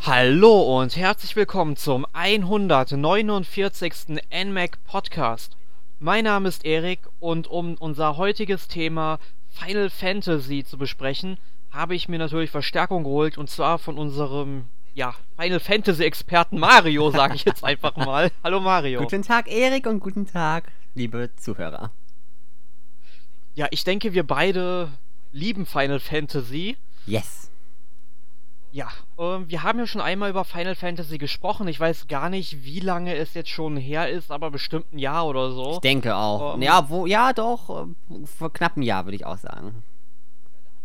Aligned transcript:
Hallo 0.00 0.80
und 0.80 0.96
herzlich 0.96 1.34
willkommen 1.36 1.76
zum 1.76 2.06
149. 2.12 4.20
NMAC 4.30 4.82
Podcast. 4.84 5.56
Mein 5.98 6.24
Name 6.24 6.48
ist 6.48 6.64
Erik 6.64 7.00
und 7.20 7.46
um 7.46 7.76
unser 7.76 8.16
heutiges 8.16 8.68
Thema 8.68 9.18
Final 9.48 9.88
Fantasy 9.88 10.64
zu 10.64 10.76
besprechen, 10.76 11.38
habe 11.70 11.94
ich 11.94 12.08
mir 12.08 12.18
natürlich 12.18 12.50
Verstärkung 12.50 13.04
geholt 13.04 13.38
und 13.38 13.48
zwar 13.48 13.78
von 13.78 13.98
unserem 13.98 14.66
ja, 14.94 15.14
Final 15.38 15.60
Fantasy 15.60 16.04
Experten 16.04 16.58
Mario, 16.58 17.10
sage 17.10 17.34
ich 17.34 17.44
jetzt 17.44 17.64
einfach 17.64 17.96
mal. 17.96 18.30
Hallo 18.44 18.60
Mario. 18.60 19.00
Guten 19.00 19.22
Tag 19.22 19.50
Erik 19.50 19.86
und 19.86 20.00
guten 20.00 20.26
Tag, 20.26 20.70
liebe 20.94 21.30
Zuhörer. 21.36 21.90
Ja, 23.54 23.68
ich 23.70 23.84
denke, 23.84 24.12
wir 24.12 24.26
beide 24.26 24.88
lieben 25.32 25.66
Final 25.66 26.00
Fantasy. 26.00 26.76
Yes. 27.06 27.50
Ja, 28.74 28.88
äh, 29.18 29.38
wir 29.46 29.62
haben 29.62 29.78
ja 29.78 29.86
schon 29.86 30.00
einmal 30.00 30.30
über 30.30 30.44
Final 30.44 30.74
Fantasy 30.74 31.16
gesprochen. 31.16 31.68
Ich 31.68 31.78
weiß 31.78 32.08
gar 32.08 32.28
nicht, 32.28 32.64
wie 32.64 32.80
lange 32.80 33.14
es 33.14 33.32
jetzt 33.34 33.50
schon 33.50 33.76
her 33.76 34.10
ist, 34.10 34.32
aber 34.32 34.50
bestimmt 34.50 34.92
ein 34.92 34.98
Jahr 34.98 35.28
oder 35.28 35.52
so. 35.52 35.74
Ich 35.74 35.78
denke 35.78 36.16
auch. 36.16 36.56
Ähm, 36.56 36.62
ja, 36.62 36.88
wo, 36.88 37.06
ja, 37.06 37.32
doch, 37.32 37.70
äh, 37.70 38.26
vor 38.26 38.52
knapp 38.52 38.74
einem 38.74 38.82
Jahr 38.82 39.04
würde 39.04 39.14
ich 39.14 39.26
auch 39.26 39.38
sagen. 39.38 39.84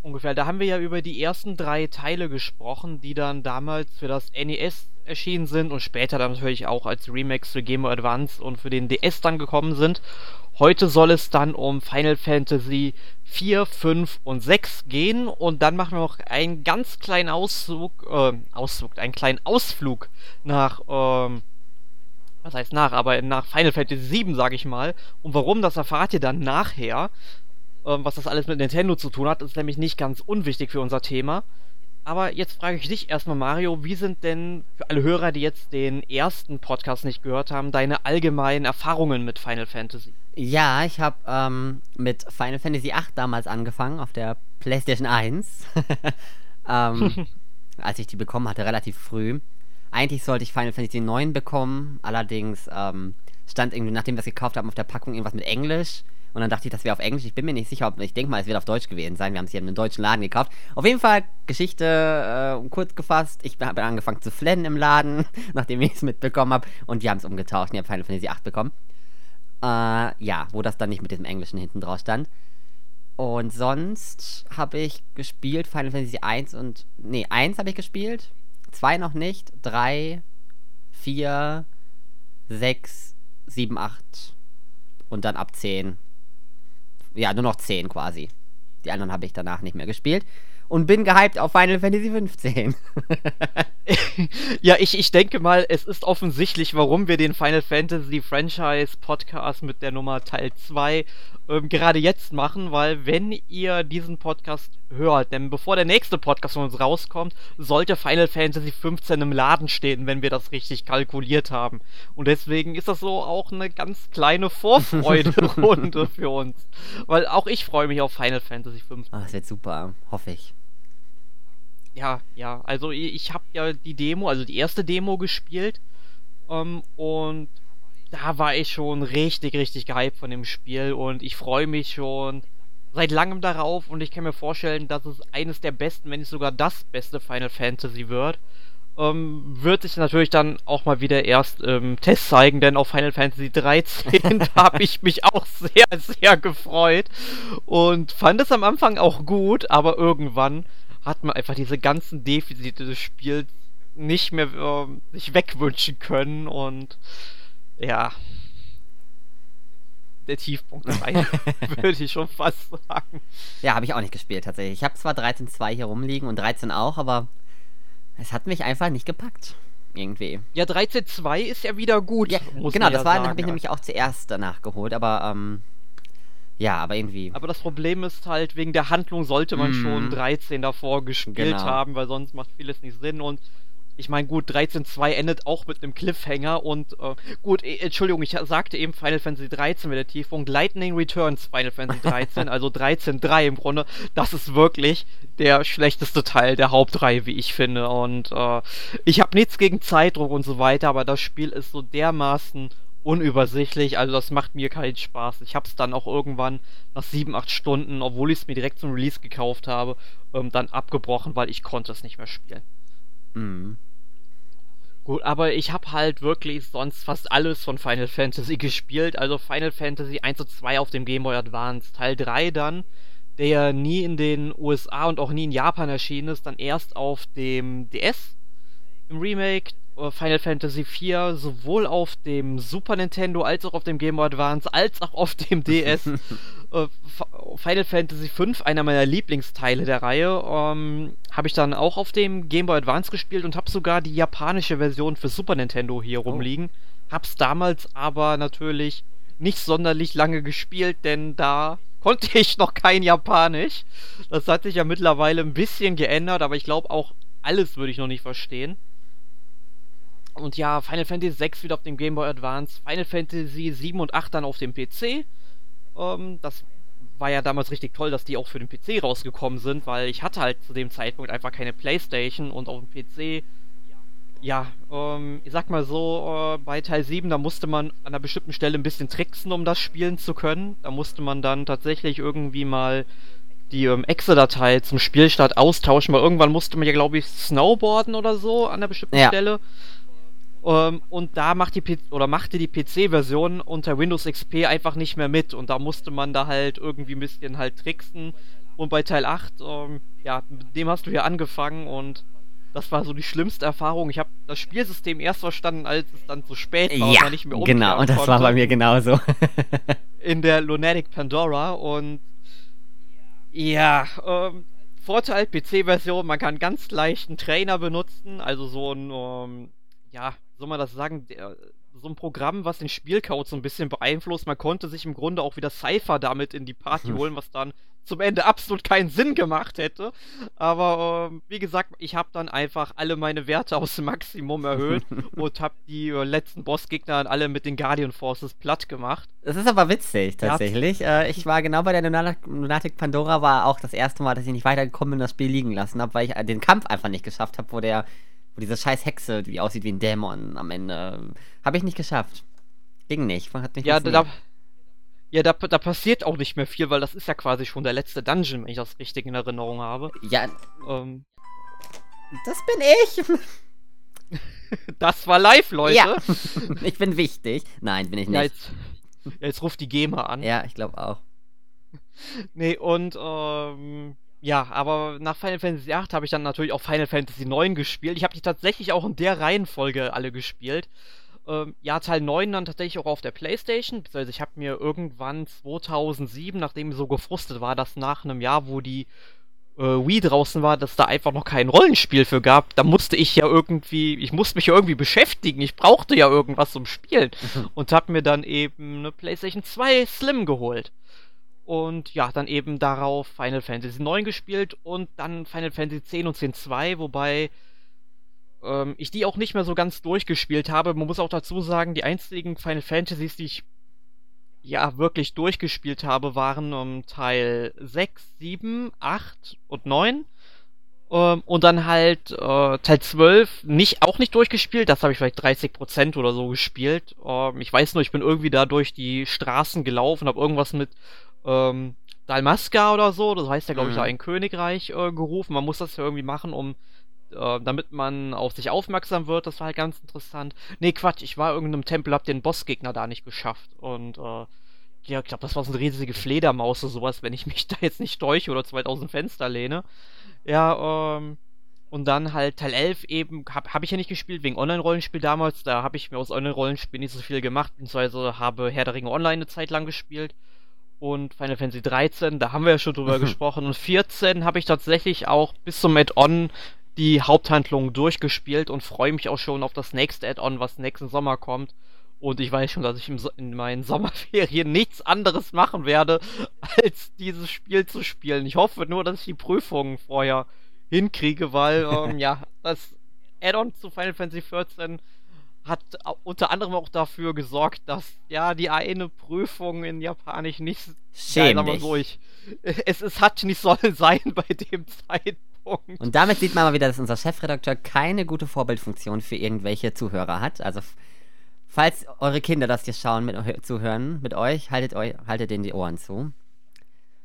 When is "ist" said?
29.42-29.56, 95.86-96.04, 112.76-112.88, 171.40-171.64, 178.04-178.28, 194.34-194.56, 201.50-201.74, 226.28-226.46, 339.56-339.68, 357.16-357.28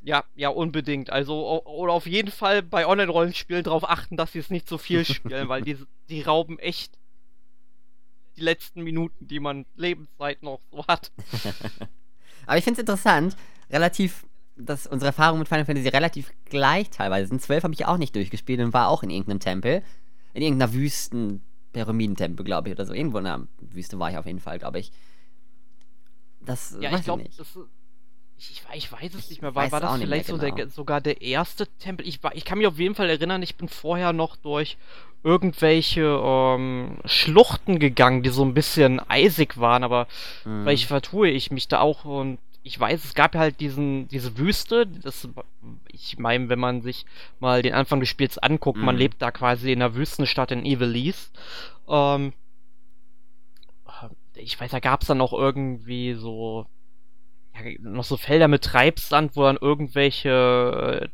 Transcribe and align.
Ja, 0.02 0.24
ja, 0.34 0.50
unbedingt. 0.50 1.08
Also, 1.08 1.64
oder 1.64 1.94
auf 1.94 2.06
jeden 2.06 2.30
Fall 2.30 2.62
bei 2.62 2.86
Online-Rollenspielen 2.86 3.64
darauf 3.64 3.88
achten, 3.88 4.18
dass 4.18 4.32
sie 4.32 4.38
es 4.38 4.50
nicht 4.50 4.68
zu 4.68 4.76
viel 4.76 5.04
spielen, 5.06 5.48
weil 5.48 5.62
die, 5.62 5.78
die 6.10 6.20
rauben 6.20 6.58
echt 6.58 6.92
die 8.36 8.42
letzten 8.42 8.82
Minuten, 8.82 9.26
die 9.26 9.40
man 9.40 9.66
Lebenszeit 9.76 10.42
noch 10.42 10.60
so 10.70 10.86
hat. 10.86 11.12
Aber 12.46 12.58
ich 12.58 12.64
finde 12.64 12.80
es 12.80 12.80
interessant, 12.80 13.36
relativ, 13.70 14.26
dass 14.56 14.86
unsere 14.86 15.08
Erfahrungen 15.08 15.40
mit 15.40 15.48
Final 15.48 15.64
Fantasy 15.64 15.88
relativ 15.88 16.32
gleich 16.44 16.90
teilweise 16.90 17.28
sind. 17.28 17.40
12 17.40 17.64
habe 17.64 17.74
ich 17.74 17.86
auch 17.86 17.96
nicht 17.96 18.14
durchgespielt 18.14 18.60
und 18.60 18.72
war 18.72 18.88
auch 18.88 19.02
in 19.02 19.10
irgendeinem 19.10 19.40
Tempel. 19.40 19.82
In 20.32 20.42
irgendeiner 20.42 20.72
Wüsten, 20.72 21.42
Pyramidentempel, 21.72 22.44
glaube 22.44 22.68
ich, 22.68 22.74
oder 22.74 22.86
so. 22.86 22.92
Irgendwo 22.92 23.18
in 23.18 23.24
der 23.24 23.46
Wüste 23.60 23.98
war 23.98 24.10
ich 24.10 24.18
auf 24.18 24.26
jeden 24.26 24.40
Fall, 24.40 24.58
glaube 24.58 24.78
ich. 24.78 24.92
Das 26.40 26.76
ja, 26.80 26.92
weiß 26.92 27.00
ich 27.00 27.04
glaube, 27.04 27.22
ich, 28.36 28.62
ich, 28.74 28.92
weiß 28.92 29.14
es 29.14 29.30
nicht 29.30 29.42
mehr. 29.42 29.54
War, 29.54 29.70
war 29.70 29.80
das 29.80 29.98
vielleicht 29.98 30.26
so 30.26 30.36
genau. 30.36 30.54
der, 30.54 30.68
sogar 30.68 31.00
der 31.00 31.22
erste 31.22 31.66
Tempel? 31.78 32.06
Ich, 32.06 32.20
ich 32.34 32.44
kann 32.44 32.58
mich 32.58 32.66
auf 32.66 32.78
jeden 32.78 32.94
Fall 32.94 33.08
erinnern, 33.08 33.42
ich 33.42 33.56
bin 33.56 33.68
vorher 33.68 34.12
noch 34.12 34.36
durch 34.36 34.76
irgendwelche 35.24 36.20
ähm, 36.22 36.98
Schluchten 37.04 37.78
gegangen, 37.78 38.22
die 38.22 38.28
so 38.28 38.44
ein 38.44 38.54
bisschen 38.54 39.00
eisig 39.08 39.58
waren, 39.58 39.82
aber 39.82 40.06
mhm. 40.44 40.62
vielleicht 40.62 40.86
vertue 40.86 41.30
ich 41.30 41.50
mich 41.50 41.66
da 41.66 41.80
auch 41.80 42.04
und 42.04 42.38
ich 42.62 42.80
weiß, 42.80 43.04
es 43.04 43.14
gab 43.14 43.34
halt 43.34 43.60
diesen, 43.60 44.08
diese 44.08 44.38
Wüste, 44.38 44.86
das, 44.86 45.28
ich 45.88 46.18
meine, 46.18 46.48
wenn 46.48 46.58
man 46.58 46.80
sich 46.80 47.04
mal 47.38 47.60
den 47.60 47.74
Anfang 47.74 48.00
des 48.00 48.08
Spiels 48.08 48.38
anguckt, 48.38 48.78
mhm. 48.78 48.84
man 48.84 48.96
lebt 48.96 49.20
da 49.20 49.30
quasi 49.30 49.72
in 49.72 49.82
einer 49.82 49.94
Wüstenstadt 49.94 50.50
in 50.50 50.64
Evilise. 50.64 51.30
Ähm, 51.88 52.32
ich 54.34 54.58
weiß, 54.58 54.70
da 54.70 54.80
gab 54.80 55.02
es 55.02 55.08
dann 55.08 55.18
noch 55.18 55.32
irgendwie 55.32 56.14
so 56.14 56.66
ja, 57.54 57.60
noch 57.80 58.04
so 58.04 58.16
Felder 58.16 58.48
mit 58.48 58.64
Treibsand, 58.64 59.36
wo 59.36 59.42
dann 59.42 59.56
irgendwelche 59.56 61.02
äh, 61.02 61.08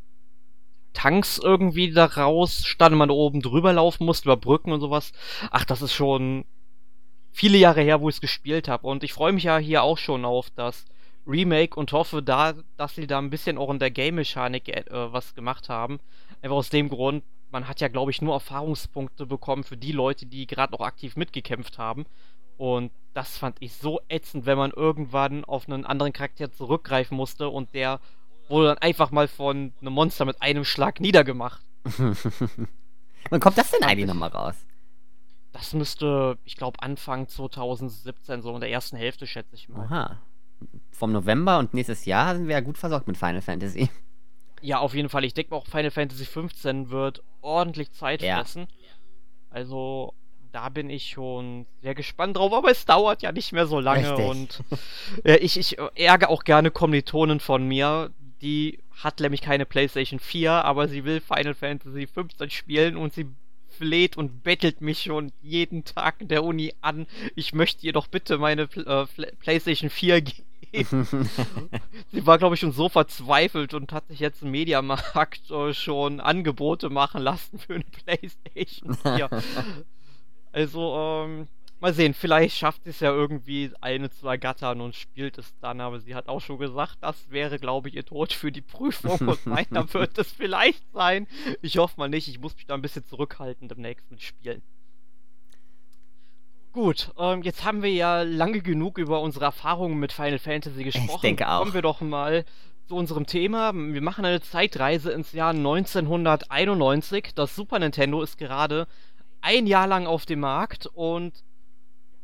Tanks 0.93 1.39
irgendwie 1.39 1.93
da 1.93 2.07
raus 2.07 2.65
standen, 2.65 2.99
man 2.99 3.09
da 3.09 3.15
oben 3.15 3.43
drüber 3.43 3.73
laufen 3.73 4.05
musste, 4.05 4.29
über 4.29 4.37
Brücken 4.37 4.73
und 4.73 4.81
sowas. 4.81 5.13
Ach, 5.51 5.65
das 5.65 5.83
ist 5.83 5.93
schon 5.93 6.45
viele 7.33 7.59
Jahre 7.59 7.83
her, 7.83 8.01
wo 8.01 8.09
ich 8.09 8.17
es 8.17 8.21
gespielt 8.21 8.69
habe. 8.69 8.87
Und 8.87 9.05
ich 9.05 9.13
freue 9.13 9.33
mich 9.33 9.45
ja 9.45 9.59
hier 9.59 9.83
auch 9.83 9.99
schon 9.99 10.25
auf 10.25 10.51
das 10.51 10.85
Remake 11.27 11.79
und 11.79 11.93
hoffe 11.93 12.23
da, 12.23 12.55
dass 12.77 12.95
sie 12.95 13.07
da 13.07 13.19
ein 13.19 13.31
bisschen 13.31 13.59
auch 13.59 13.71
in 13.71 13.79
der 13.79 13.91
Game-Mechanik 13.91 14.69
äh, 14.69 14.85
was 14.91 15.35
gemacht 15.35 15.69
haben. 15.69 16.01
Einfach 16.43 16.57
aus 16.57 16.71
dem 16.71 16.89
Grund, 16.89 17.25
man 17.51 17.69
hat 17.69 17.81
ja, 17.81 17.89
glaube 17.89 18.11
ich, 18.11 18.23
nur 18.23 18.35
Erfahrungspunkte 18.35 19.27
bekommen 19.27 19.65
für 19.65 19.77
die 19.77 19.93
Leute, 19.93 20.27
die 20.27 20.47
gerade 20.47 20.73
noch 20.73 20.81
aktiv 20.81 21.17
mitgekämpft 21.17 21.79
haben. 21.79 22.07
Und 22.57 22.93
das 23.15 23.39
fand 23.39 23.57
ich 23.61 23.75
so 23.75 24.01
ätzend, 24.09 24.47
wenn 24.47 24.59
man 24.59 24.71
irgendwann 24.71 25.45
auf 25.45 25.69
einen 25.69 25.87
anderen 25.87 26.13
Charakter 26.13 26.53
zurückgreifen 26.53 27.17
musste 27.17 27.49
und 27.49 27.75
der 27.75 28.01
wurde 28.51 28.69
dann 28.69 28.79
einfach 28.79 29.11
mal 29.11 29.29
von 29.29 29.73
einem 29.81 29.93
Monster 29.93 30.25
mit 30.25 30.43
einem 30.43 30.65
Schlag 30.65 31.01
niedergemacht. 31.01 31.63
Wann 33.31 33.41
kommt 33.41 33.59
das 33.59 33.71
denn 33.71 33.83
eigentlich 33.83 34.07
nochmal 34.07 34.31
raus? 34.31 34.55
Das 35.53 35.73
müsste, 35.75 36.39
ich 36.45 36.57
glaube, 36.57 36.83
Anfang 36.83 37.29
2017, 37.29 38.43
so 38.43 38.55
in 38.55 38.61
der 38.61 38.71
ersten 38.71 38.97
Hälfte, 38.97 39.27
schätze 39.27 39.55
ich 39.55 39.69
mal. 39.69 39.85
Aha. 39.85 40.21
Vom 40.93 41.13
November 41.13 41.59
und 41.59 41.75
nächstes 41.75 42.05
Jahr 42.05 42.37
sind 42.37 42.47
wir 42.47 42.55
ja 42.55 42.61
gut 42.61 42.79
versorgt 42.79 43.07
mit 43.07 43.17
Final 43.17 43.43
Fantasy. 43.43 43.89
Ja, 44.63 44.79
auf 44.81 44.95
jeden 44.95 45.09
Fall. 45.09 45.25
Ich 45.25 45.33
denke 45.33 45.55
auch 45.55 45.67
Final 45.67 45.91
Fantasy 45.91 46.27
15 46.27 46.91
wird 46.91 47.23
ordentlich 47.41 47.93
Zeit 47.93 48.21
ja. 48.21 48.37
fressen. 48.37 48.67
Also, 49.49 50.13
da 50.53 50.69
bin 50.69 50.91
ich 50.91 51.07
schon 51.07 51.67
sehr 51.81 51.95
gespannt 51.95 52.37
drauf, 52.37 52.53
aber 52.53 52.71
es 52.71 52.85
dauert 52.85 53.23
ja 53.23 53.33
nicht 53.33 53.53
mehr 53.53 53.67
so 53.67 53.81
lange 53.81 54.11
Richtig. 54.11 54.29
und 54.29 54.65
äh, 55.25 55.37
ich, 55.37 55.57
ich 55.59 55.79
ärgere 55.95 56.29
auch 56.29 56.45
gerne 56.45 56.71
Kommilitonen 56.71 57.41
von 57.41 57.67
mir, 57.67 58.11
die 58.43 58.79
hat 59.03 59.21
nämlich 59.21 59.43
keine 59.43 59.67
PlayStation 59.67 60.19
4, 60.19 60.65
aber 60.65 60.89
sie 60.89 61.05
will 61.05 61.21
Final 61.21 61.55
Fantasy 61.55 62.07
15 62.07 62.51
spielen 62.51 62.97
und 62.97 63.13
sie 63.13 63.27
fleht 63.69 64.17
und 64.17 64.43
bettelt 64.43 64.81
mich 64.81 65.03
schon 65.03 65.33
jeden 65.41 65.85
Tag 65.85 66.21
in 66.21 66.29
der 66.29 66.45
Uni 66.45 66.75
an. 66.81 67.07
Ich 67.35 67.55
möchte 67.55 67.87
ihr 67.87 67.93
doch 67.93 68.09
bitte 68.09 68.39
meine 68.39 68.63
äh, 68.63 69.07
PlayStation 69.39 69.91
4 69.91 70.21
geben. 70.73 71.07
sie 72.13 72.27
war, 72.27 72.39
glaube 72.39 72.55
ich, 72.55 72.61
schon 72.61 72.73
so 72.73 72.89
verzweifelt 72.89 73.75
und 73.75 73.93
hat 73.93 74.09
sich 74.09 74.21
jetzt 74.21 74.43
im 74.43 74.51
Mediamarkt 74.51 75.51
äh, 75.51 75.73
schon 75.73 76.21
Angebote 76.21 76.91
machen 76.91 77.23
lassen 77.23 77.59
für 77.59 77.75
eine 77.75 77.85
PlayStation 78.05 78.95
4. 78.95 79.31
also, 80.53 80.97
ähm, 80.97 81.49
Mal 81.81 81.95
sehen, 81.95 82.13
vielleicht 82.13 82.59
schafft 82.59 82.87
es 82.87 83.01
ja 83.01 83.11
irgendwie 83.11 83.73
eine 83.81 84.11
zu 84.11 84.29
ergattern 84.29 84.83
und 84.83 84.95
spielt 84.95 85.39
es 85.39 85.59
dann, 85.61 85.81
aber 85.81 85.99
sie 85.99 86.15
hat 86.15 86.29
auch 86.29 86.41
schon 86.41 86.59
gesagt, 86.59 86.99
das 87.01 87.31
wäre, 87.31 87.59
glaube 87.59 87.89
ich, 87.89 87.95
ihr 87.95 88.05
Tod 88.05 88.35
für 88.35 88.53
die 88.53 88.61
Prüfung 88.61 89.29
und 89.29 89.47
meiner 89.47 89.93
wird 89.95 90.19
es 90.19 90.31
vielleicht 90.31 90.85
sein. 90.93 91.27
Ich 91.63 91.79
hoffe 91.79 91.95
mal 91.97 92.11
nicht, 92.11 92.29
ich 92.29 92.39
muss 92.39 92.55
mich 92.55 92.67
da 92.67 92.75
ein 92.75 92.83
bisschen 92.83 93.07
zurückhalten 93.07 93.71
im 93.71 93.81
nächsten 93.81 94.19
Spielen. 94.19 94.63
Gut, 96.73 97.13
ähm, 97.19 97.43
jetzt 97.43 97.65
haben 97.65 97.83
wir 97.83 97.91
ja 97.91 98.23
lange 98.23 98.61
genug 98.61 98.99
über 98.99 99.23
unsere 99.23 99.47
Erfahrungen 99.47 99.99
mit 99.99 100.13
Final 100.13 100.39
Fantasy 100.39 100.85
gesprochen. 100.85 101.11
Ich 101.15 101.21
denke 101.23 101.49
auch. 101.49 101.61
Kommen 101.61 101.75
wir 101.75 101.83
doch 101.83 102.03
mal 102.03 102.45
zu 102.87 102.95
unserem 102.95 103.27
Thema. 103.27 103.73
Wir 103.75 104.03
machen 104.03 104.25
eine 104.27 104.43
Zeitreise 104.43 105.13
ins 105.13 105.33
Jahr 105.33 105.51
1991. 105.51 107.31
Das 107.35 107.57
Super 107.57 107.79
Nintendo 107.79 108.23
ist 108.23 108.37
gerade 108.37 108.87
ein 109.41 109.67
Jahr 109.67 109.87
lang 109.87 110.07
auf 110.07 110.27
dem 110.27 110.41
Markt 110.41 110.87
und 110.87 111.43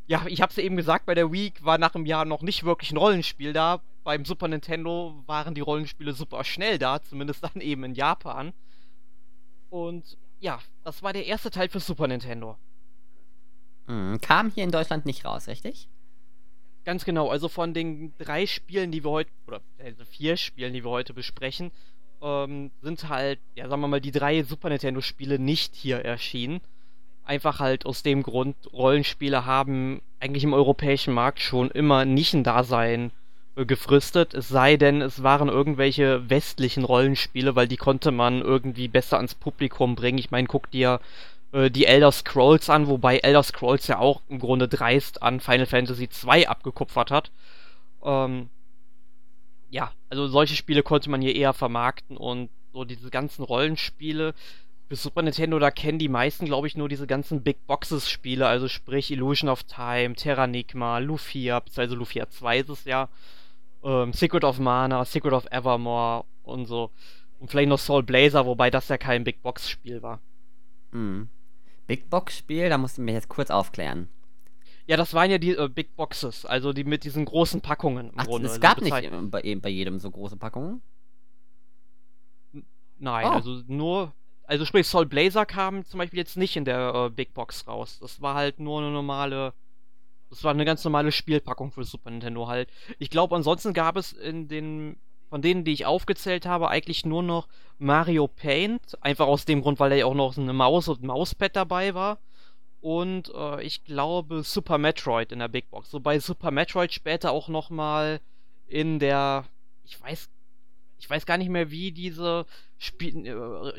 ja, 0.07 0.25
ich 0.29 0.41
hab's 0.41 0.57
ja 0.57 0.63
eben 0.63 0.77
gesagt, 0.77 1.07
bei 1.07 1.15
der 1.15 1.33
Wii 1.33 1.53
war 1.61 1.79
nach 1.79 1.95
einem 1.95 2.07
Jahr 2.07 2.25
noch 2.25 2.43
nicht 2.43 2.65
wirklich 2.65 2.93
ein 2.93 2.97
Rollenspiel 2.97 3.53
da. 3.53 3.83
Beim 4.05 4.25
Super 4.25 4.47
Nintendo 4.49 5.23
waren 5.27 5.55
die 5.55 5.61
Rollenspiele 5.61 6.13
super 6.13 6.45
schnell 6.45 6.79
da, 6.79 7.03
zumindest 7.03 7.43
dann 7.43 7.61
eben 7.61 7.83
in 7.85 7.95
Japan. 7.95 8.53
Und 9.69 10.17
ja, 10.39 10.61
das 10.85 11.03
war 11.03 11.13
der 11.13 11.27
erste 11.27 11.51
Teil 11.51 11.69
für 11.69 11.81
Super 11.81 12.07
Nintendo. 12.07 12.57
Mhm, 13.87 14.21
kam 14.21 14.51
hier 14.51 14.65
in 14.65 14.71
Deutschland 14.71 15.07
nicht 15.07 15.25
raus, 15.25 15.49
richtig? 15.49 15.89
Ganz 16.85 17.05
genau, 17.05 17.29
also 17.29 17.49
von 17.49 17.75
den 17.75 18.15
drei 18.17 18.47
Spielen, 18.47 18.93
die 18.93 19.03
wir 19.03 19.11
heute, 19.11 19.31
oder 19.49 19.61
also 19.79 20.05
vier 20.05 20.37
Spielen, 20.37 20.73
die 20.73 20.85
wir 20.85 20.91
heute 20.91 21.15
besprechen, 21.15 21.73
ähm, 22.23 22.71
sind 22.81 23.09
halt, 23.09 23.41
ja, 23.57 23.69
sagen 23.69 23.81
wir 23.81 23.89
mal, 23.89 24.01
die 24.01 24.13
drei 24.13 24.45
Super 24.45 24.69
Nintendo-Spiele 24.69 25.41
nicht 25.41 25.75
hier 25.75 26.05
erschienen. 26.05 26.61
Einfach 27.27 27.61
halt 27.61 27.87
aus 27.87 28.03
dem 28.03 28.23
Grund, 28.23 28.57
Rollenspiele 28.73 29.45
haben 29.45 30.01
eigentlich 30.21 30.45
im 30.45 30.55
europäischen 30.55 31.13
Markt 31.13 31.41
schon 31.41 31.71
immer 31.71 32.05
nicht 32.05 32.33
ein 32.35 32.45
Dasein 32.45 33.11
äh, 33.57 33.67
gefristet, 33.67 34.33
es 34.33 34.49
sei 34.49 34.77
denn, 34.77 35.03
es 35.03 35.23
waren 35.23 35.49
irgendwelche 35.49 36.31
westlichen 36.31 36.85
Rollenspiele, 36.85 37.57
weil 37.57 37.69
die 37.69 37.77
konnte 37.77 38.13
man 38.13 38.41
irgendwie 38.43 38.89
besser 38.89 39.17
ans 39.17 39.35
Publikum 39.35 39.97
bringen. 39.97 40.19
Ich 40.19 40.31
meine, 40.31 40.47
guck 40.47 40.71
dir 40.71 41.01
äh, 41.53 41.71
die 41.71 41.87
Elder 41.87 42.13
Scrolls 42.13 42.71
an, 42.71 42.87
wobei 42.87 43.19
Elder 43.19 43.43
Scrolls 43.43 43.87
ja 43.89 43.99
auch 43.99 44.23
im 44.29 44.39
Grunde 44.39 44.69
dreist 44.69 45.23
an 45.23 45.41
Final 45.41 45.67
Fantasy 45.67 46.09
II 46.25 46.47
abgekupfert 46.47 47.11
hat. 47.11 47.31
Ähm, 48.05 48.51
ja, 49.71 49.91
also 50.11 50.29
solche 50.29 50.55
Spiele 50.55 50.83
konnte 50.83 51.11
man 51.11 51.21
hier 51.21 51.35
eher 51.35 51.53
vermarkten 51.53 52.17
und 52.17 52.51
so 52.73 52.85
diese 52.85 53.11
ganzen 53.11 53.43
Rollenspiele 53.43 54.35
für 54.89 54.97
Super 54.97 55.23
Nintendo, 55.23 55.59
da 55.59 55.71
kennen 55.71 55.99
die 55.99 56.09
meisten, 56.09 56.47
glaube 56.47 56.67
ich, 56.69 56.77
nur 56.77 56.89
diese 56.89 57.07
ganzen 57.07 57.43
Big 57.43 57.67
Boxes-Spiele, 57.67 58.47
also 58.47 58.69
sprich 58.69 59.11
Illusion 59.11 59.51
of 59.51 59.65
Time, 59.65 60.15
Terranigma, 60.15 60.99
Lufia, 60.99 61.59
beziehungsweise 61.59 61.97
Lufia 61.97 62.29
2 62.29 62.59
ist 62.59 62.69
es 62.69 62.85
ja, 62.85 63.09
ähm, 63.83 64.13
Secret 64.13 64.45
of 64.45 64.59
Mana, 64.61 65.05
Secret 65.05 65.33
of 65.33 65.47
Evermore 65.51 66.25
und 66.45 66.67
so. 66.67 66.91
Und 67.41 67.51
vielleicht 67.51 67.69
noch 67.69 67.81
Soul 67.81 68.05
Blazer, 68.05 68.47
wobei 68.47 68.71
das 68.71 68.89
ja 68.89 68.97
kein 68.97 69.25
Big 69.25 69.43
Box-Spiel 69.43 70.03
war. 70.03 70.21
Mhm. 70.93 71.29
Big 71.89 72.09
Box-Spiel, 72.09 72.69
da 72.69 72.79
musst 72.79 72.99
du 72.99 73.03
mich 73.03 73.15
jetzt 73.15 73.29
kurz 73.29 73.51
aufklären. 73.51 74.09
Ja, 74.87 74.97
das 74.97 75.15
waren 75.15 75.31
ja 75.31 75.39
die 75.39 75.57
äh, 75.57 75.69
Big 75.69 75.97
Boxes, 75.97 76.47
also 76.47 76.73
die 76.73 76.85
mit 76.85 77.03
diesen 77.03 77.25
großen 77.25 77.61
Packungen 77.61 78.11
im 78.11 78.19
Ach, 78.19 78.27
Grunde. 78.27 78.47
Es 78.47 78.53
also 78.53 78.61
gab 78.61 78.81
nicht 78.81 79.31
bei, 79.31 79.57
bei 79.57 79.69
jedem 79.69 79.99
so 79.99 80.11
große 80.13 80.37
Packungen? 80.37 80.81
Nein, 82.99 83.27
oh. 83.27 83.31
also 83.31 83.63
nur 83.67 84.15
also 84.47 84.65
sprich, 84.65 84.87
Soul 84.87 85.07
Blazer 85.07 85.45
kam 85.45 85.85
zum 85.85 85.99
Beispiel 85.99 86.19
jetzt 86.19 86.37
nicht 86.37 86.57
in 86.57 86.65
der 86.65 86.95
äh, 86.95 87.11
Big 87.11 87.35
Box 87.35 87.67
raus. 87.67 87.99
Das 88.01 88.21
war 88.21 88.35
halt 88.35 88.61
nur 88.61 88.81
eine 88.81 88.91
normale. 88.91 89.53
Das 90.31 90.43
war 90.45 90.53
eine 90.53 90.65
ganz 90.65 90.83
normale 90.85 91.13
Spielpackung 91.13 91.71
für 91.71 91.85
Super 91.85 92.11
Nintendo 92.11 92.49
halt. 92.49 92.69
Ich 92.99 93.11
glaube, 93.11 93.37
ansonsten 93.37 93.73
gab 93.73 93.97
es 93.97 94.13
in 94.13 94.49
den. 94.49 94.97
Von 95.29 95.43
denen, 95.43 95.65
die 95.65 95.73
ich 95.73 95.87
aufgezählt 95.87 96.47
habe, 96.47 96.69
eigentlich 96.69 97.05
nur 97.05 97.23
noch 97.23 97.49
Mario 97.79 98.29
Paint. 98.29 98.97
Einfach 99.03 99.27
aus 99.27 99.45
dem 99.45 99.61
Grund, 99.61 99.81
weil 99.81 99.91
da 99.91 99.97
ja 99.97 100.07
auch 100.07 100.15
noch 100.15 100.39
eine 100.39 100.53
Maus 100.53 100.87
und 100.87 101.03
ein 101.03 101.07
Mauspad 101.07 101.57
dabei 101.57 101.95
war. 101.95 102.19
Und 102.81 103.33
äh, 103.35 103.61
ich 103.65 103.83
glaube 103.85 104.45
Super 104.45 104.79
Metroid 104.79 105.33
in 105.33 105.41
der 105.41 105.49
Big 105.49 105.69
Box. 105.71 105.93
Wobei 105.93 106.21
Super 106.21 106.53
Metroid 106.53 106.93
später 106.93 107.33
auch 107.33 107.49
nochmal 107.49 108.21
in 108.69 109.01
der. 109.01 109.45
Ich 109.85 110.01
weiß. 110.01 110.29
Ich 110.99 111.11
weiß 111.11 111.27
gar 111.27 111.37
nicht 111.37 111.51
mehr, 111.51 111.71
wie 111.71 111.91
diese 111.91 112.47
Spiel, 112.79 113.27
äh, 113.27 113.79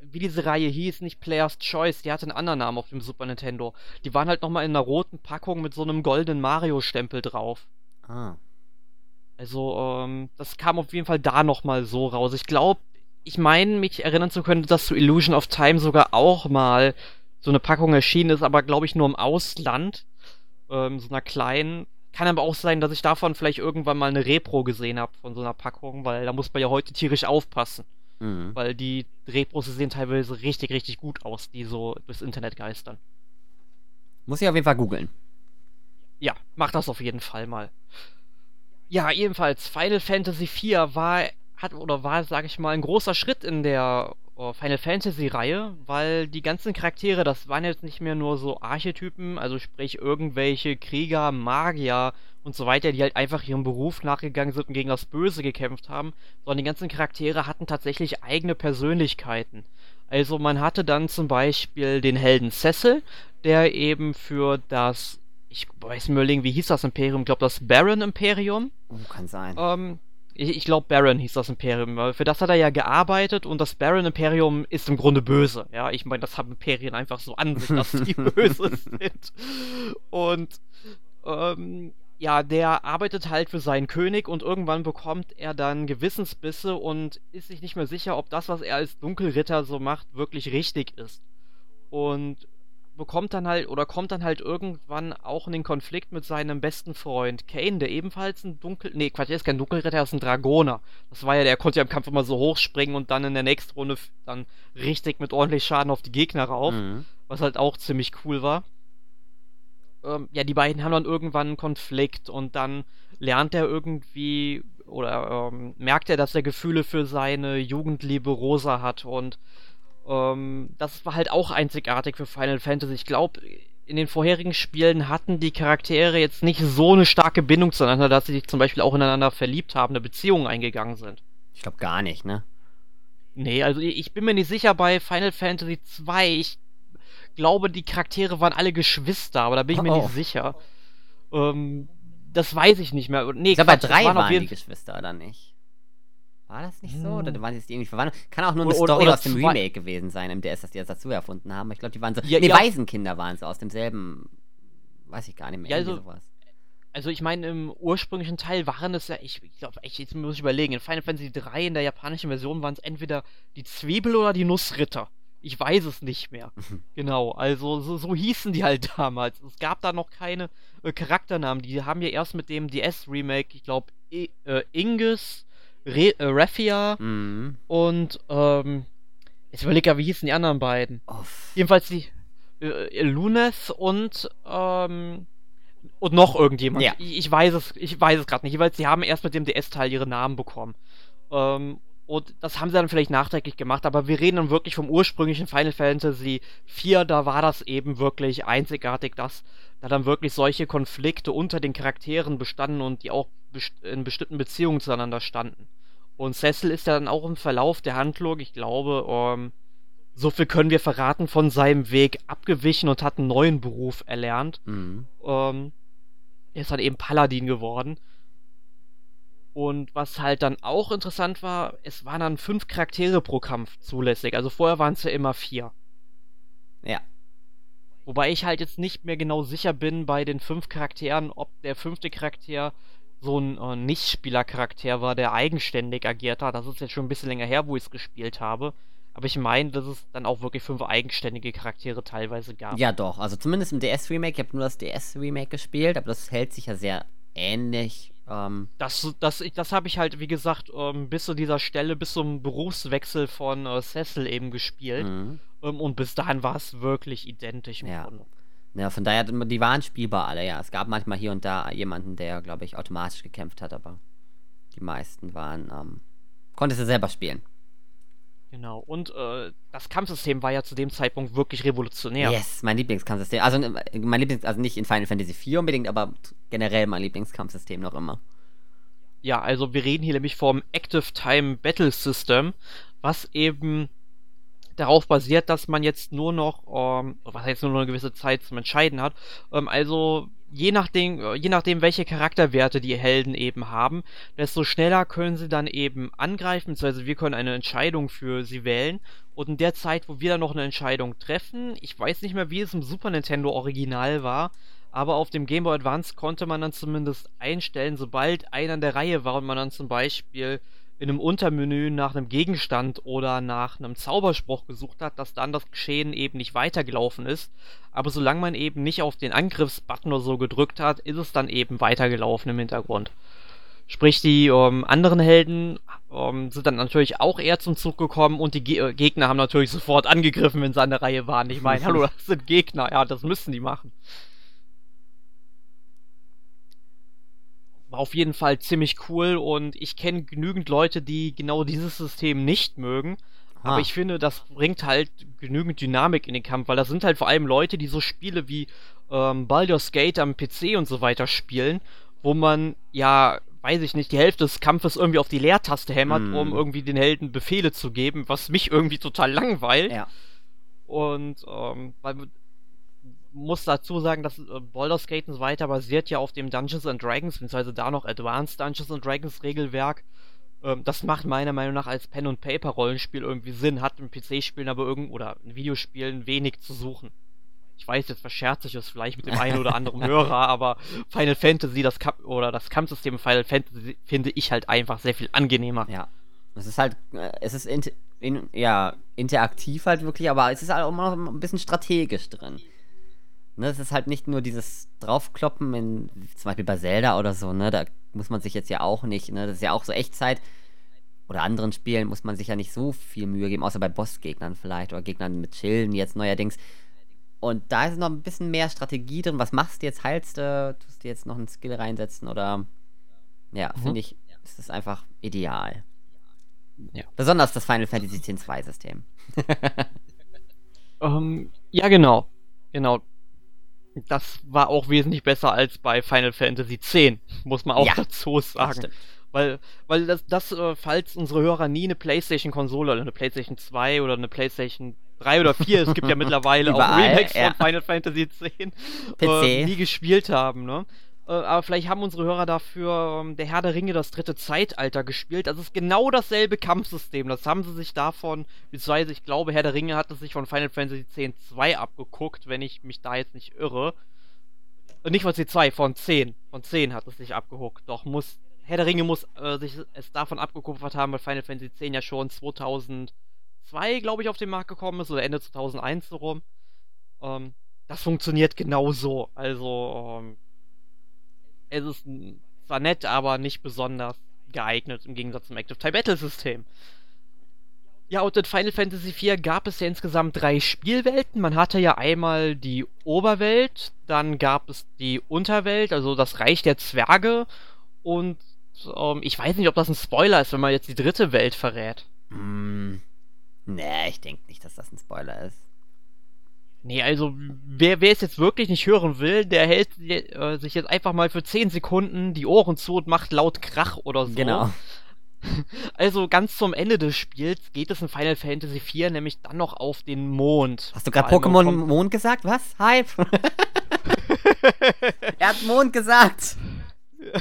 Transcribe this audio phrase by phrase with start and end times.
[0.00, 3.26] wie diese Reihe hieß, nicht Player's Choice, die hatte einen anderen Namen auf dem Super
[3.26, 3.74] Nintendo.
[4.04, 7.66] Die waren halt nochmal in einer roten Packung mit so einem goldenen Mario-Stempel drauf.
[8.06, 8.36] Ah.
[9.38, 12.32] Also, ähm, das kam auf jeden Fall da nochmal so raus.
[12.32, 12.80] Ich glaube,
[13.24, 16.94] ich meine, mich erinnern zu können, dass zu Illusion of Time sogar auch mal
[17.40, 20.06] so eine Packung erschienen ist, aber glaube ich nur im Ausland.
[20.70, 21.86] Ähm, so einer kleinen.
[22.12, 25.34] Kann aber auch sein, dass ich davon vielleicht irgendwann mal eine Repro gesehen habe von
[25.34, 27.84] so einer Packung, weil da muss man ja heute tierisch aufpassen.
[28.18, 28.54] Mhm.
[28.54, 32.98] Weil die Repros sehen teilweise richtig, richtig gut aus, die so durchs Internet geistern.
[34.26, 35.08] Muss ich auf jeden Fall googeln.
[36.18, 37.70] Ja, mach das auf jeden Fall mal.
[38.88, 41.24] Ja, ebenfalls, Final Fantasy IV war,
[41.56, 46.42] hat, oder war, sag ich mal, ein großer Schritt in der Final Fantasy-Reihe, weil die
[46.42, 52.12] ganzen Charaktere, das waren jetzt nicht mehr nur so Archetypen, also sprich irgendwelche Krieger, Magier
[52.44, 55.88] und so weiter, die halt einfach ihrem Beruf nachgegangen sind und gegen das Böse gekämpft
[55.88, 56.12] haben,
[56.44, 59.64] sondern die ganzen Charaktere hatten tatsächlich eigene Persönlichkeiten.
[60.08, 63.02] Also man hatte dann zum Beispiel den Helden Cecil,
[63.42, 67.22] der eben für das ich weiß mir überlegen, wie hieß das Imperium?
[67.22, 68.70] Ich glaube, das Baron Imperium.
[68.90, 69.56] Oh, kann sein.
[69.58, 69.98] Ähm,
[70.38, 72.14] ich, ich glaube, Baron hieß das Imperium.
[72.14, 75.66] Für das hat er ja gearbeitet und das Baron Imperium ist im Grunde böse.
[75.72, 79.32] Ja, ich meine, das haben Imperien einfach so an sich, dass die böse sind.
[80.10, 80.60] Und
[81.24, 87.20] ähm, ja, der arbeitet halt für seinen König und irgendwann bekommt er dann Gewissensbisse und
[87.32, 90.96] ist sich nicht mehr sicher, ob das, was er als Dunkelritter so macht, wirklich richtig
[90.96, 91.22] ist.
[91.90, 92.48] Und
[92.96, 96.94] bekommt dann halt oder kommt dann halt irgendwann auch in den Konflikt mit seinem besten
[96.94, 98.92] Freund Kane, der ebenfalls ein Dunkel.
[98.94, 100.80] Nee, Quatsch, er ist kein Dunkelritter, er ist ein Dragoner.
[101.10, 103.42] Das war ja, der konnte ja im Kampf immer so hochspringen und dann in der
[103.42, 106.74] nächsten Runde dann richtig mit ordentlich Schaden auf die Gegner rauf.
[106.74, 107.04] Mhm.
[107.28, 108.64] Was halt auch ziemlich cool war.
[110.04, 112.84] Ähm, ja, die beiden haben dann irgendwann einen Konflikt und dann
[113.18, 119.04] lernt er irgendwie oder ähm, merkt er, dass er Gefühle für seine Jugendliebe Rosa hat
[119.04, 119.38] und
[120.08, 122.94] ähm, das war halt auch einzigartig für Final Fantasy.
[122.94, 123.40] Ich glaube,
[123.86, 128.26] in den vorherigen Spielen hatten die Charaktere jetzt nicht so eine starke Bindung zueinander, dass
[128.26, 131.22] sie sich zum Beispiel auch ineinander verliebt haben, eine Beziehung eingegangen sind.
[131.54, 132.42] Ich glaube gar nicht, ne?
[133.34, 136.28] Nee, also ich bin mir nicht sicher bei Final Fantasy 2.
[136.28, 136.58] Ich
[137.36, 140.02] glaube, die Charaktere waren alle Geschwister, aber da bin ich mir oh.
[140.02, 140.56] nicht sicher.
[141.32, 141.88] Ähm,
[142.32, 143.30] das weiß ich nicht mehr.
[143.34, 145.54] Nee, ich glaube, bei drei waren, waren die Geschwister, oder nicht?
[146.48, 147.08] War das nicht so?
[147.08, 147.42] Oder hm.
[147.42, 148.30] waren sie jetzt irgendwie verwandelt?
[148.30, 150.70] Kann auch nur eine oder, Story oder aus dem Remake gewesen sein, im DS, das
[150.70, 151.72] die jetzt dazu erfunden haben.
[151.72, 152.20] Ich glaube, die waren so.
[152.22, 152.58] Ja, nee, ja.
[152.58, 154.28] Waisenkinder waren so aus demselben.
[155.06, 155.70] Weiß ich gar nicht mehr.
[155.70, 156.02] Ja, also,
[156.92, 160.34] also ich meine, im ursprünglichen Teil waren es ja, ich, ich glaube, echt, jetzt muss
[160.34, 163.22] ich überlegen, in Final Fantasy 3 in der japanischen Version waren es entweder
[163.54, 165.10] die Zwiebel oder die Nussritter.
[165.40, 166.52] Ich weiß es nicht mehr.
[166.94, 169.40] genau, also so, so, hießen die halt damals.
[169.42, 170.48] Es gab da noch keine
[170.82, 171.62] äh, Charakternamen.
[171.62, 174.28] Die haben ja erst mit dem DS-Remake, ich glaube, äh,
[174.72, 175.45] Inges,
[175.86, 177.56] Re äh, Raffia mhm.
[177.68, 178.84] und ähm,
[179.52, 181.00] jetzt überlege ich, wie hießen die anderen beiden?
[181.06, 181.52] Off.
[181.54, 182.06] Jedenfalls die
[182.60, 185.26] äh, Luneth und ähm,
[185.98, 186.84] und noch irgendjemand.
[186.84, 186.94] Ja.
[186.98, 188.52] Ich, ich, weiß es, ich weiß es gerade nicht.
[188.52, 190.74] Jeweils, sie haben erst mit dem DS-Teil ihre Namen bekommen.
[191.30, 194.88] Ähm, und das haben sie dann vielleicht nachträglich gemacht, aber wir reden dann wirklich vom
[194.88, 199.42] ursprünglichen Final Fantasy 4, da war das eben wirklich einzigartig, dass
[199.80, 203.26] da dann wirklich solche Konflikte unter den Charakteren bestanden und die auch
[203.82, 205.68] in bestimmten Beziehungen zueinander standen.
[206.16, 209.52] Und Cecil ist ja dann auch im Verlauf der Handlung, ich glaube, ähm,
[210.14, 214.60] so viel können wir verraten, von seinem Weg abgewichen und hat einen neuen Beruf erlernt.
[214.64, 215.06] Mhm.
[215.22, 215.72] Ähm,
[216.54, 218.00] er ist dann eben Paladin geworden.
[219.52, 224.34] Und was halt dann auch interessant war, es waren dann fünf Charaktere pro Kampf zulässig.
[224.34, 225.72] Also vorher waren es ja immer vier.
[226.82, 227.00] Ja.
[228.06, 231.74] Wobei ich halt jetzt nicht mehr genau sicher bin bei den fünf Charakteren, ob der
[231.74, 232.72] fünfte Charakter
[233.20, 236.54] so ein äh, Nicht-Spieler-Charakter war, der eigenständig agiert hat.
[236.54, 238.72] Das ist jetzt schon ein bisschen länger her, wo ich es gespielt habe.
[239.14, 242.78] Aber ich meine, dass es dann auch wirklich fünf eigenständige Charaktere teilweise gab.
[242.78, 243.18] Ja, doch.
[243.18, 244.34] Also zumindest im DS-Remake.
[244.34, 248.12] Ich habe nur das DS-Remake gespielt, aber das hält sich ja sehr ähnlich.
[248.28, 252.12] Ähm das das, das habe ich halt, wie gesagt, ähm, bis zu dieser Stelle, bis
[252.12, 255.06] zum Berufswechsel von äh, Cecil eben gespielt.
[255.06, 255.40] Mhm.
[255.62, 258.04] Ähm, und bis dahin war es wirklich identisch im ja.
[258.04, 258.26] Grunde.
[258.76, 260.60] Ja, von daher, die waren spielbar alle, ja.
[260.60, 263.98] Es gab manchmal hier und da jemanden, der, glaube ich, automatisch gekämpft hat, aber
[264.74, 266.00] die meisten waren, ähm,
[266.54, 267.40] konntest du selber spielen.
[268.50, 272.30] Genau, und äh, das Kampfsystem war ja zu dem Zeitpunkt wirklich revolutionär.
[272.30, 273.42] Yes, mein Lieblingskampfsystem.
[273.42, 276.12] Also äh, mein Lieblings, also nicht in Final Fantasy IV unbedingt, aber
[276.50, 278.20] generell mein Lieblingskampfsystem noch immer.
[279.22, 282.52] Ja, also wir reden hier nämlich vom Active Time Battle System,
[283.00, 283.88] was eben
[284.76, 288.42] darauf basiert, dass man jetzt nur noch, ähm, was jetzt nur noch eine gewisse Zeit
[288.42, 289.14] zum Entscheiden hat.
[289.52, 294.02] Ähm, also je nachdem, äh, je nachdem, welche Charakterwerte die Helden eben haben,
[294.38, 299.00] desto schneller können sie dann eben angreifen, beziehungsweise wir können eine Entscheidung für sie wählen.
[299.34, 302.50] Und in der Zeit, wo wir dann noch eine Entscheidung treffen, ich weiß nicht mehr,
[302.50, 304.50] wie es im Super Nintendo Original war,
[304.92, 308.94] aber auf dem Game Boy Advance konnte man dann zumindest einstellen, sobald einer in der
[308.94, 310.60] Reihe war und man dann zum Beispiel
[310.98, 315.70] in einem Untermenü nach einem Gegenstand oder nach einem Zauberspruch gesucht hat, dass dann das
[315.70, 317.52] Geschehen eben nicht weitergelaufen ist.
[317.92, 321.48] Aber solange man eben nicht auf den Angriffsbutton oder so gedrückt hat, ist es dann
[321.48, 323.10] eben weitergelaufen im Hintergrund.
[323.88, 325.78] Sprich, die ähm, anderen Helden
[326.12, 329.36] ähm, sind dann natürlich auch eher zum Zug gekommen und die Ge äh, Gegner haben
[329.36, 331.50] natürlich sofort angegriffen, wenn sie an der Reihe waren.
[331.50, 333.92] Ich meine, hallo, das sind Gegner, ja, das müssen die machen.
[337.96, 342.44] War auf jeden Fall ziemlich cool und ich kenne genügend Leute, die genau dieses System
[342.44, 343.16] nicht mögen.
[343.62, 343.70] Ah.
[343.70, 347.16] Aber ich finde, das bringt halt genügend Dynamik in den Kampf, weil das sind halt
[347.16, 348.68] vor allem Leute, die so Spiele wie
[349.10, 351.80] ähm, Baldur's Gate am PC und so weiter spielen,
[352.22, 356.22] wo man ja, weiß ich nicht, die Hälfte des Kampfes irgendwie auf die Leertaste hämmert,
[356.22, 356.34] mm.
[356.34, 359.90] um irgendwie den Helden Befehle zu geben, was mich irgendwie total langweilt.
[359.90, 360.06] Ja.
[360.86, 362.16] Und ähm, weil
[363.36, 367.34] muss dazu sagen, dass äh, Baldur's Gate weiter basiert ja auf dem Dungeons and Dragons,
[367.34, 370.04] beziehungsweise da noch Advanced Dungeons and Dragons Regelwerk.
[370.64, 374.10] Ähm, das macht meiner Meinung nach als Pen and Paper Rollenspiel irgendwie Sinn, hat im
[374.10, 377.10] PC-Spielen aber irgend oder in Videospielen wenig zu suchen.
[377.78, 380.78] Ich weiß, jetzt verscherze ich es vielleicht mit dem einen oder anderen Hörer, aber
[381.10, 385.28] Final Fantasy, das Kap oder das Kampfsystem Final Fantasy finde ich halt einfach sehr viel
[385.32, 385.86] angenehmer.
[385.90, 386.08] Ja.
[386.54, 387.82] Es ist halt, äh, es ist in,
[388.18, 392.58] in, ja, interaktiv halt wirklich, aber es ist halt auch noch ein bisschen strategisch drin.
[393.56, 397.54] Ne, es ist halt nicht nur dieses Draufkloppen, in, zum Beispiel bei Zelda oder so,
[397.54, 399.92] ne, da muss man sich jetzt ja auch nicht, ne, das ist ja auch so
[399.92, 400.40] Echtzeit.
[401.28, 404.54] Oder anderen Spielen muss man sich ja nicht so viel Mühe geben, außer bei Bossgegnern
[404.54, 406.56] vielleicht oder Gegnern mit Chillen jetzt neuerdings.
[407.40, 409.38] Und da ist noch ein bisschen mehr Strategie drin.
[409.38, 410.04] Was machst du jetzt?
[410.04, 410.76] Heilst du?
[410.78, 412.28] Tust du jetzt noch einen Skill reinsetzen?
[412.28, 412.66] Oder.
[413.52, 413.82] Ja, mhm.
[413.82, 415.84] finde ich, ist das einfach ideal.
[416.92, 417.04] Ja.
[417.16, 419.04] Besonders das Final Fantasy X-2-System.
[421.00, 422.28] um, ähm, ja, genau.
[422.72, 423.02] Genau.
[424.08, 426.94] Das war auch wesentlich besser als bei Final Fantasy X,
[427.44, 428.88] muss man auch ja, dazu sagen.
[429.32, 434.02] Weil, weil das, das äh, falls unsere Hörer nie eine PlayStation-Konsole oder eine PlayStation 2
[434.02, 437.52] oder eine PlayStation 3 oder 4, es gibt ja mittlerweile auch Remakes ja.
[437.52, 438.40] von Final Fantasy X,
[439.20, 440.86] äh, nie gespielt haben, ne?
[441.26, 445.02] Äh, aber vielleicht haben unsere Hörer dafür ähm, der Herr der Ringe das dritte Zeitalter
[445.02, 445.46] gespielt.
[445.48, 447.28] Das ist genau dasselbe Kampfsystem.
[447.28, 450.46] Das haben sie sich davon, beziehungsweise ich glaube, Herr der Ringe hat es sich von
[450.46, 453.94] Final Fantasy X 2 abgeguckt, wenn ich mich da jetzt nicht irre.
[455.02, 456.34] Äh, nicht von C2, von 10.
[456.50, 457.82] Von 10 hat es sich abgeguckt.
[457.88, 461.66] Doch muss, Herr der Ringe muss äh, sich es davon abgekupfert haben, weil Final Fantasy
[461.66, 463.10] X ja schon 2002,
[464.00, 466.42] glaube ich, auf den Markt gekommen ist, oder Ende 2001 so rum.
[467.20, 467.54] Ähm,
[467.88, 469.30] das funktioniert genauso.
[469.34, 470.36] Also, ähm,
[471.76, 472.04] es ist
[472.66, 474.16] zwar nett, aber nicht besonders
[474.52, 476.64] geeignet im Gegensatz zum Active Time Battle System.
[478.08, 481.40] Ja, und in Final Fantasy IV gab es ja insgesamt drei Spielwelten.
[481.40, 486.78] Man hatte ja einmal die Oberwelt, dann gab es die Unterwelt, also das Reich der
[486.78, 487.46] Zwerge.
[488.04, 488.38] Und
[488.94, 491.56] ähm, ich weiß nicht, ob das ein Spoiler ist, wenn man jetzt die dritte Welt
[491.56, 492.06] verrät.
[492.28, 492.98] Mm,
[493.64, 495.65] nee, ich denke nicht, dass das ein Spoiler ist.
[496.86, 497.34] Nee, also
[497.66, 501.28] wer, wer es jetzt wirklich nicht hören will, der hält äh, sich jetzt einfach mal
[501.28, 504.34] für 10 Sekunden die Ohren zu und macht laut Krach oder so.
[504.34, 504.70] Genau.
[505.94, 509.74] Also ganz zum Ende des Spiels geht es in Final Fantasy IV nämlich dann noch
[509.74, 510.90] auf den Mond.
[510.92, 512.44] Hast du gerade Pokémon Mond gesagt?
[512.44, 512.74] Was?
[512.80, 513.06] Hype?
[515.38, 516.56] er hat Mond gesagt.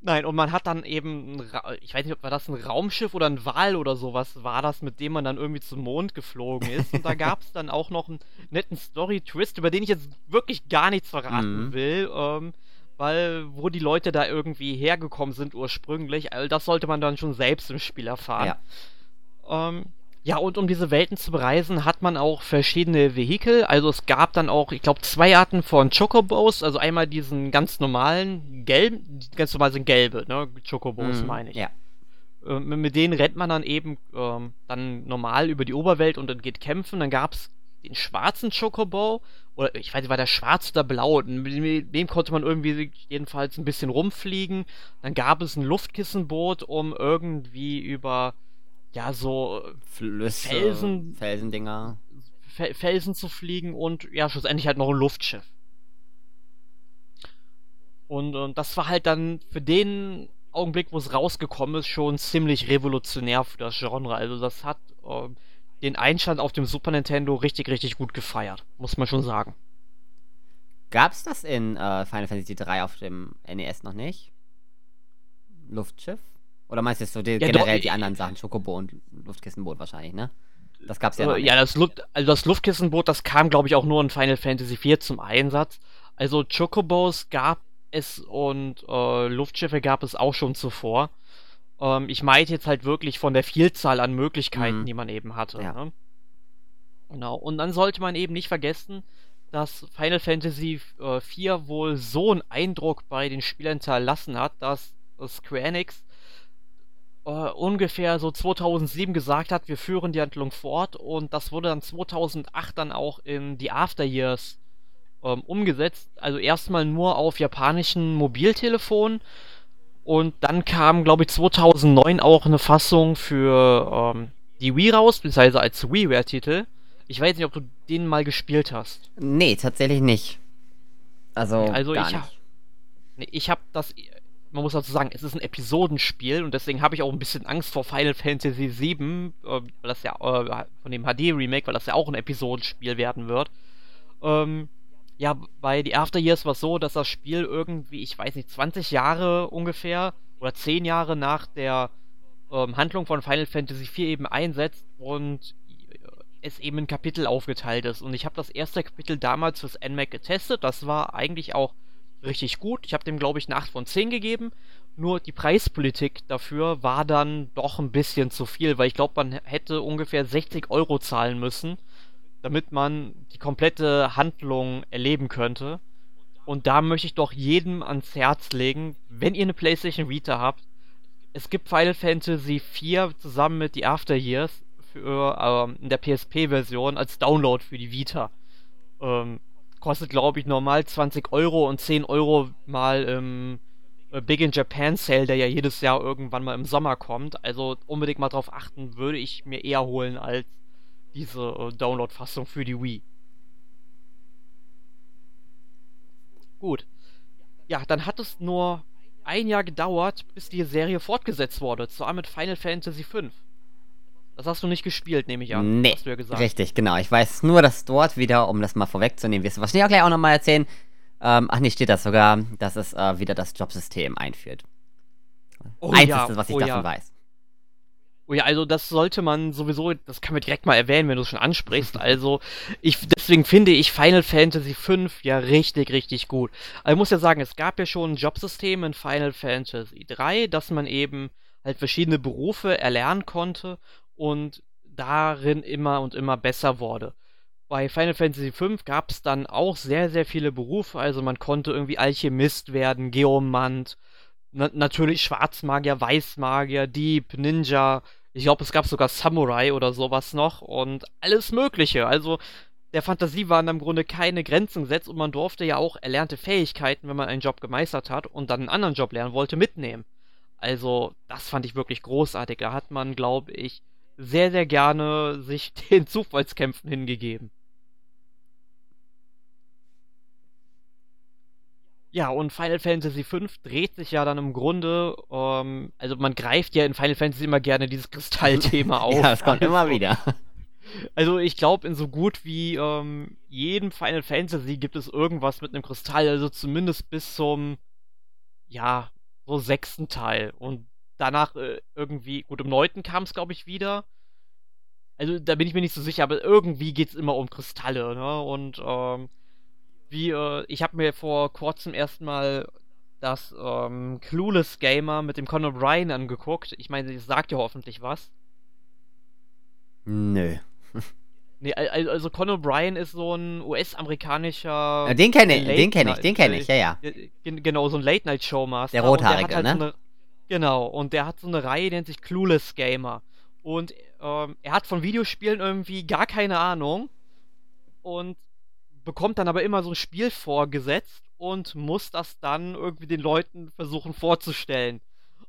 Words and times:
Nein, 0.00 0.24
und 0.24 0.34
man 0.34 0.52
hat 0.52 0.66
dann 0.66 0.84
eben, 0.84 1.42
ich 1.80 1.94
weiß 1.94 2.04
nicht, 2.04 2.14
ob 2.14 2.22
war 2.22 2.30
das 2.30 2.48
ein 2.48 2.54
Raumschiff 2.54 3.14
oder 3.14 3.26
ein 3.26 3.44
Wal 3.44 3.76
oder 3.76 3.96
sowas 3.96 4.42
war 4.42 4.62
das, 4.62 4.82
mit 4.82 5.00
dem 5.00 5.12
man 5.12 5.24
dann 5.24 5.36
irgendwie 5.36 5.60
zum 5.60 5.80
Mond 5.80 6.14
geflogen 6.14 6.70
ist. 6.70 6.92
Und 6.94 7.04
da 7.04 7.14
gab 7.16 7.42
es 7.42 7.52
dann 7.52 7.70
auch 7.70 7.90
noch 7.90 8.08
einen 8.08 8.20
netten 8.50 8.76
Story-Twist, 8.76 9.58
über 9.58 9.70
den 9.70 9.82
ich 9.82 9.88
jetzt 9.88 10.08
wirklich 10.26 10.68
gar 10.68 10.90
nichts 10.90 11.08
verraten 11.08 11.66
mhm. 11.66 11.72
will, 11.72 12.10
ähm, 12.14 12.52
weil 12.96 13.46
wo 13.54 13.68
die 13.68 13.78
Leute 13.78 14.12
da 14.12 14.26
irgendwie 14.26 14.76
hergekommen 14.76 15.34
sind 15.34 15.54
ursprünglich, 15.54 16.32
all 16.32 16.48
das 16.48 16.64
sollte 16.64 16.86
man 16.86 17.00
dann 17.00 17.16
schon 17.16 17.34
selbst 17.34 17.70
im 17.70 17.78
Spiel 17.78 18.06
erfahren. 18.06 18.54
Ja. 19.48 19.68
Ähm, 19.68 19.86
ja, 20.22 20.36
und 20.36 20.58
um 20.58 20.66
diese 20.68 20.90
Welten 20.90 21.16
zu 21.16 21.30
bereisen, 21.30 21.84
hat 21.86 22.02
man 22.02 22.18
auch 22.18 22.42
verschiedene 22.42 23.16
Vehikel. 23.16 23.64
Also 23.64 23.88
es 23.88 24.04
gab 24.04 24.34
dann 24.34 24.50
auch, 24.50 24.70
ich 24.70 24.82
glaube, 24.82 25.00
zwei 25.00 25.36
Arten 25.36 25.62
von 25.62 25.88
Chocobos. 25.90 26.62
Also 26.62 26.78
einmal 26.78 27.06
diesen 27.06 27.50
ganz 27.50 27.80
normalen 27.80 28.64
gelben, 28.66 29.20
ganz 29.34 29.54
normal 29.54 29.72
sind 29.72 29.86
gelbe, 29.86 30.26
ne? 30.28 30.48
Chocobos 30.68 31.22
mm, 31.22 31.26
meine 31.26 31.50
ich. 31.50 31.56
Ja. 31.56 31.70
Äh, 32.46 32.60
mit 32.60 32.96
denen 32.96 33.14
rennt 33.14 33.36
man 33.36 33.48
dann 33.48 33.62
eben 33.62 33.96
ähm, 34.14 34.52
dann 34.68 35.06
normal 35.06 35.48
über 35.48 35.64
die 35.64 35.74
Oberwelt 35.74 36.18
und 36.18 36.28
dann 36.28 36.42
geht 36.42 36.60
kämpfen. 36.60 37.00
Dann 37.00 37.10
gab 37.10 37.32
es 37.32 37.50
den 37.82 37.94
schwarzen 37.94 38.50
Chocobo, 38.50 39.22
oder 39.56 39.74
ich 39.74 39.94
weiß 39.94 40.02
nicht, 40.02 40.10
war 40.10 40.18
der 40.18 40.26
schwarz 40.26 40.70
oder 40.70 40.84
blau, 40.84 41.22
mit 41.22 41.94
dem 41.94 42.06
konnte 42.06 42.32
man 42.32 42.42
irgendwie 42.42 42.92
jedenfalls 43.08 43.56
ein 43.56 43.64
bisschen 43.64 43.88
rumfliegen. 43.88 44.66
Dann 45.00 45.14
gab 45.14 45.40
es 45.40 45.56
ein 45.56 45.62
Luftkissenboot, 45.62 46.62
um 46.62 46.94
irgendwie 46.94 47.78
über 47.80 48.34
ja, 48.92 49.12
so 49.12 49.62
Flüsse, 49.84 50.48
Felsen, 50.48 51.14
Felsendinger. 51.14 51.98
Felsen 52.74 53.14
zu 53.14 53.28
fliegen 53.28 53.74
und 53.74 54.08
ja, 54.12 54.28
schlussendlich 54.28 54.66
halt 54.66 54.76
noch 54.76 54.90
ein 54.90 54.96
Luftschiff. 54.96 55.44
Und, 58.08 58.34
und 58.34 58.58
das 58.58 58.76
war 58.76 58.88
halt 58.88 59.06
dann 59.06 59.40
für 59.50 59.60
den 59.60 60.28
Augenblick, 60.52 60.90
wo 60.90 60.98
es 60.98 61.14
rausgekommen 61.14 61.76
ist, 61.76 61.86
schon 61.86 62.18
ziemlich 62.18 62.68
revolutionär 62.68 63.44
für 63.44 63.58
das 63.58 63.78
Genre. 63.78 64.14
Also 64.16 64.40
das 64.40 64.64
hat 64.64 64.78
äh, 65.04 65.28
den 65.82 65.96
Einstand 65.96 66.40
auf 66.40 66.52
dem 66.52 66.64
Super 66.64 66.90
Nintendo 66.90 67.36
richtig, 67.36 67.68
richtig 67.68 67.96
gut 67.96 68.12
gefeiert, 68.12 68.64
muss 68.78 68.96
man 68.96 69.06
schon 69.06 69.22
sagen. 69.22 69.54
Gab's 70.90 71.22
das 71.22 71.44
in 71.44 71.76
äh, 71.76 72.04
Final 72.04 72.26
Fantasy 72.26 72.56
3 72.56 72.82
auf 72.82 72.96
dem 72.96 73.36
NES 73.46 73.84
noch 73.84 73.92
nicht? 73.92 74.32
Luftschiff? 75.68 76.20
Oder 76.70 76.82
meinst 76.82 77.00
du 77.00 77.04
jetzt 77.04 77.12
so 77.12 77.22
die, 77.22 77.32
ja, 77.32 77.38
generell 77.38 77.78
doch, 77.78 77.82
die 77.82 77.90
anderen 77.90 78.14
Sachen, 78.14 78.36
Schokobo 78.36 78.76
und 78.76 78.92
Luftkissenboot 79.24 79.78
wahrscheinlich, 79.78 80.12
ne? 80.12 80.30
Das 80.86 81.00
gab's 81.00 81.18
ja 81.18 81.26
noch. 81.26 81.36
Äh, 81.36 81.40
ja, 81.40 81.56
das, 81.56 81.76
Luft, 81.76 82.02
also 82.14 82.26
das 82.26 82.44
Luftkissenboot, 82.44 83.08
das 83.08 83.22
kam, 83.22 83.50
glaube 83.50 83.68
ich, 83.68 83.74
auch 83.74 83.84
nur 83.84 84.00
in 84.00 84.10
Final 84.10 84.36
Fantasy 84.36 84.78
IV 84.82 85.00
zum 85.00 85.20
Einsatz. 85.20 85.80
Also 86.16 86.44
Chocobos 86.44 87.28
gab 87.30 87.60
es 87.90 88.20
und 88.20 88.84
äh, 88.88 89.28
Luftschiffe 89.28 89.80
gab 89.80 90.02
es 90.02 90.14
auch 90.14 90.32
schon 90.32 90.54
zuvor. 90.54 91.10
Ähm, 91.80 92.08
ich 92.08 92.22
meinte 92.22 92.52
jetzt 92.52 92.66
halt 92.66 92.84
wirklich 92.84 93.18
von 93.18 93.34
der 93.34 93.44
Vielzahl 93.44 94.00
an 94.00 94.14
Möglichkeiten, 94.14 94.80
mhm. 94.80 94.86
die 94.86 94.94
man 94.94 95.08
eben 95.08 95.34
hatte. 95.34 95.60
Ja. 95.60 95.72
Ne? 95.72 95.92
Genau. 97.08 97.34
Und 97.34 97.58
dann 97.58 97.72
sollte 97.72 98.00
man 98.00 98.14
eben 98.14 98.32
nicht 98.32 98.48
vergessen, 98.48 99.02
dass 99.50 99.86
Final 99.96 100.20
Fantasy 100.20 100.80
äh, 101.00 101.16
IV 101.16 101.66
wohl 101.66 101.96
so 101.96 102.30
einen 102.30 102.42
Eindruck 102.48 103.08
bei 103.08 103.28
den 103.28 103.42
Spielern 103.42 103.78
hinterlassen 103.78 104.38
hat, 104.38 104.52
dass 104.60 104.94
Square 105.26 105.62
Enix 105.62 106.04
äh, 107.24 107.30
ungefähr 107.30 108.18
so 108.18 108.30
2007 108.30 109.12
gesagt 109.14 109.52
hat, 109.52 109.68
wir 109.68 109.76
führen 109.76 110.12
die 110.12 110.20
Handlung 110.20 110.50
fort 110.50 110.96
und 110.96 111.32
das 111.32 111.52
wurde 111.52 111.68
dann 111.68 111.82
2008 111.82 112.78
dann 112.78 112.92
auch 112.92 113.18
in 113.20 113.58
die 113.58 113.70
After 113.70 114.04
Years 114.04 114.58
ähm, 115.22 115.42
umgesetzt. 115.42 116.08
Also 116.16 116.38
erstmal 116.38 116.84
nur 116.84 117.16
auf 117.16 117.38
japanischen 117.38 118.14
Mobiltelefonen 118.14 119.20
und 120.04 120.34
dann 120.40 120.64
kam, 120.64 121.04
glaube 121.04 121.24
ich, 121.24 121.28
2009 121.28 122.20
auch 122.20 122.46
eine 122.46 122.58
Fassung 122.58 123.16
für 123.16 124.14
ähm, 124.16 124.32
die 124.60 124.74
Wii 124.74 124.90
raus, 124.90 125.18
beziehungsweise 125.18 125.60
als 125.60 125.90
WiiWare-Titel. 125.90 126.66
Ich 127.06 127.20
weiß 127.20 127.36
nicht, 127.36 127.44
ob 127.44 127.52
du 127.52 127.62
den 127.88 128.06
mal 128.06 128.24
gespielt 128.24 128.72
hast. 128.72 129.10
Nee, 129.18 129.56
tatsächlich 129.56 130.00
nicht. 130.00 130.38
Also, 131.34 131.56
also 131.58 131.94
ich, 131.94 132.00
ha 132.00 132.28
nee, 133.16 133.28
ich 133.30 133.50
habe 133.50 133.60
das 133.72 133.94
man 134.52 134.62
muss 134.62 134.72
dazu 134.72 134.90
sagen, 134.90 135.10
es 135.12 135.22
ist 135.22 135.34
ein 135.34 135.40
Episodenspiel 135.40 136.42
und 136.42 136.54
deswegen 136.54 136.82
habe 136.82 136.94
ich 136.94 137.02
auch 137.02 137.12
ein 137.12 137.18
bisschen 137.18 137.46
Angst 137.46 137.72
vor 137.72 137.84
Final 137.84 138.14
Fantasy 138.14 138.78
VII, 138.78 139.32
äh, 139.44 139.48
weil 139.48 139.70
das 139.82 140.02
ja 140.02 140.14
äh, 140.14 140.64
von 140.82 140.90
dem 140.90 141.04
HD-Remake, 141.04 141.66
weil 141.66 141.74
das 141.74 141.86
ja 141.86 141.94
auch 141.94 142.08
ein 142.08 142.14
Episodenspiel 142.14 142.96
werden 142.96 143.28
wird. 143.28 143.50
Ähm, 144.22 144.68
ja, 145.18 145.36
bei 145.60 145.82
The 145.84 145.94
After 145.94 146.18
Years 146.18 146.44
war 146.44 146.52
es 146.52 146.60
so, 146.60 146.78
dass 146.78 146.94
das 146.94 147.06
Spiel 147.06 147.44
irgendwie, 147.44 148.02
ich 148.02 148.18
weiß 148.18 148.34
nicht, 148.34 148.50
20 148.50 148.90
Jahre 148.90 149.48
ungefähr 149.50 150.14
oder 150.40 150.54
10 150.54 150.84
Jahre 150.84 151.14
nach 151.14 151.46
der 151.46 151.90
ähm, 152.50 152.76
Handlung 152.76 153.06
von 153.06 153.22
Final 153.22 153.46
Fantasy 153.46 153.84
IV 153.84 153.98
eben 153.98 154.26
einsetzt 154.26 154.84
und 154.98 155.54
es 156.42 156.58
eben 156.58 156.78
in 156.78 156.86
Kapitel 156.86 157.26
aufgeteilt 157.26 157.84
ist. 157.84 158.02
Und 158.02 158.14
ich 158.14 158.24
habe 158.24 158.34
das 158.34 158.50
erste 158.50 158.82
Kapitel 158.82 159.18
damals 159.18 159.60
fürs 159.60 159.78
NMAC 159.86 160.10
getestet. 160.10 160.64
Das 160.64 160.86
war 160.86 161.14
eigentlich 161.14 161.54
auch 161.54 161.74
richtig 162.22 162.58
gut. 162.58 162.86
Ich 162.86 162.94
habe 162.94 163.04
dem, 163.04 163.18
glaube 163.18 163.38
ich, 163.38 163.48
eine 163.48 163.56
8 163.56 163.70
von 163.70 163.86
10 163.86 164.10
gegeben. 164.10 164.52
Nur 164.96 165.20
die 165.20 165.32
Preispolitik 165.32 166.26
dafür 166.28 166.82
war 166.82 167.04
dann 167.04 167.50
doch 167.54 167.78
ein 167.78 167.90
bisschen 167.90 168.30
zu 168.30 168.46
viel, 168.46 168.76
weil 168.78 168.88
ich 168.88 168.94
glaube, 168.94 169.14
man 169.16 169.32
hätte 169.44 169.82
ungefähr 169.82 170.24
60 170.24 170.70
Euro 170.70 170.98
zahlen 170.98 171.38
müssen, 171.38 171.78
damit 172.42 172.72
man 172.72 173.14
die 173.32 173.38
komplette 173.38 174.16
Handlung 174.16 174.84
erleben 174.90 175.28
könnte. 175.28 175.80
Und 176.44 176.66
da 176.66 176.82
möchte 176.82 177.06
ich 177.06 177.14
doch 177.14 177.32
jedem 177.32 177.82
ans 177.82 178.14
Herz 178.14 178.50
legen, 178.52 178.96
wenn 179.08 179.34
ihr 179.34 179.42
eine 179.42 179.54
PlayStation 179.54 180.08
Vita 180.08 180.38
habt, 180.38 180.64
es 181.32 181.48
gibt 181.48 181.68
Final 181.68 181.94
Fantasy 181.94 182.58
4 182.58 183.12
zusammen 183.18 183.58
mit 183.58 183.74
The 183.74 183.86
After 183.86 184.16
Years 184.16 184.62
für, 184.92 185.38
ähm, 185.40 185.76
in 185.80 185.88
der 185.88 185.98
PSP-Version 185.98 186.96
als 186.96 187.18
Download 187.18 187.62
für 187.62 187.78
die 187.78 187.92
Vita. 187.92 188.30
Ähm, 189.00 189.40
kostet, 189.80 190.10
glaube 190.10 190.38
ich, 190.38 190.46
normal 190.46 190.84
20 190.84 191.32
Euro 191.32 191.68
und 191.68 191.80
10 191.80 192.04
Euro 192.04 192.50
mal 192.66 193.04
im 193.04 193.58
äh, 194.12 194.20
Big 194.20 194.40
in 194.40 194.52
Japan 194.52 194.96
Sale, 194.96 195.26
der 195.26 195.36
ja 195.36 195.46
jedes 195.46 195.80
Jahr 195.80 196.00
irgendwann 196.00 196.44
mal 196.44 196.54
im 196.54 196.64
Sommer 196.64 196.96
kommt. 196.96 197.44
Also 197.44 197.76
unbedingt 197.86 198.18
mal 198.18 198.28
drauf 198.28 198.52
achten, 198.52 198.96
würde 198.96 199.18
ich 199.18 199.44
mir 199.46 199.64
eher 199.64 199.84
holen 199.84 200.16
als 200.18 200.46
diese 201.14 201.40
äh, 201.40 201.72
Download-Fassung 201.72 202.46
für 202.46 202.64
die 202.64 202.80
Wii. 202.80 203.02
Gut. 206.58 206.86
Ja, 207.68 207.82
dann 207.86 208.04
hat 208.04 208.20
es 208.20 208.38
nur 208.38 208.84
ein 209.24 209.48
Jahr 209.48 209.64
gedauert, 209.64 210.26
bis 210.34 210.48
die 210.48 210.62
Serie 210.64 211.00
fortgesetzt 211.00 211.60
wurde. 211.60 211.88
Zwar 211.88 212.12
mit 212.12 212.26
Final 212.26 212.56
Fantasy 212.56 213.02
V. 213.02 213.30
Das 214.40 214.46
hast 214.46 214.62
du 214.62 214.68
nicht 214.68 214.82
gespielt, 214.82 215.28
nehme 215.28 215.44
ich 215.44 215.54
an. 215.54 215.82
Nee, 215.82 215.92
hast 215.92 216.06
du 216.06 216.08
ja 216.08 216.16
gesagt. 216.16 216.40
richtig, 216.40 216.72
genau. 216.72 216.96
Ich 216.96 217.12
weiß 217.12 217.42
nur, 217.42 217.60
dass 217.60 217.84
dort 217.84 218.16
wieder, 218.16 218.48
um 218.48 218.62
das 218.62 218.74
mal 218.74 218.86
vorwegzunehmen, 218.86 219.44
wirst 219.44 219.58
du 219.58 219.60
wahrscheinlich 219.60 219.84
auch 219.84 219.88
gleich 219.88 220.00
auch 220.00 220.08
nochmal 220.08 220.32
erzählen. 220.32 220.66
Ähm, 221.20 221.48
ach 221.50 221.60
nee, 221.60 221.70
steht 221.70 221.90
das 221.90 222.04
sogar, 222.04 222.38
dass 222.58 222.74
es 222.76 222.94
äh, 222.94 223.18
wieder 223.18 223.34
das 223.34 223.52
Jobsystem 223.54 224.16
einführt. 224.16 224.64
Oh, 225.80 225.90
Einziges, 225.90 226.08
ja, 226.08 226.36
was 226.36 226.48
ich 226.48 226.54
oh, 226.54 226.58
davon 226.58 226.76
ja. 226.76 226.84
weiß. 226.84 227.12
Oh 228.28 228.32
ja, 228.32 228.44
also 228.44 228.64
das 228.64 228.88
sollte 228.88 229.20
man 229.20 229.52
sowieso, 229.52 229.92
das 229.92 230.22
kann 230.22 230.32
man 230.32 230.40
direkt 230.40 230.64
mal 230.64 230.76
erwähnen, 230.76 231.10
wenn 231.10 231.16
du 231.16 231.22
es 231.22 231.28
schon 231.28 231.38
ansprichst. 231.38 231.96
Also, 232.00 232.40
ich, 232.80 232.96
deswegen 233.14 233.44
finde 233.44 233.72
ich 233.72 233.92
Final 233.92 234.22
Fantasy 234.22 234.72
V 234.72 235.08
ja 235.20 235.36
richtig, 235.36 235.92
richtig 235.92 236.28
gut. 236.28 236.50
Also 236.82 236.94
ich 236.94 236.98
muss 236.98 237.10
ja 237.10 237.18
sagen, 237.18 237.42
es 237.42 237.56
gab 237.56 237.78
ja 237.78 237.84
schon 237.84 238.12
ein 238.12 238.16
Jobsystem 238.16 238.84
in 238.84 238.94
Final 238.94 239.34
Fantasy 239.34 240.06
3, 240.08 240.46
dass 240.46 240.70
man 240.70 240.86
eben 240.86 241.28
halt 241.62 241.76
verschiedene 241.76 242.18
Berufe 242.18 242.78
erlernen 242.78 243.26
konnte 243.26 243.78
und 244.20 244.62
darin 244.84 245.62
immer 245.62 246.02
und 246.02 246.14
immer 246.14 246.36
besser 246.36 246.78
wurde. 246.78 247.14
Bei 247.68 247.88
Final 247.88 248.12
Fantasy 248.12 248.52
V 248.52 248.76
gab 248.84 249.10
es 249.10 249.22
dann 249.22 249.46
auch 249.46 249.76
sehr, 249.78 250.10
sehr 250.10 250.26
viele 250.26 250.52
Berufe, 250.52 251.00
also 251.00 251.22
man 251.22 251.38
konnte 251.38 251.70
irgendwie 251.72 251.96
Alchemist 251.96 252.74
werden, 252.74 253.12
Geomant, 253.12 253.96
na 254.52 254.68
natürlich 254.74 255.22
Schwarzmagier, 255.22 256.02
Weißmagier, 256.02 256.86
Dieb, 256.86 257.32
Ninja, 257.38 258.02
ich 258.34 258.42
glaube, 258.42 258.62
es 258.62 258.72
gab 258.72 258.86
sogar 258.86 259.08
Samurai 259.08 259.72
oder 259.72 259.94
sowas 259.94 260.34
noch 260.34 260.60
und 260.60 261.06
alles 261.22 261.50
Mögliche. 261.50 262.06
Also 262.06 262.38
der 262.92 263.00
Fantasie 263.00 263.48
waren 263.48 263.68
im 263.68 263.78
Grunde 263.78 264.04
keine 264.04 264.44
Grenzen 264.44 264.82
gesetzt 264.82 265.08
und 265.08 265.16
man 265.16 265.32
durfte 265.32 265.64
ja 265.64 265.78
auch 265.78 265.96
erlernte 265.96 266.36
Fähigkeiten, 266.36 267.08
wenn 267.08 267.16
man 267.16 267.28
einen 267.28 267.40
Job 267.40 267.62
gemeistert 267.62 268.10
hat 268.10 268.26
und 268.26 268.50
dann 268.50 268.60
einen 268.60 268.68
anderen 268.68 268.94
Job 268.94 269.14
lernen 269.14 269.32
wollte, 269.32 269.56
mitnehmen. 269.56 270.04
Also 270.58 271.14
das 271.28 271.48
fand 271.48 271.64
ich 271.64 271.74
wirklich 271.74 272.02
großartig. 272.02 272.58
Da 272.58 272.74
hat 272.74 272.90
man, 272.90 273.16
glaube 273.16 273.52
ich, 273.52 273.82
sehr, 274.20 274.50
sehr 274.50 274.66
gerne 274.66 275.42
sich 275.42 275.72
den 275.90 276.06
Zufallskämpfen 276.06 276.90
hingegeben. 276.90 277.50
Ja, 282.12 282.28
und 282.28 282.52
Final 282.52 282.80
Fantasy 282.80 283.22
V 283.22 283.38
dreht 283.62 283.94
sich 283.94 284.10
ja 284.10 284.24
dann 284.24 284.36
im 284.36 284.52
Grunde, 284.52 285.14
ähm, 285.30 285.92
also 285.96 286.16
man 286.16 286.34
greift 286.34 286.74
ja 286.74 286.84
in 286.84 286.92
Final 286.92 287.14
Fantasy 287.14 287.44
immer 287.44 287.60
gerne 287.60 287.86
dieses 287.86 288.10
Kristallthema 288.10 288.98
auf. 289.00 289.14
ja, 289.14 289.32
es 289.32 289.44
kommt 289.44 289.62
also, 289.62 289.72
immer 289.72 289.88
wieder. 289.88 290.18
Also 291.14 291.38
ich 291.38 291.56
glaube, 291.56 291.86
in 291.86 291.94
so 291.94 292.08
gut 292.08 292.44
wie 292.44 292.74
ähm, 292.74 293.36
jedem 293.48 293.92
Final 293.92 294.22
Fantasy 294.22 294.76
gibt 294.76 294.96
es 294.96 295.06
irgendwas 295.06 295.60
mit 295.60 295.72
einem 295.72 295.82
Kristall, 295.82 296.28
also 296.28 296.48
zumindest 296.48 297.10
bis 297.10 297.36
zum, 297.36 297.78
ja, 298.66 299.12
so 299.46 299.58
sechsten 299.58 300.08
Teil. 300.08 300.52
Und 300.58 300.89
danach 301.20 301.54
äh, 301.54 301.80
irgendwie, 301.94 302.42
gut, 302.42 302.60
im 302.60 302.68
neunten 302.68 303.02
kam 303.02 303.24
es, 303.24 303.34
glaube 303.34 303.52
ich, 303.52 303.66
wieder. 303.66 304.04
Also 305.18 305.38
da 305.38 305.54
bin 305.54 305.68
ich 305.68 305.74
mir 305.74 305.82
nicht 305.82 305.94
so 305.94 306.00
sicher, 306.00 306.22
aber 306.22 306.42
irgendwie 306.42 306.94
geht 306.94 307.10
es 307.10 307.14
immer 307.14 307.36
um 307.36 307.50
Kristalle, 307.50 308.14
ne? 308.14 308.40
Und 308.40 308.80
ähm, 308.82 309.28
wie, 310.08 310.30
äh, 310.30 310.64
ich 310.66 310.82
habe 310.82 310.96
mir 310.96 311.12
vor 311.12 311.52
kurzem 311.52 311.92
erstmal 311.92 312.66
das 313.20 313.54
ähm, 313.62 314.18
Clueless 314.22 314.78
Gamer 314.78 315.20
mit 315.20 315.36
dem 315.36 315.46
Conor 315.46 315.72
Bryan 315.72 316.10
angeguckt. 316.10 316.74
Ich 316.78 316.88
meine, 316.88 317.12
das 317.12 317.26
sagt 317.26 317.52
ja 317.52 317.58
hoffentlich 317.58 318.00
was. 318.00 318.32
Nö. 320.06 320.56
nee, 321.60 321.74
also 321.76 322.30
Conor 322.30 322.56
Bryan 322.56 322.96
ist 322.96 323.12
so 323.12 323.34
ein 323.34 323.60
US-amerikanischer. 323.60 325.14
Den 325.14 325.32
kenne 325.32 325.56
ich, 325.56 325.66
den 325.66 325.90
kenne 325.90 326.12
ich, 326.12 326.20
den 326.20 326.34
kenne 326.34 326.58
ich, 326.58 326.66
ja, 326.66 326.74
ja. 326.74 326.98
Genau, 327.44 327.90
so 327.90 327.98
ein 327.98 328.02
Late-Night-Show-Master. 328.02 328.96
Der 328.96 329.06
Rothaarige, 329.06 329.54
halt 329.54 329.78
ne? 329.78 329.94
Genau, 330.50 330.86
und 330.86 331.12
der 331.12 331.26
hat 331.26 331.38
so 331.38 331.46
eine 331.46 331.62
Reihe, 331.62 331.90
die 331.90 331.96
nennt 331.96 332.08
sich 332.08 332.20
Clueless 332.20 332.74
Gamer. 332.74 333.22
Und 333.62 333.94
ähm, 334.20 334.56
er 334.62 334.72
hat 334.72 334.84
von 334.84 335.00
Videospielen 335.00 335.60
irgendwie 335.60 336.04
gar 336.04 336.26
keine 336.26 336.58
Ahnung. 336.58 337.08
Und 338.02 338.36
bekommt 339.04 339.38
dann 339.38 339.46
aber 339.46 339.62
immer 339.62 339.84
so 339.84 339.92
ein 339.92 339.94
Spiel 339.94 340.28
vorgesetzt 340.32 341.22
und 341.36 341.76
muss 341.76 342.10
das 342.10 342.40
dann 342.40 342.74
irgendwie 342.74 343.06
den 343.06 343.20
Leuten 343.20 343.70
versuchen 343.76 344.12
vorzustellen. 344.12 345.00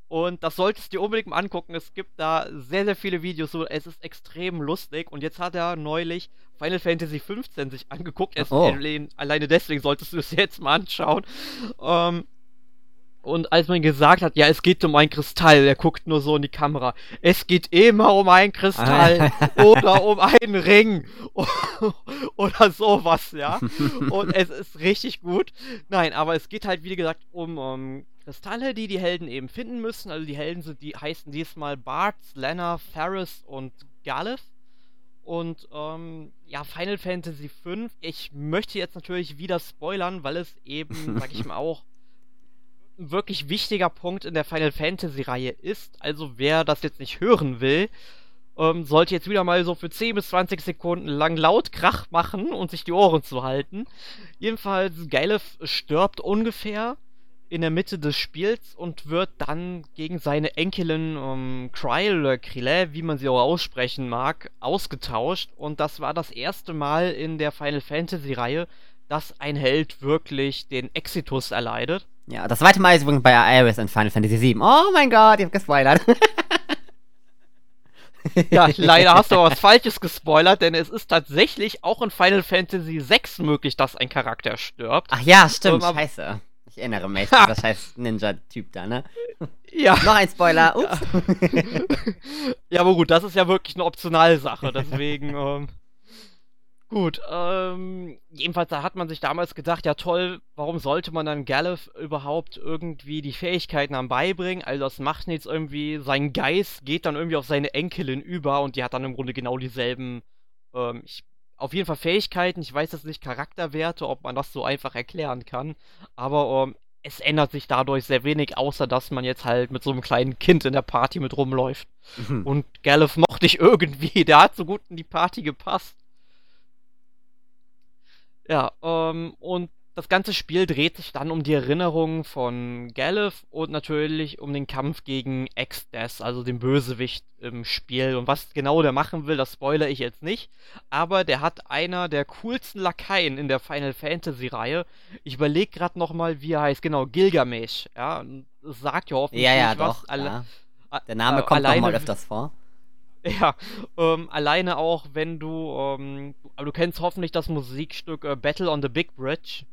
Und 0.07 0.43
das 0.43 0.55
solltest 0.55 0.93
du 0.93 0.97
dir 0.97 1.01
unbedingt 1.01 1.29
mal 1.29 1.37
angucken. 1.37 1.73
Es 1.73 1.95
gibt 1.95 2.19
da 2.19 2.47
sehr, 2.51 2.85
sehr 2.85 2.95
viele 2.95 3.23
Videos. 3.23 3.51
So, 3.51 3.65
es 3.65 3.87
ist 3.87 4.03
extrem 4.03 4.61
lustig. 4.61 5.11
Und 5.11 5.23
jetzt 5.23 5.39
hat 5.39 5.55
er 5.55 5.75
neulich 5.77 6.29
Final 6.59 6.77
Fantasy 6.77 7.19
XV 7.19 7.71
sich 7.71 7.87
angeguckt. 7.89 8.37
Oh. 8.51 8.71
Alleine 9.15 9.47
deswegen 9.47 9.81
solltest 9.81 10.13
du 10.13 10.19
es 10.19 10.29
jetzt 10.37 10.61
mal 10.61 10.75
anschauen. 10.75 11.25
Ähm, 11.81 12.27
und 13.21 13.51
als 13.53 13.67
man 13.67 13.81
gesagt 13.81 14.23
hat, 14.23 14.36
ja, 14.36 14.47
es 14.47 14.63
geht 14.63 14.84
um 14.84 14.95
ein 14.95 15.10
Kristall, 15.10 15.65
er 15.65 15.75
guckt 15.75 16.07
nur 16.07 16.21
so 16.21 16.36
in 16.36 16.41
die 16.41 16.49
Kamera. 16.49 16.95
Es 17.21 17.45
geht 17.45 17.67
immer 17.71 18.13
um 18.15 18.27
ein 18.29 18.51
Kristall 18.51 19.31
oder 19.63 20.03
um 20.03 20.19
einen 20.19 20.55
Ring 20.55 21.05
oder 22.36 22.71
sowas, 22.71 23.31
ja. 23.31 23.60
Und 24.10 24.34
es 24.36 24.49
ist 24.49 24.79
richtig 24.79 25.21
gut. 25.21 25.51
Nein, 25.89 26.13
aber 26.13 26.36
es 26.36 26.49
geht 26.49 26.65
halt, 26.65 26.84
wie 26.84 26.95
gesagt, 26.95 27.21
um, 27.31 27.60
um 27.60 28.05
Kristalle, 28.23 28.73
die 28.73 28.88
die 28.88 28.99
Helden 28.99 29.27
eben 29.27 29.49
finden 29.49 29.81
müssen. 29.81 30.12
Also 30.12 30.25
die 30.25 30.36
Helden 30.36 30.63
sind, 30.63 30.81
die 30.81 30.95
heißen 30.95 31.31
diesmal 31.31 31.77
Bart, 31.77 32.15
Lena, 32.34 32.79
Ferris 32.79 33.43
und 33.45 33.71
Galef. 34.03 34.41
Und 35.23 35.67
ähm, 35.71 36.31
ja, 36.47 36.63
Final 36.63 36.97
Fantasy 36.97 37.49
V. 37.49 37.88
Ich 37.99 38.31
möchte 38.34 38.79
jetzt 38.79 38.95
natürlich 38.95 39.38
wieder 39.38 39.60
spoilern, 39.60 40.23
weil 40.23 40.38
es 40.38 40.55
eben, 40.65 41.19
sag 41.19 41.31
ich 41.31 41.45
mal, 41.45 41.57
auch 41.57 41.84
ein 42.99 43.12
wirklich 43.12 43.49
wichtiger 43.49 43.89
Punkt 43.89 44.25
in 44.25 44.34
der 44.34 44.43
Final 44.43 44.71
Fantasy-Reihe 44.71 45.49
ist. 45.49 45.95
Also 45.99 46.34
wer 46.38 46.63
das 46.63 46.84
jetzt 46.84 46.99
nicht 46.99 47.19
hören 47.19 47.62
will, 47.62 47.89
ähm, 48.58 48.84
sollte 48.84 49.15
jetzt 49.15 49.30
wieder 49.30 49.43
mal 49.43 49.63
so 49.63 49.75
für 49.75 49.89
10 49.89 50.15
bis 50.15 50.30
20 50.30 50.62
Sekunden 50.62 51.08
lang 51.08 51.38
laut 51.38 51.71
Krach 51.71 52.08
machen 52.12 52.51
und 52.51 52.71
sich 52.71 52.84
die 52.84 52.91
Ohren 52.91 53.23
zu 53.23 53.43
halten. 53.43 53.86
Jedenfalls, 54.39 55.08
Galef 55.10 55.58
stirbt 55.63 56.19
ungefähr 56.19 56.97
in 57.49 57.62
der 57.62 57.69
Mitte 57.69 57.99
des 57.99 58.15
Spiels 58.15 58.75
und 58.75 59.10
wird 59.10 59.30
dann 59.38 59.84
gegen 59.95 60.19
seine 60.19 60.56
Enkelin 60.56 61.17
ähm, 61.17 61.69
Kryl 61.73 62.21
oder 62.21 62.38
Krille, 62.38 62.93
wie 62.93 63.01
man 63.01 63.17
sie 63.17 63.27
auch 63.27 63.41
aussprechen 63.41 64.08
mag, 64.08 64.51
ausgetauscht. 64.62 65.49
Und 65.58 65.82
das 65.82 65.99
war 65.99 66.13
das 66.13 66.32
erste 66.32 66.73
Mal 66.73 67.12
in 67.12 67.38
der 67.38 67.51
Final 67.51 67.82
Fantasy-Reihe, 67.82 68.69
dass 69.10 69.38
ein 69.41 69.58
Held 69.58 70.01
wirklich 70.01 70.69
den 70.69 70.93
Exitus 70.95 71.51
erleidet. 71.51 72.08
Ja, 72.31 72.47
das 72.47 72.59
zweite 72.59 72.79
Mal 72.79 72.95
ist 72.95 73.03
übrigens 73.03 73.23
bei 73.23 73.59
Iris 73.59 73.77
in 73.77 73.89
Final 73.89 74.09
Fantasy 74.09 74.39
VII. 74.39 74.61
Oh 74.61 74.91
mein 74.93 75.09
Gott, 75.09 75.39
ich 75.39 75.45
hab 75.45 75.51
gespoilert. 75.51 76.01
ja, 78.49 78.69
leider 78.77 79.15
hast 79.15 79.31
du 79.31 79.35
aber 79.35 79.51
was 79.51 79.59
Falsches 79.59 79.99
gespoilert, 79.99 80.61
denn 80.61 80.73
es 80.73 80.89
ist 80.89 81.07
tatsächlich 81.07 81.83
auch 81.83 82.01
in 82.01 82.09
Final 82.09 82.41
Fantasy 82.41 83.03
VI 83.09 83.43
möglich, 83.43 83.75
dass 83.75 83.97
ein 83.97 84.07
Charakter 84.07 84.55
stirbt. 84.55 85.09
Ach 85.11 85.19
ja, 85.19 85.49
stimmt, 85.49 85.83
um, 85.83 85.93
scheiße. 85.93 86.39
Ich 86.69 86.77
erinnere 86.77 87.09
mich, 87.09 87.29
das 87.29 87.63
heißt 87.63 87.97
Ninja-Typ 87.97 88.71
da, 88.71 88.87
ne? 88.87 89.03
Ja. 89.73 89.97
Noch 90.05 90.15
ein 90.15 90.29
Spoiler, 90.29 90.73
ups. 90.77 90.99
Ja. 91.51 91.63
ja, 92.69 92.79
aber 92.79 92.93
gut, 92.93 93.11
das 93.11 93.25
ist 93.25 93.35
ja 93.35 93.49
wirklich 93.49 93.75
eine 93.75 93.83
optionale 93.83 94.39
Sache, 94.39 94.71
deswegen, 94.71 95.35
ähm, 95.35 95.67
Gut, 96.91 97.21
ähm, 97.32 98.19
jedenfalls 98.32 98.67
da 98.67 98.84
hat 98.84 98.97
man 98.97 99.08
sich 99.08 99.21
damals 99.21 99.56
gedacht, 99.56 99.86
ja 99.86 99.93
toll, 99.93 100.41
warum 100.58 100.77
sollte 100.77 101.13
man 101.13 101.25
dann 101.25 101.45
Galef 101.45 101.89
überhaupt 101.97 102.58
irgendwie 102.58 103.21
die 103.21 103.32
Fähigkeiten 103.32 103.95
am 103.95 104.10
beibringen? 104.10 104.62
Also 104.62 104.84
das 104.84 104.99
macht 104.99 105.25
nichts 105.25 105.45
irgendwie, 105.45 105.99
sein 105.99 106.34
Geist 106.34 106.84
geht 106.84 107.06
dann 107.06 107.15
irgendwie 107.15 107.38
auf 107.38 107.45
seine 107.45 107.73
Enkelin 107.73 108.19
über 108.19 108.62
und 108.62 108.75
die 108.75 108.84
hat 108.84 108.93
dann 108.93 109.06
im 109.06 109.15
Grunde 109.15 109.32
genau 109.32 109.58
dieselben, 109.58 110.21
ähm, 110.75 111.01
ich, 111.06 111.23
auf 111.56 111.73
jeden 111.73 111.86
Fall 111.86 111.95
Fähigkeiten, 111.95 112.60
ich 112.60 112.73
weiß 112.73 112.91
jetzt 112.91 113.06
nicht 113.06 113.23
Charakterwerte, 113.23 114.06
ob 114.06 114.23
man 114.23 114.36
das 114.36 114.51
so 114.51 114.65
einfach 114.65 114.93
erklären 114.93 115.45
kann, 115.45 115.77
aber 116.17 116.65
ähm, 116.67 116.75
es 117.04 117.21
ändert 117.21 117.51
sich 117.51 117.67
dadurch 117.67 118.04
sehr 118.04 118.25
wenig, 118.25 118.58
außer 118.58 118.86
dass 118.86 119.12
man 119.12 119.23
jetzt 119.23 119.45
halt 119.45 119.71
mit 119.71 119.82
so 119.82 119.91
einem 119.91 120.01
kleinen 120.01 120.39
Kind 120.39 120.65
in 120.65 120.73
der 120.73 120.82
Party 120.82 121.21
mit 121.21 121.38
rumläuft. 121.38 121.88
Mhm. 122.17 122.45
Und 122.45 122.84
Galef 122.84 123.15
mochte 123.15 123.45
ich 123.45 123.60
irgendwie, 123.62 124.25
der 124.25 124.41
hat 124.41 124.58
so 124.58 124.65
gut 124.65 124.82
in 124.89 124.97
die 124.97 125.06
Party 125.06 125.41
gepasst. 125.41 125.95
Ja, 128.47 128.71
ähm, 128.82 129.36
und 129.39 129.69
das 129.93 130.08
ganze 130.08 130.34
Spiel 130.34 130.65
dreht 130.65 130.95
sich 130.95 131.12
dann 131.12 131.32
um 131.32 131.43
die 131.43 131.54
Erinnerungen 131.54 132.23
von 132.23 132.91
Galef 132.93 133.45
und 133.49 133.71
natürlich 133.71 134.39
um 134.39 134.54
den 134.54 134.65
Kampf 134.65 135.04
gegen 135.04 135.47
Exdes, 135.56 136.21
also 136.21 136.43
den 136.43 136.60
Bösewicht 136.60 137.25
im 137.39 137.65
Spiel. 137.65 138.15
Und 138.15 138.25
was 138.25 138.54
genau 138.54 138.82
der 138.82 138.93
machen 138.93 139.27
will, 139.27 139.36
das 139.36 139.54
spoilere 139.54 139.89
ich 139.89 139.99
jetzt 139.99 140.23
nicht. 140.23 140.49
Aber 140.89 141.25
der 141.25 141.41
hat 141.41 141.69
einer 141.69 142.08
der 142.08 142.23
coolsten 142.23 142.80
Lakaien 142.80 143.38
in 143.38 143.49
der 143.49 143.60
Final 143.60 143.93
Fantasy 143.93 144.47
Reihe. 144.47 144.86
Ich 145.23 145.36
überlege 145.36 145.71
gerade 145.71 145.99
nochmal, 145.99 146.41
wie 146.41 146.54
er 146.54 146.62
heißt. 146.62 146.82
Genau, 146.82 147.06
Gilgamesh. 147.06 147.89
Ja, 147.95 148.23
das 148.62 148.80
sagt 148.80 149.12
ja 149.12 149.17
hoffentlich 149.17 149.43
ja, 149.43 149.56
ja, 149.56 149.77
was. 149.77 150.04
Doch, 150.04 150.15
ja. 150.17 150.45
Der 151.08 151.15
Name 151.15 151.41
äh, 151.41 151.43
kommt 151.43 151.63
noch 151.63 151.75
mal 151.77 151.93
öfters 151.93 152.23
vor. 152.23 152.54
Ja, 153.39 153.55
ähm, 153.97 154.29
alleine 154.31 154.77
auch, 154.77 155.05
wenn 155.13 155.38
du, 155.38 155.75
ähm, 155.77 156.34
aber 156.55 156.65
du 156.65 156.71
kennst 156.71 157.01
hoffentlich 157.01 157.31
das 157.31 157.49
Musikstück 157.49 158.23
äh, 158.23 158.36
Battle 158.36 158.69
on 158.69 158.81
the 158.81 158.89
Big 158.89 159.15
Bridge, 159.15 159.65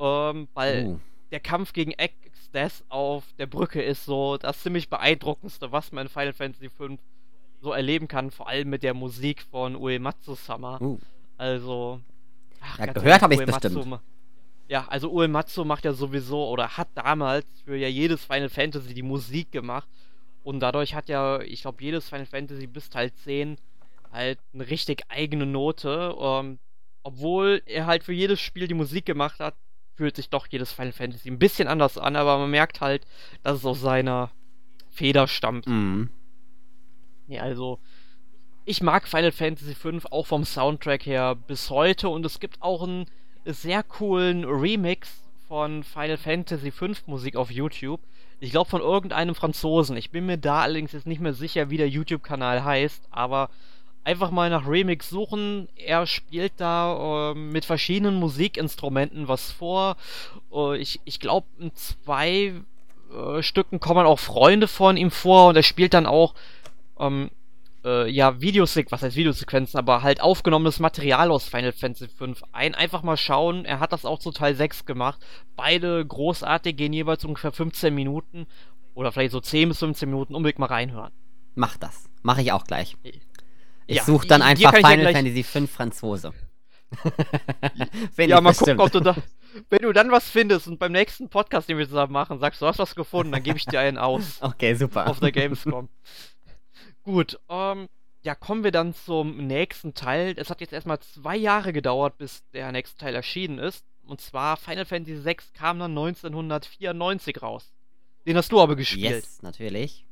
ähm, 0.00 0.48
weil 0.54 0.86
uh. 0.86 1.00
der 1.30 1.40
Kampf 1.40 1.72
gegen 1.72 1.92
Exdes 1.92 2.84
auf 2.88 3.24
der 3.38 3.46
Brücke 3.46 3.80
ist 3.80 4.04
so 4.04 4.36
das 4.38 4.60
ziemlich 4.62 4.88
beeindruckendste, 4.88 5.70
was 5.70 5.92
man 5.92 6.06
in 6.06 6.08
Final 6.08 6.32
Fantasy 6.32 6.68
V 6.68 6.98
so 7.60 7.72
erleben 7.72 8.08
kann, 8.08 8.30
vor 8.30 8.48
allem 8.48 8.68
mit 8.70 8.82
der 8.82 8.94
Musik 8.94 9.42
von 9.42 9.76
Uematsu-sama. 9.76 10.80
Uh. 10.80 10.98
Also, 11.36 12.00
ach, 12.60 12.78
ja, 12.78 12.86
gehört 12.86 13.22
habe 13.22 13.34
ich 13.34 13.44
bestimmt. 13.44 14.00
Ja, 14.68 14.86
also 14.88 15.10
Uematsu 15.10 15.64
macht 15.64 15.84
ja 15.84 15.92
sowieso 15.92 16.48
oder 16.48 16.76
hat 16.76 16.88
damals 16.94 17.46
für 17.64 17.76
ja 17.76 17.88
jedes 17.88 18.24
Final 18.24 18.48
Fantasy 18.48 18.94
die 18.94 19.02
Musik 19.02 19.50
gemacht 19.52 19.88
und 20.42 20.60
dadurch 20.60 20.94
hat 20.94 21.08
ja, 21.08 21.40
ich 21.40 21.62
glaube, 21.62 21.82
jedes 21.82 22.08
Final 22.08 22.26
Fantasy 22.26 22.66
bis 22.66 22.90
Teil 22.90 23.12
10 23.12 23.58
halt 24.12 24.38
eine 24.52 24.68
richtig 24.68 25.04
eigene 25.08 25.46
Note. 25.46 26.14
Ähm, 26.18 26.58
obwohl 27.02 27.62
er 27.66 27.86
halt 27.86 28.04
für 28.04 28.12
jedes 28.12 28.40
Spiel 28.40 28.68
die 28.68 28.74
Musik 28.74 29.06
gemacht 29.06 29.40
hat, 29.40 29.54
fühlt 29.94 30.16
sich 30.16 30.30
doch 30.30 30.46
jedes 30.48 30.72
Final 30.72 30.92
Fantasy 30.92 31.30
ein 31.30 31.38
bisschen 31.38 31.68
anders 31.68 31.98
an, 31.98 32.16
aber 32.16 32.38
man 32.38 32.50
merkt 32.50 32.80
halt, 32.80 33.06
dass 33.42 33.58
es 33.58 33.64
aus 33.64 33.80
seiner 33.80 34.30
Feder 34.90 35.28
stammt. 35.28 35.66
Mhm. 35.66 36.10
Ja, 37.26 37.42
also 37.42 37.78
ich 38.64 38.82
mag 38.82 39.06
Final 39.08 39.32
Fantasy 39.32 39.74
V 39.74 39.90
auch 40.10 40.26
vom 40.26 40.44
Soundtrack 40.44 41.06
her 41.06 41.34
bis 41.34 41.70
heute 41.70 42.08
und 42.08 42.24
es 42.26 42.40
gibt 42.40 42.60
auch 42.60 42.82
einen 42.82 43.06
sehr 43.44 43.82
coolen 43.82 44.44
Remix 44.44 45.22
von 45.48 45.82
Final 45.82 46.16
Fantasy 46.16 46.70
V 46.70 46.88
Musik 47.06 47.36
auf 47.36 47.50
YouTube. 47.50 48.00
Ich 48.40 48.50
glaube 48.50 48.70
von 48.70 48.80
irgendeinem 48.80 49.34
Franzosen. 49.34 49.96
Ich 49.96 50.10
bin 50.10 50.26
mir 50.26 50.38
da 50.38 50.62
allerdings 50.62 50.92
jetzt 50.92 51.06
nicht 51.06 51.20
mehr 51.20 51.34
sicher, 51.34 51.68
wie 51.68 51.76
der 51.76 51.88
YouTube-Kanal 51.88 52.64
heißt, 52.64 53.08
aber 53.10 53.50
einfach 54.02 54.30
mal 54.30 54.48
nach 54.48 54.66
Remix 54.66 55.10
suchen. 55.10 55.68
Er 55.76 56.06
spielt 56.06 56.54
da 56.56 57.32
äh, 57.32 57.34
mit 57.34 57.66
verschiedenen 57.66 58.16
Musikinstrumenten 58.16 59.28
was 59.28 59.50
vor. 59.52 59.96
Äh, 60.52 60.78
ich 60.78 61.00
ich 61.04 61.20
glaube, 61.20 61.46
in 61.58 61.74
zwei 61.74 62.54
äh, 63.12 63.42
Stücken 63.42 63.78
kommen 63.78 64.06
auch 64.06 64.18
Freunde 64.18 64.68
von 64.68 64.96
ihm 64.96 65.10
vor 65.10 65.48
und 65.48 65.56
er 65.56 65.62
spielt 65.62 65.92
dann 65.92 66.06
auch 66.06 66.34
ähm, 66.98 67.30
äh, 67.84 68.08
ja, 68.10 68.40
Videosequenzen, 68.40 68.92
was 68.92 69.02
heißt 69.02 69.16
Videosequenzen, 69.16 69.78
aber 69.78 70.02
halt 70.02 70.20
aufgenommenes 70.20 70.80
Material 70.80 71.30
aus 71.30 71.48
Final 71.48 71.72
Fantasy 71.72 72.08
V 72.08 72.34
ein. 72.52 72.74
Einfach 72.74 73.02
mal 73.02 73.16
schauen, 73.16 73.64
er 73.64 73.80
hat 73.80 73.92
das 73.92 74.04
auch 74.04 74.18
zu 74.18 74.30
Teil 74.30 74.54
6 74.54 74.84
gemacht. 74.84 75.20
Beide 75.56 76.04
großartig, 76.04 76.76
gehen 76.76 76.92
jeweils 76.92 77.24
ungefähr 77.24 77.52
15 77.52 77.94
Minuten 77.94 78.46
oder 78.94 79.12
vielleicht 79.12 79.32
so 79.32 79.40
10 79.40 79.70
bis 79.70 79.78
15 79.78 80.08
Minuten, 80.08 80.34
unbedingt 80.34 80.58
mal 80.58 80.66
reinhören. 80.66 81.12
Mach 81.54 81.76
das. 81.76 82.08
Mach 82.22 82.38
ich 82.38 82.52
auch 82.52 82.64
gleich. 82.64 82.96
Ich 83.86 83.96
ja, 83.96 84.04
suche 84.04 84.26
dann 84.26 84.42
einfach 84.42 84.74
Final 84.74 84.98
ja 85.02 85.12
Fantasy 85.12 85.42
V 85.42 85.66
Franzose. 85.66 86.32
ja, 88.16 88.40
mal 88.40 88.50
bestimmt. 88.50 88.78
gucken, 88.78 88.80
ob 88.80 88.92
du 88.92 89.00
da. 89.00 89.16
Wenn 89.68 89.80
du 89.82 89.92
dann 89.92 90.12
was 90.12 90.30
findest 90.30 90.68
und 90.68 90.78
beim 90.78 90.92
nächsten 90.92 91.28
Podcast, 91.28 91.68
den 91.68 91.76
wir 91.76 91.88
zusammen 91.88 92.12
machen, 92.12 92.38
sagst 92.38 92.62
du, 92.62 92.66
hast 92.66 92.78
was 92.78 92.94
gefunden, 92.94 93.32
dann 93.32 93.42
gebe 93.42 93.58
ich 93.58 93.66
dir 93.66 93.80
einen 93.80 93.98
aus. 93.98 94.38
Okay, 94.40 94.74
super. 94.74 95.08
Auf 95.08 95.18
der 95.20 95.32
Gamescom. 95.32 95.88
Gut, 97.02 97.38
ähm, 97.48 97.88
ja, 98.22 98.34
kommen 98.34 98.64
wir 98.64 98.72
dann 98.72 98.94
zum 98.94 99.46
nächsten 99.46 99.94
Teil. 99.94 100.34
Es 100.36 100.50
hat 100.50 100.60
jetzt 100.60 100.72
erstmal 100.72 101.00
zwei 101.00 101.36
Jahre 101.36 101.72
gedauert, 101.72 102.18
bis 102.18 102.44
der 102.52 102.70
nächste 102.72 102.98
Teil 102.98 103.14
erschienen 103.14 103.58
ist. 103.58 103.84
Und 104.04 104.20
zwar 104.20 104.56
Final 104.56 104.84
Fantasy 104.84 105.24
VI 105.24 105.36
kam 105.54 105.78
dann 105.78 105.92
1994 105.92 107.42
raus. 107.42 107.72
Den 108.26 108.36
hast 108.36 108.52
du 108.52 108.60
aber 108.60 108.76
gespielt. 108.76 109.10
Yes, 109.10 109.42
natürlich. 109.42 110.04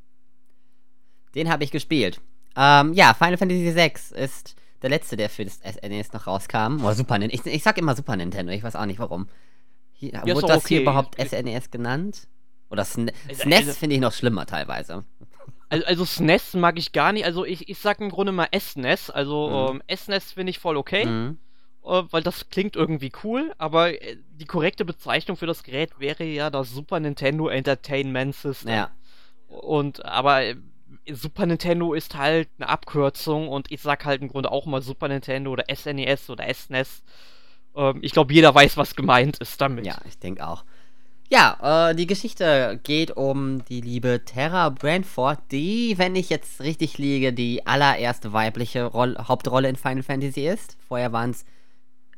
Den 1.35 1.51
habe 1.51 1.65
ich 1.65 1.71
gespielt. 1.71 2.21
Ähm, 2.57 2.95
ja, 2.95 3.13
Final 3.15 3.37
Fantasy 3.37 3.75
VI 3.75 3.93
ist 4.17 4.57
der 4.83 4.91
letzte, 4.91 5.17
der 5.17 5.29
für 5.29 5.45
das 5.45 5.57
SNES 5.57 6.13
noch 6.13 6.27
rauskam. 6.27 6.83
Oder 6.83 6.95
Super 6.95 7.19
Nintendo. 7.19 7.49
Ich, 7.49 7.55
ich 7.55 7.63
sag 7.63 7.77
immer 7.77 7.95
Super 7.95 8.17
Nintendo, 8.17 8.53
ich 8.53 8.63
weiß 8.63 8.77
auch 8.77 8.87
nicht 8.87 8.99
warum. 8.99 9.29
Hier, 9.93 10.13
ja, 10.13 10.23
wurde 10.23 10.47
das 10.47 10.65
okay. 10.65 10.69
hier 10.69 10.81
überhaupt 10.83 11.21
SNES 11.21 11.71
genannt? 11.71 12.29
Oder 12.71 12.85
SNES, 12.85 13.15
SNES 13.33 13.59
also, 13.59 13.73
finde 13.73 13.97
ich 13.97 14.01
noch 14.01 14.13
schlimmer 14.13 14.47
teilweise. 14.47 15.05
Also, 15.71 15.87
also 15.87 16.05
SNES 16.05 16.55
mag 16.55 16.79
ich 16.79 16.93
gar 16.93 17.13
nicht. 17.13 17.25
Also 17.25 17.45
ich, 17.45 17.69
ich 17.69 17.79
sag 17.79 18.01
im 18.01 18.11
Grunde 18.11 18.33
mal 18.33 18.49
SNES. 18.59 19.11
Also 19.11 19.73
mhm. 19.73 19.83
ähm, 19.89 19.97
SNES 19.97 20.33
finde 20.33 20.51
ich 20.51 20.59
voll 20.59 20.77
okay. 20.77 21.07
Mhm. 21.07 21.39
Äh, 21.85 22.03
weil 22.11 22.23
das 22.23 22.51
klingt 22.51 22.77
irgendwie 22.77 23.13
cool, 23.25 23.53
aber 23.59 24.01
äh, 24.03 24.17
die 24.33 24.45
korrekte 24.45 24.85
Bezeichnung 24.85 25.37
für 25.37 25.47
das 25.47 25.63
Gerät 25.63 25.99
wäre 25.99 26.25
ja 26.25 26.51
das 26.51 26.71
Super 26.71 27.01
Nintendo 27.01 27.49
Entertainment 27.49 28.35
System. 28.35 28.73
Ja. 28.73 28.91
Und 29.49 30.05
aber 30.05 30.43
äh, 30.45 30.57
Super 31.11 31.47
Nintendo 31.47 31.95
ist 31.95 32.17
halt 32.17 32.49
eine 32.59 32.69
Abkürzung 32.69 33.49
und 33.49 33.71
ich 33.71 33.81
sag 33.81 34.05
halt 34.05 34.21
im 34.21 34.29
Grunde 34.29 34.53
auch 34.53 34.67
mal 34.67 34.83
Super 34.83 35.09
Nintendo 35.09 35.51
oder 35.51 35.65
SNES 35.75 36.29
e 36.29 36.33
oder 36.33 36.53
SNES. 36.53 37.03
Ähm, 37.75 38.01
ich 38.03 38.13
glaube, 38.13 38.35
jeder 38.35 38.55
weiß, 38.55 38.77
was 38.77 38.95
gemeint 38.95 39.39
ist 39.39 39.61
damit. 39.61 39.87
Ja, 39.87 39.99
ich 40.07 40.19
denke 40.19 40.47
auch. 40.47 40.65
Ja, 41.31 41.91
äh, 41.91 41.95
die 41.95 42.07
Geschichte 42.07 42.81
geht 42.85 43.11
um 43.15 43.63
die 43.67 43.83
liebe 43.83 44.25
Terra 44.25 44.71
Brandford, 44.71 45.39
die, 45.51 45.99
wenn 45.99 46.17
ich 46.17 46.31
jetzt 46.31 46.63
richtig 46.63 46.97
liege, 46.97 47.35
die 47.35 47.67
allererste 47.67 48.33
weibliche 48.33 48.85
Roll 48.85 49.15
Hauptrolle 49.19 49.69
in 49.69 49.77
Final 49.77 50.03
Fantasy 50.03 50.47
ist. 50.47 50.79
Vorher 50.89 51.13
waren 51.13 51.31
es 51.31 51.45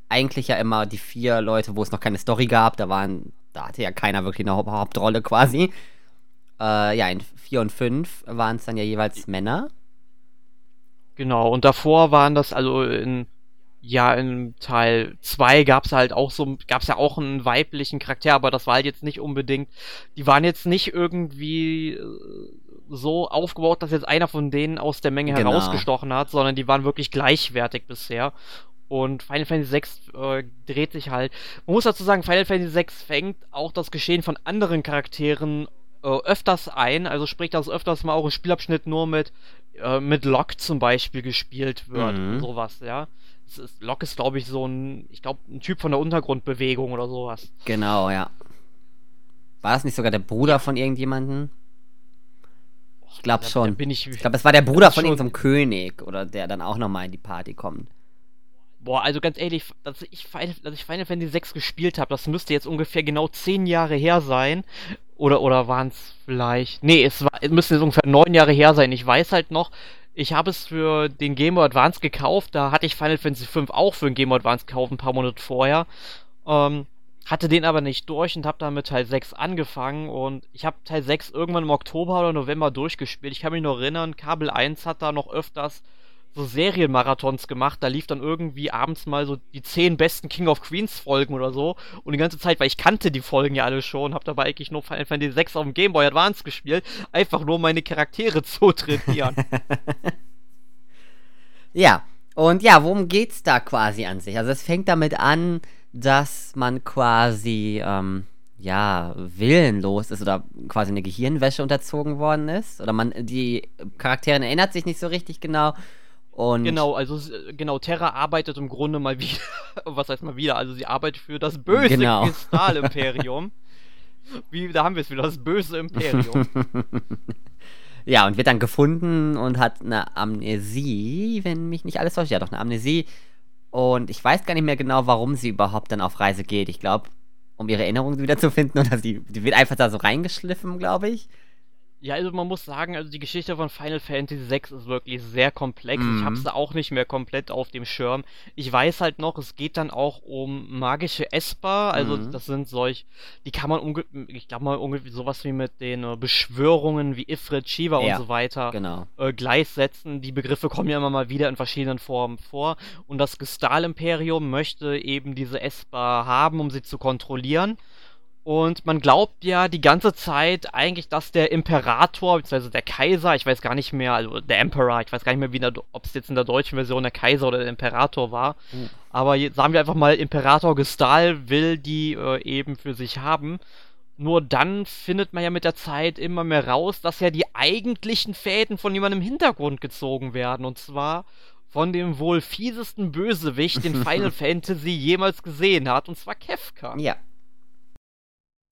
eigentlich 0.08 0.46
ja 0.48 0.56
immer 0.56 0.86
die 0.86 0.98
vier 0.98 1.40
Leute, 1.40 1.74
wo 1.74 1.82
es 1.82 1.90
noch 1.90 1.98
keine 1.98 2.18
Story 2.18 2.46
gab. 2.46 2.76
Da 2.76 2.88
waren, 2.88 3.32
da 3.52 3.66
hatte 3.68 3.82
ja 3.82 3.90
keiner 3.90 4.22
wirklich 4.24 4.46
eine 4.46 4.56
Hauptrolle 4.56 5.22
quasi. 5.22 5.72
Äh, 6.60 6.96
ja, 6.96 7.08
in 7.08 7.20
vier 7.20 7.62
und 7.62 7.72
fünf 7.72 8.22
waren 8.26 8.56
es 8.56 8.64
dann 8.64 8.76
ja 8.76 8.84
jeweils 8.84 9.26
Männer. 9.26 9.70
Genau, 11.16 11.48
und 11.48 11.64
davor 11.64 12.12
waren 12.12 12.36
das 12.36 12.52
also 12.52 12.84
in 12.84 13.26
ja, 13.82 14.12
in 14.12 14.54
Teil 14.60 15.16
2 15.22 15.64
gab 15.64 15.86
es 15.86 15.92
halt 15.92 16.12
auch 16.12 16.30
so, 16.30 16.58
gab 16.68 16.82
es 16.82 16.88
ja 16.88 16.96
auch 16.96 17.16
einen 17.16 17.44
weiblichen 17.44 17.98
Charakter, 17.98 18.34
aber 18.34 18.50
das 18.50 18.66
war 18.66 18.74
halt 18.74 18.84
jetzt 18.84 19.02
nicht 19.02 19.20
unbedingt, 19.20 19.70
die 20.16 20.26
waren 20.26 20.44
jetzt 20.44 20.66
nicht 20.66 20.92
irgendwie 20.92 21.94
äh, 21.94 22.06
so 22.90 23.28
aufgebaut, 23.28 23.82
dass 23.82 23.90
jetzt 23.90 24.06
einer 24.06 24.28
von 24.28 24.50
denen 24.50 24.78
aus 24.78 25.00
der 25.00 25.10
Menge 25.10 25.32
genau. 25.32 25.50
herausgestochen 25.50 26.12
hat, 26.12 26.30
sondern 26.30 26.56
die 26.56 26.68
waren 26.68 26.84
wirklich 26.84 27.10
gleichwertig 27.10 27.86
bisher. 27.86 28.32
Und 28.88 29.22
Final 29.22 29.46
Fantasy 29.46 29.72
VI 29.72 30.18
äh, 30.18 30.44
dreht 30.66 30.92
sich 30.92 31.10
halt. 31.10 31.32
Man 31.64 31.74
muss 31.74 31.84
dazu 31.84 32.02
sagen, 32.02 32.24
Final 32.24 32.44
Fantasy 32.44 32.74
VI 32.74 32.86
fängt 32.88 33.36
auch 33.52 33.70
das 33.70 33.92
Geschehen 33.92 34.22
von 34.22 34.36
anderen 34.42 34.82
Charakteren 34.82 35.68
äh, 36.02 36.08
öfters 36.08 36.68
ein. 36.68 37.06
Also 37.06 37.26
sprich, 37.26 37.50
dass 37.50 37.70
öfters 37.70 38.02
mal 38.02 38.14
auch 38.14 38.24
ein 38.24 38.32
Spielabschnitt 38.32 38.88
nur 38.88 39.06
mit, 39.06 39.32
äh, 39.80 40.00
mit 40.00 40.24
Locke 40.24 40.56
zum 40.56 40.80
Beispiel 40.80 41.22
gespielt 41.22 41.88
wird. 41.88 42.18
Mhm. 42.18 42.40
Sowas, 42.40 42.80
ja 42.84 43.06
Locke 43.80 44.04
ist, 44.04 44.16
glaube 44.16 44.38
ich, 44.38 44.46
so 44.46 44.66
ein, 44.66 45.06
ich 45.10 45.22
glaube, 45.22 45.40
ein 45.48 45.60
Typ 45.60 45.80
von 45.80 45.90
der 45.90 46.00
Untergrundbewegung 46.00 46.92
oder 46.92 47.08
sowas. 47.08 47.52
Genau, 47.64 48.10
ja. 48.10 48.30
War 49.62 49.74
das 49.74 49.84
nicht 49.84 49.94
sogar 49.94 50.10
der 50.10 50.20
Bruder 50.20 50.58
von 50.58 50.76
irgendjemandem? 50.76 51.50
Ich 53.12 53.22
glaube 53.22 53.44
schon. 53.44 53.76
ich, 53.78 54.06
ich 54.06 54.18
glaube, 54.18 54.36
es 54.36 54.44
war 54.44 54.52
der 54.52 54.62
Bruder 54.62 54.90
von 54.90 55.04
irgendeinem 55.04 55.32
König 55.32 56.00
oder 56.02 56.24
der 56.24 56.46
dann 56.46 56.62
auch 56.62 56.78
nochmal 56.78 57.06
in 57.06 57.12
die 57.12 57.18
Party 57.18 57.54
kommt. 57.54 57.88
Boah, 58.78 59.02
also 59.02 59.20
ganz 59.20 59.36
ehrlich, 59.36 59.64
dass 59.82 60.00
ich, 60.10 60.26
dass 60.62 60.72
ich 60.72 60.84
Final 60.86 61.04
Fantasy 61.04 61.30
6 61.30 61.52
gespielt 61.52 61.98
habe, 61.98 62.08
das 62.08 62.26
müsste 62.26 62.54
jetzt 62.54 62.66
ungefähr 62.66 63.02
genau 63.02 63.28
zehn 63.28 63.66
Jahre 63.66 63.94
her 63.94 64.22
sein. 64.22 64.64
Oder, 65.16 65.42
oder 65.42 65.68
waren 65.68 65.88
es 65.88 66.14
vielleicht. 66.24 66.82
Nee, 66.82 67.04
es, 67.04 67.22
war, 67.22 67.32
es 67.42 67.50
müsste 67.50 67.74
jetzt 67.74 67.82
ungefähr 67.82 68.08
neun 68.08 68.32
Jahre 68.32 68.52
her 68.52 68.72
sein. 68.72 68.90
Ich 68.90 69.04
weiß 69.04 69.32
halt 69.32 69.50
noch, 69.50 69.70
Ich 70.14 70.32
habe 70.32 70.50
es 70.50 70.66
für 70.66 71.08
den 71.08 71.34
Game 71.34 71.54
Boy 71.54 71.64
Advance 71.64 72.00
gekauft. 72.00 72.54
Da 72.54 72.72
hatte 72.72 72.86
ich 72.86 72.96
Final 72.96 73.18
Fantasy 73.18 73.46
V 73.46 73.66
auch 73.68 73.94
für 73.94 74.06
den 74.06 74.14
Game 74.14 74.28
Boy 74.28 74.36
Advance 74.36 74.66
gekauft, 74.66 74.92
ein 74.92 74.98
paar 74.98 75.12
Monate 75.12 75.40
vorher. 75.40 75.86
Ähm, 76.46 76.86
hatte 77.26 77.48
den 77.48 77.64
aber 77.64 77.80
nicht 77.80 78.08
durch 78.08 78.36
und 78.36 78.44
habe 78.44 78.58
dann 78.58 78.74
mit 78.74 78.88
Teil 78.88 79.04
6 79.04 79.34
angefangen 79.34 80.08
und 80.08 80.48
ich 80.52 80.64
habe 80.64 80.76
Teil 80.84 81.02
6 81.02 81.30
irgendwann 81.30 81.64
im 81.64 81.70
Oktober 81.70 82.18
oder 82.18 82.32
November 82.32 82.70
durchgespielt. 82.70 83.32
Ich 83.32 83.40
kann 83.40 83.52
mich 83.52 83.62
noch 83.62 83.78
erinnern, 83.78 84.16
Kabel 84.16 84.50
1 84.50 84.84
hat 84.84 85.00
da 85.00 85.12
noch 85.12 85.30
öfters 85.30 85.82
so 86.34 86.44
Serienmarathons 86.44 87.48
gemacht. 87.48 87.78
Da 87.82 87.88
lief 87.88 88.06
dann 88.06 88.20
irgendwie 88.20 88.70
abends 88.70 89.06
mal 89.06 89.26
so 89.26 89.36
die 89.52 89.62
10 89.62 89.96
besten 89.96 90.28
King 90.28 90.48
of 90.48 90.60
Queens 90.60 90.98
Folgen 90.98 91.34
oder 91.34 91.52
so. 91.52 91.76
Und 92.04 92.12
die 92.12 92.18
ganze 92.18 92.38
Zeit, 92.38 92.60
weil 92.60 92.66
ich 92.66 92.76
kannte 92.76 93.10
die 93.10 93.20
Folgen 93.20 93.54
ja 93.54 93.64
alle 93.64 93.82
schon, 93.82 94.14
habe 94.14 94.24
dabei 94.24 94.44
eigentlich 94.44 94.70
nur 94.70 94.82
Final 94.82 95.06
Fantasy 95.06 95.32
6 95.32 95.56
auf 95.56 95.64
dem 95.64 95.74
Game 95.74 95.92
Boy 95.92 96.06
Advance 96.06 96.44
gespielt. 96.44 96.84
Einfach 97.12 97.44
nur 97.44 97.58
meine 97.58 97.82
Charaktere 97.82 98.42
zu 98.44 98.72
trainieren. 98.72 99.34
ja, 101.72 102.04
und 102.34 102.62
ja, 102.62 102.82
worum 102.82 103.08
geht's 103.08 103.42
da 103.42 103.60
quasi 103.60 104.06
an 104.06 104.20
sich? 104.20 104.38
Also 104.38 104.50
es 104.50 104.62
fängt 104.62 104.88
damit 104.88 105.18
an, 105.18 105.60
dass 105.92 106.52
man 106.54 106.84
quasi, 106.84 107.82
ähm, 107.84 108.26
ja, 108.58 109.14
willenlos 109.16 110.10
ist 110.10 110.22
oder 110.22 110.44
quasi 110.68 110.90
eine 110.90 111.02
Gehirnwäsche 111.02 111.62
unterzogen 111.62 112.18
worden 112.18 112.48
ist. 112.48 112.80
Oder 112.80 112.92
man, 112.92 113.12
die 113.18 113.68
Charakterin 113.98 114.42
erinnert 114.42 114.72
sich 114.72 114.86
nicht 114.86 115.00
so 115.00 115.08
richtig 115.08 115.40
genau. 115.40 115.74
Und 116.32 116.64
genau, 116.64 116.94
also 116.94 117.20
genau, 117.56 117.78
Terra 117.78 118.10
arbeitet 118.10 118.56
im 118.56 118.68
Grunde 118.68 118.98
mal 118.98 119.18
wieder, 119.18 119.40
was 119.84 120.08
heißt 120.08 120.22
mal 120.22 120.36
wieder, 120.36 120.56
also 120.56 120.72
sie 120.74 120.86
arbeitet 120.86 121.22
für 121.22 121.38
das 121.38 121.58
böse 121.58 121.88
genau. 121.88 122.24
Kristall-Imperium. 122.26 123.52
Wie, 124.50 124.72
da 124.72 124.84
haben 124.84 124.94
wir 124.94 125.02
es 125.02 125.10
wieder, 125.10 125.22
das 125.22 125.38
böse 125.38 125.78
Imperium. 125.78 126.46
ja, 128.04 128.26
und 128.26 128.36
wird 128.36 128.46
dann 128.46 128.58
gefunden 128.58 129.36
und 129.36 129.58
hat 129.58 129.80
eine 129.80 130.16
Amnesie, 130.16 131.40
wenn 131.42 131.68
mich 131.68 131.84
nicht 131.84 131.98
alles 131.98 132.14
täuscht. 132.14 132.30
Ja, 132.30 132.38
doch, 132.38 132.52
eine 132.52 132.60
Amnesie 132.60 133.06
und 133.70 134.10
ich 134.10 134.22
weiß 134.22 134.44
gar 134.44 134.54
nicht 134.54 134.64
mehr 134.64 134.76
genau, 134.76 135.06
warum 135.06 135.36
sie 135.36 135.48
überhaupt 135.48 135.92
dann 135.92 136.00
auf 136.00 136.20
Reise 136.20 136.42
geht. 136.42 136.68
Ich 136.68 136.80
glaube, 136.80 137.08
um 137.56 137.68
ihre 137.68 137.82
Erinnerungen 137.82 138.18
wiederzufinden 138.18 138.80
oder 138.80 138.98
sie, 138.98 139.20
die 139.28 139.44
wird 139.44 139.54
einfach 139.54 139.76
da 139.76 139.90
so 139.90 139.96
reingeschliffen, 139.96 140.78
glaube 140.78 141.08
ich. 141.08 141.28
Ja, 142.02 142.14
also 142.14 142.32
man 142.32 142.48
muss 142.48 142.64
sagen, 142.64 142.96
also 142.96 143.10
die 143.10 143.18
Geschichte 143.18 143.56
von 143.56 143.68
Final 143.68 144.00
Fantasy 144.00 144.48
VI 144.48 144.74
ist 144.74 144.86
wirklich 144.86 145.22
sehr 145.22 145.50
komplex. 145.50 146.02
Mhm. 146.02 146.18
Ich 146.18 146.24
habe 146.24 146.34
es 146.34 146.46
auch 146.46 146.72
nicht 146.72 146.92
mehr 146.92 147.04
komplett 147.04 147.50
auf 147.50 147.70
dem 147.70 147.84
Schirm. 147.84 148.24
Ich 148.54 148.72
weiß 148.72 149.02
halt 149.02 149.18
noch, 149.18 149.36
es 149.36 149.54
geht 149.54 149.76
dann 149.76 149.90
auch 149.90 150.22
um 150.22 150.78
magische 150.78 151.30
Esper. 151.30 151.92
Also 151.92 152.16
mhm. 152.16 152.32
das 152.32 152.46
sind 152.46 152.68
solch, 152.68 153.04
die 153.44 153.50
kann 153.50 153.68
man 153.68 153.80
ich 154.28 154.48
glaube 154.48 154.64
mal 154.64 154.76
ungefähr 154.76 155.12
sowas 155.12 155.44
wie 155.44 155.52
mit 155.52 155.80
den 155.80 156.04
äh, 156.04 156.16
Beschwörungen 156.16 157.16
wie 157.16 157.24
Ifrit, 157.28 157.68
Shiva 157.68 158.00
ja, 158.00 158.16
und 158.16 158.22
so 158.22 158.28
weiter 158.28 158.70
genau. 158.70 159.06
äh, 159.18 159.34
gleichsetzen. 159.34 160.22
Die 160.22 160.32
Begriffe 160.32 160.70
kommen 160.70 160.88
ja 160.88 160.96
immer 160.96 161.10
mal 161.10 161.28
wieder 161.28 161.50
in 161.50 161.56
verschiedenen 161.56 161.98
Formen 161.98 162.38
vor. 162.38 162.76
Und 163.08 163.18
das 163.18 163.36
Gestal-Imperium 163.36 164.48
möchte 164.48 164.96
eben 164.96 165.34
diese 165.34 165.60
Esper 165.60 166.24
haben, 166.24 166.60
um 166.60 166.70
sie 166.70 166.80
zu 166.80 166.96
kontrollieren. 166.96 167.76
Und 168.42 168.86
man 168.86 169.00
glaubt 169.00 169.44
ja 169.44 169.68
die 169.68 169.82
ganze 169.82 170.14
Zeit 170.14 170.74
eigentlich, 170.74 171.08
dass 171.08 171.30
der 171.30 171.52
Imperator, 171.52 172.38
beziehungsweise 172.38 172.70
der 172.70 172.82
Kaiser, 172.82 173.34
ich 173.34 173.44
weiß 173.44 173.60
gar 173.60 173.74
nicht 173.74 173.92
mehr, 173.92 174.14
also 174.14 174.40
der 174.40 174.60
Emperor, 174.60 175.00
ich 175.02 175.12
weiß 175.12 175.24
gar 175.24 175.34
nicht 175.34 175.50
mehr, 175.50 175.72
ob 175.92 176.06
es 176.06 176.14
jetzt 176.14 176.30
in 176.30 176.36
der 176.36 176.44
deutschen 176.44 176.76
Version 176.76 177.02
der 177.02 177.12
Kaiser 177.12 177.48
oder 177.48 177.58
der 177.58 177.68
Imperator 177.68 178.32
war. 178.32 178.56
Mhm. 178.72 178.88
Aber 179.10 179.36
jetzt 179.36 179.56
sagen 179.56 179.74
wir 179.74 179.80
einfach 179.80 179.94
mal, 179.94 180.14
Imperator 180.14 180.74
Gestal 180.74 181.50
will 181.50 181.76
die 181.76 182.14
äh, 182.14 182.42
eben 182.42 182.76
für 182.76 182.94
sich 182.94 183.18
haben. 183.18 183.58
Nur 184.16 184.40
dann 184.40 184.86
findet 184.86 185.32
man 185.32 185.42
ja 185.42 185.50
mit 185.50 185.64
der 185.64 185.74
Zeit 185.74 186.18
immer 186.18 186.44
mehr 186.44 186.66
raus, 186.66 187.00
dass 187.00 187.20
ja 187.20 187.30
die 187.30 187.54
eigentlichen 187.54 188.34
Fäden 188.34 188.78
von 188.78 188.94
jemandem 188.94 189.20
im 189.20 189.26
Hintergrund 189.26 189.80
gezogen 189.82 190.32
werden. 190.32 190.64
Und 190.64 190.78
zwar 190.78 191.26
von 191.68 191.92
dem 191.92 192.18
wohl 192.18 192.40
fiesesten 192.40 193.12
Bösewicht, 193.12 193.84
den 193.84 193.94
Final 194.04 194.30
Fantasy 194.30 194.90
jemals 194.90 195.42
gesehen 195.42 195.88
hat, 195.88 196.08
und 196.08 196.18
zwar 196.18 196.34
Kefka. 196.34 196.96
Ja, 196.98 197.16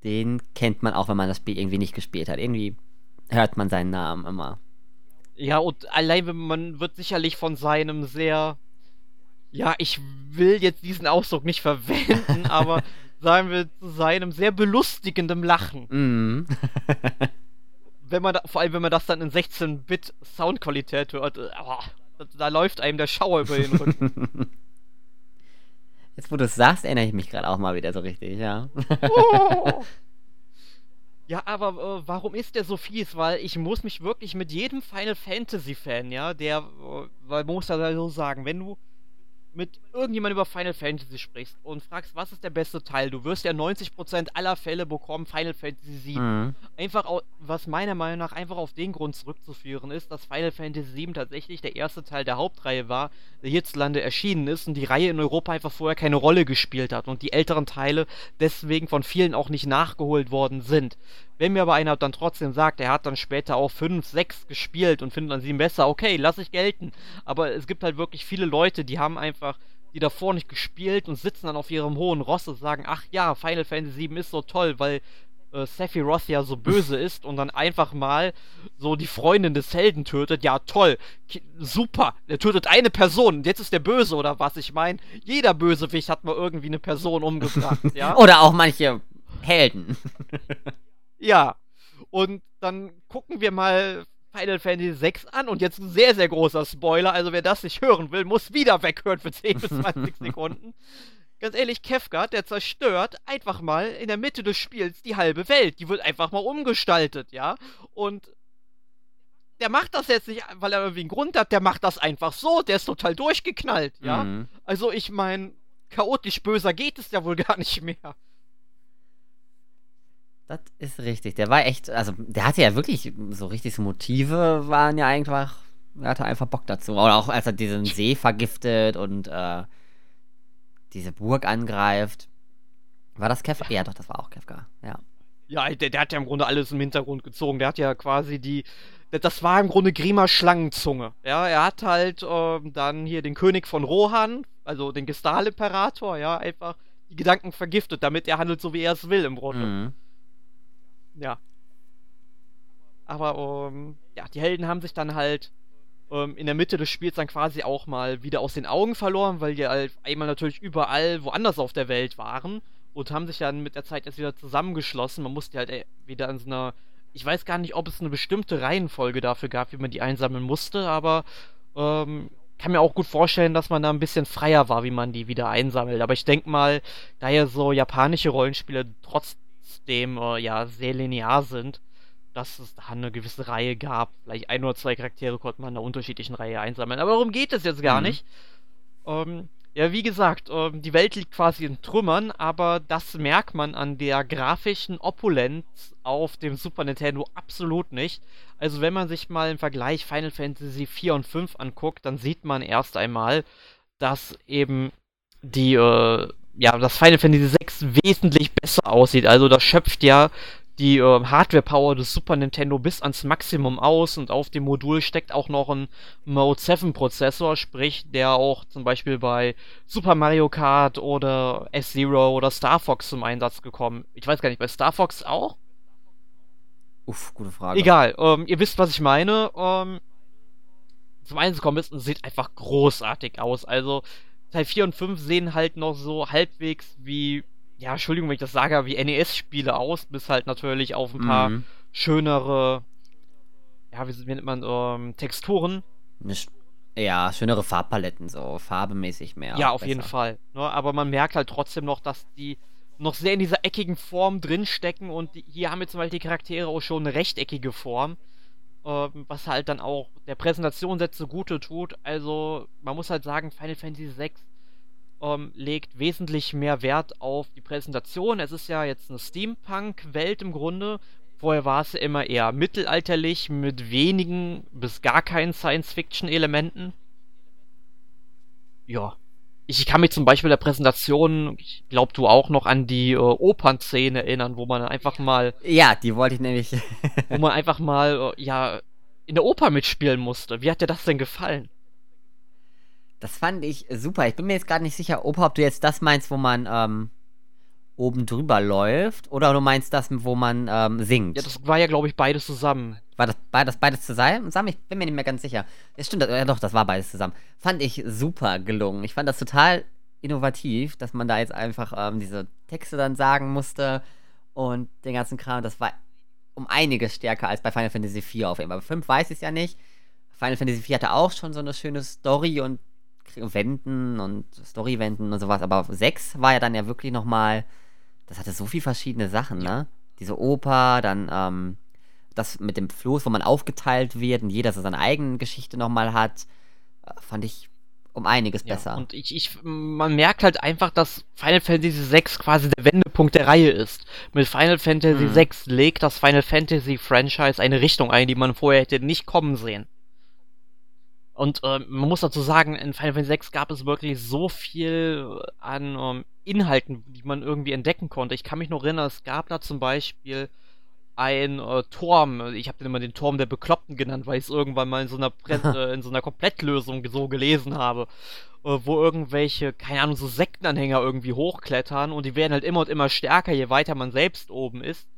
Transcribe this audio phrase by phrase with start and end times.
[0.05, 2.39] den kennt man auch, wenn man das Spiel irgendwie nicht gespielt hat.
[2.39, 2.77] Irgendwie
[3.29, 4.59] hört man seinen Namen immer.
[5.35, 8.59] Ja, und allein man wird sicherlich von seinem sehr.
[9.51, 12.83] Ja, ich will jetzt diesen Ausdruck nicht verwenden, aber
[13.21, 15.87] sagen wir zu seinem sehr belustigenden Lachen.
[15.89, 16.47] Mhm.
[18.11, 21.81] wenn man da, vor allem, wenn man das dann in 16-Bit Soundqualität hört, oh,
[22.19, 24.51] da, da läuft einem der Schauer über den Rücken.
[26.19, 28.69] Jetzt, wo du es sagst, erinnere ich mich gerade auch mal wieder so richtig, ja.
[29.09, 29.85] Oh.
[31.29, 31.69] Ja, aber
[32.01, 33.15] äh, warum ist der so fies?
[33.15, 37.55] Weil ich muss mich wirklich mit jedem Final Fantasy Fan, ja, der, äh, weil man
[37.55, 38.79] muss ja so sagen, wenn du
[39.59, 43.45] mit irgendjemand über Final Fantasy sprichst und fragst, was ist der beste Teil, du wirst
[43.45, 46.19] ja 90% aller Fälle bekommen Final Fantasy VII.
[46.21, 46.55] Mhm.
[46.77, 51.13] Einfach, was meiner Meinung nach einfach auf den Grund zurückzuführen ist, dass Final Fantasy VII
[51.13, 53.11] tatsächlich der erste Teil der Hauptreihe war,
[53.43, 57.09] der hierzulande erschienen ist und die Reihe in Europa einfach vorher keine Rolle gespielt hat
[57.09, 58.07] und die älteren Teile
[58.39, 60.97] deswegen von vielen auch nicht nachgeholt worden sind.
[61.39, 65.03] Wenn mir aber einer dann trotzdem sagt, er hat dann später auch 5, 6 gespielt
[65.03, 66.93] und findet dann 7 besser, okay, lass ich gelten.
[67.25, 69.59] Aber es gibt halt wirklich viele Leute, die haben einfach
[69.95, 73.35] die davor nicht gespielt und sitzen dann auf ihrem hohen Ross und sagen, ach ja,
[73.35, 75.01] Final Fantasy 7 ist so toll, weil
[75.53, 78.33] äh, Sephiroth ja so böse ist und dann einfach mal
[78.77, 80.45] so die Freundin des Helden tötet.
[80.45, 80.99] Ja, toll,
[81.59, 84.57] super, der tötet eine Person und jetzt ist der böse oder was?
[84.57, 88.17] Ich meine, jeder Bösewicht hat mal irgendwie eine Person umgebracht, ja?
[88.17, 89.01] oder auch manche
[89.41, 89.97] Helden.
[91.19, 91.57] Ja.
[92.11, 96.65] Und dann gucken wir mal Final Fantasy 6 an und jetzt ein sehr, sehr großer
[96.65, 97.13] Spoiler.
[97.13, 100.75] Also wer das nicht hören will, muss wieder weghören für 10 bis 20 Sekunden.
[101.41, 105.79] Ganz ehrlich, Kefka, der zerstört einfach mal in der Mitte des Spiels die halbe Welt.
[105.79, 107.55] Die wird einfach mal umgestaltet, ja?
[107.95, 108.29] Und
[109.61, 112.33] der macht das jetzt nicht, weil er irgendwie einen Grund hat, der macht das einfach
[112.33, 114.25] so, der ist total durchgeknallt, ja?
[114.25, 114.49] Mhm.
[114.65, 115.53] Also ich meine,
[115.91, 118.17] chaotisch böser geht es ja wohl gar nicht mehr.
[120.49, 121.35] Das ist richtig.
[121.35, 125.57] Der war echt, also der hatte ja wirklich so richtig so Motive, waren ja einfach,
[126.01, 126.93] er hatte einfach Bock dazu.
[126.93, 129.65] Oder auch als er diesen See vergiftet und äh,
[130.95, 132.29] diese Burg angreift.
[133.17, 133.67] War das Kefka?
[133.69, 134.99] Ja, doch, das war auch Kefka, ja.
[135.49, 137.59] Ja, der, der hat ja im Grunde alles im Hintergrund gezogen.
[137.59, 138.65] Der hat ja quasi die,
[139.11, 141.13] das war im Grunde Grima Schlangenzunge.
[141.25, 146.39] Ja, er hat halt ähm, dann hier den König von Rohan, also den Gestal-Imperator, ja,
[146.39, 146.77] einfach
[147.11, 149.67] die Gedanken vergiftet, damit er handelt so, wie er es will im Grunde.
[149.67, 149.93] Mhm.
[151.19, 151.39] Ja.
[153.07, 155.51] Aber, ähm, ja, die Helden haben sich dann halt
[156.11, 159.41] ähm, in der Mitte des Spiels dann quasi auch mal wieder aus den Augen verloren,
[159.41, 162.61] weil die halt einmal natürlich überall woanders auf der Welt waren
[162.95, 165.25] und haben sich dann mit der Zeit erst wieder zusammengeschlossen.
[165.25, 166.75] Man musste halt ey, wieder in so einer
[167.13, 170.45] ich weiß gar nicht, ob es eine bestimmte Reihenfolge dafür gab, wie man die einsammeln
[170.45, 171.25] musste, aber
[171.75, 175.13] ähm, kann mir auch gut vorstellen, dass man da ein bisschen freier war, wie man
[175.13, 176.01] die wieder einsammelt.
[176.01, 176.83] Aber ich denke mal,
[177.19, 178.87] da ja so japanische Rollenspiele
[179.89, 181.81] trotzdem äh, ja sehr linear sind,
[182.35, 184.13] dass es da eine gewisse Reihe gab.
[184.23, 187.01] Vielleicht ein oder zwei Charaktere konnte man in einer unterschiedlichen Reihe einsammeln.
[187.01, 188.07] Aber darum geht es jetzt gar mhm.
[188.07, 188.27] nicht.
[189.07, 193.75] Ähm, ja, wie gesagt, ähm, die Welt liegt quasi in Trümmern, aber das merkt man
[193.75, 198.23] an der grafischen Opulenz auf dem Super Nintendo absolut nicht.
[198.59, 202.45] Also wenn man sich mal im Vergleich Final Fantasy 4 und 5 anguckt, dann sieht
[202.45, 203.45] man erst einmal,
[203.99, 204.93] dass eben
[205.43, 206.29] die, äh,
[206.59, 209.27] ja, das Final Fantasy 6 wesentlich besser aussieht.
[209.27, 210.31] Also das schöpft ja
[210.79, 215.33] die äh, Hardware-Power des Super Nintendo bis ans Maximum aus und auf dem Modul steckt
[215.33, 215.89] auch noch ein
[216.25, 219.55] Mode 7 Prozessor, sprich der auch zum Beispiel bei
[219.87, 224.05] Super Mario Kart oder F-Zero oder Star Fox zum Einsatz gekommen.
[224.15, 225.57] Ich weiß gar nicht, bei Star Fox auch?
[227.07, 227.81] Uff, gute Frage.
[227.81, 229.51] Egal, ähm, ihr wisst, was ich meine.
[229.57, 230.01] Ähm,
[231.25, 233.65] zum Einsatz gekommen ist und sieht einfach großartig aus.
[233.65, 234.03] Also
[234.51, 237.45] Teil 4 und 5 sehen halt noch so halbwegs wie
[237.79, 241.49] ja, Entschuldigung, wenn ich das sage, wie NES-Spiele aus, bis halt natürlich auf ein paar
[241.49, 241.65] mhm.
[241.93, 242.83] schönere,
[243.93, 245.85] ja, wie nennt man, ähm, Texturen.
[246.97, 249.57] Ja, schönere Farbpaletten, so farbemäßig mehr.
[249.57, 249.89] Ja, auf besser.
[249.89, 250.39] jeden Fall.
[250.55, 250.63] Ne?
[250.63, 252.59] Aber man merkt halt trotzdem noch, dass die
[252.99, 256.27] noch sehr in dieser eckigen Form drinstecken und die, hier haben wir zum Beispiel die
[256.27, 258.17] Charaktere auch schon eine rechteckige Form,
[258.89, 261.95] ähm, was halt dann auch der Präsentation sehr zugute tut.
[262.05, 264.31] Also, man muss halt sagen, Final Fantasy VI
[265.21, 268.41] ähm, legt wesentlich mehr Wert auf die Präsentation.
[268.41, 271.01] Es ist ja jetzt eine Steampunk-Welt im Grunde.
[271.37, 276.95] Vorher war es immer eher mittelalterlich mit wenigen bis gar keinen Science-Fiction-Elementen.
[278.87, 279.17] Ja.
[279.71, 283.19] Ich kann mich zum Beispiel der Präsentation, ich glaube du auch noch an die äh,
[283.19, 285.53] Opernszene erinnern, wo man einfach mal.
[285.63, 286.73] Ja, die wollte ich nämlich.
[287.29, 288.81] wo man einfach mal, äh, ja,
[289.27, 290.63] in der Oper mitspielen musste.
[290.63, 291.69] Wie hat dir das denn gefallen?
[293.21, 294.27] Das fand ich super.
[294.27, 296.67] Ich bin mir jetzt gerade nicht sicher, Opa, ob du jetzt das meinst, wo man
[296.71, 297.11] ähm,
[297.97, 301.37] oben drüber läuft, oder du meinst das, wo man ähm, singt.
[301.37, 302.99] Ja, das war ja, glaube ich, beides zusammen.
[303.19, 304.49] War das, das beides zusammen?
[304.69, 305.67] Ich bin mir nicht mehr ganz sicher.
[305.97, 307.35] Ja, stimmt, ja doch, das war beides zusammen.
[307.59, 309.03] Fand ich super gelungen.
[309.03, 309.85] Ich fand das total
[310.21, 314.03] innovativ, dass man da jetzt einfach ähm, diese Texte dann sagen musste
[314.55, 315.65] und den ganzen Kram.
[315.65, 315.93] Das war
[316.55, 318.79] um einiges stärker als bei Final Fantasy IV auf jeden Fall.
[318.79, 319.77] Bei 5 weiß ich es ja nicht.
[320.31, 322.79] Final Fantasy IV hatte auch schon so eine schöne Story und
[323.35, 327.65] Wenden und Storywenden und sowas, aber 6 war ja dann ja wirklich nochmal,
[328.27, 329.87] das hatte so viele verschiedene Sachen, ne?
[330.19, 331.77] Diese Oper, dann ähm,
[332.39, 336.13] das mit dem Floß, wo man aufgeteilt wird und jeder so seine eigene Geschichte nochmal
[336.13, 336.47] hat,
[337.07, 337.69] äh, fand ich
[338.19, 338.97] um einiges ja, besser.
[338.97, 343.47] Und ich, ich, man merkt halt einfach, dass Final Fantasy VI quasi der Wendepunkt der
[343.47, 344.05] Reihe ist.
[344.33, 345.35] Mit Final Fantasy mhm.
[345.35, 349.57] VI legt das Final Fantasy Franchise eine Richtung ein, die man vorher hätte nicht kommen
[349.57, 349.87] sehen.
[351.33, 355.41] Und äh, man muss dazu sagen, in Final Fantasy VI gab es wirklich so viel
[355.61, 358.35] an ähm, Inhalten, die man irgendwie entdecken konnte.
[358.35, 360.49] Ich kann mich noch erinnern, es gab da zum Beispiel
[361.19, 364.51] ein äh, Turm, ich habe den immer den Turm der Bekloppten genannt, weil ich es
[364.51, 368.07] irgendwann mal in so einer Pre äh, in so einer Komplettlösung so gelesen habe,
[368.65, 372.89] äh, wo irgendwelche, keine Ahnung, so Sektenanhänger irgendwie hochklettern und die werden halt immer und
[372.89, 375.09] immer stärker, je weiter man selbst oben ist.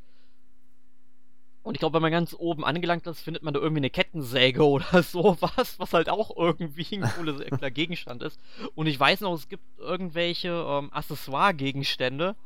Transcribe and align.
Und 1.63 1.75
ich 1.75 1.81
glaube, 1.81 1.95
wenn 1.95 2.03
man 2.03 2.13
ganz 2.13 2.35
oben 2.39 2.65
angelangt 2.65 3.07
ist, 3.07 3.21
findet 3.21 3.43
man 3.43 3.53
da 3.53 3.61
irgendwie 3.61 3.81
eine 3.81 3.91
Kettensäge 3.91 4.63
oder 4.67 5.03
sowas, 5.03 5.79
was 5.79 5.93
halt 5.93 6.09
auch 6.09 6.35
irgendwie 6.35 6.97
ein 6.97 7.11
cooler 7.15 7.71
Gegenstand 7.71 8.23
ist. 8.23 8.41
Und 8.75 8.87
ich 8.87 8.99
weiß 8.99 9.21
noch, 9.21 9.35
es 9.35 9.51
gibt 9.51 9.65
irgendwelche 9.79 10.49
ähm, 10.49 10.91
Accessoire-Gegenstände. 10.93 12.37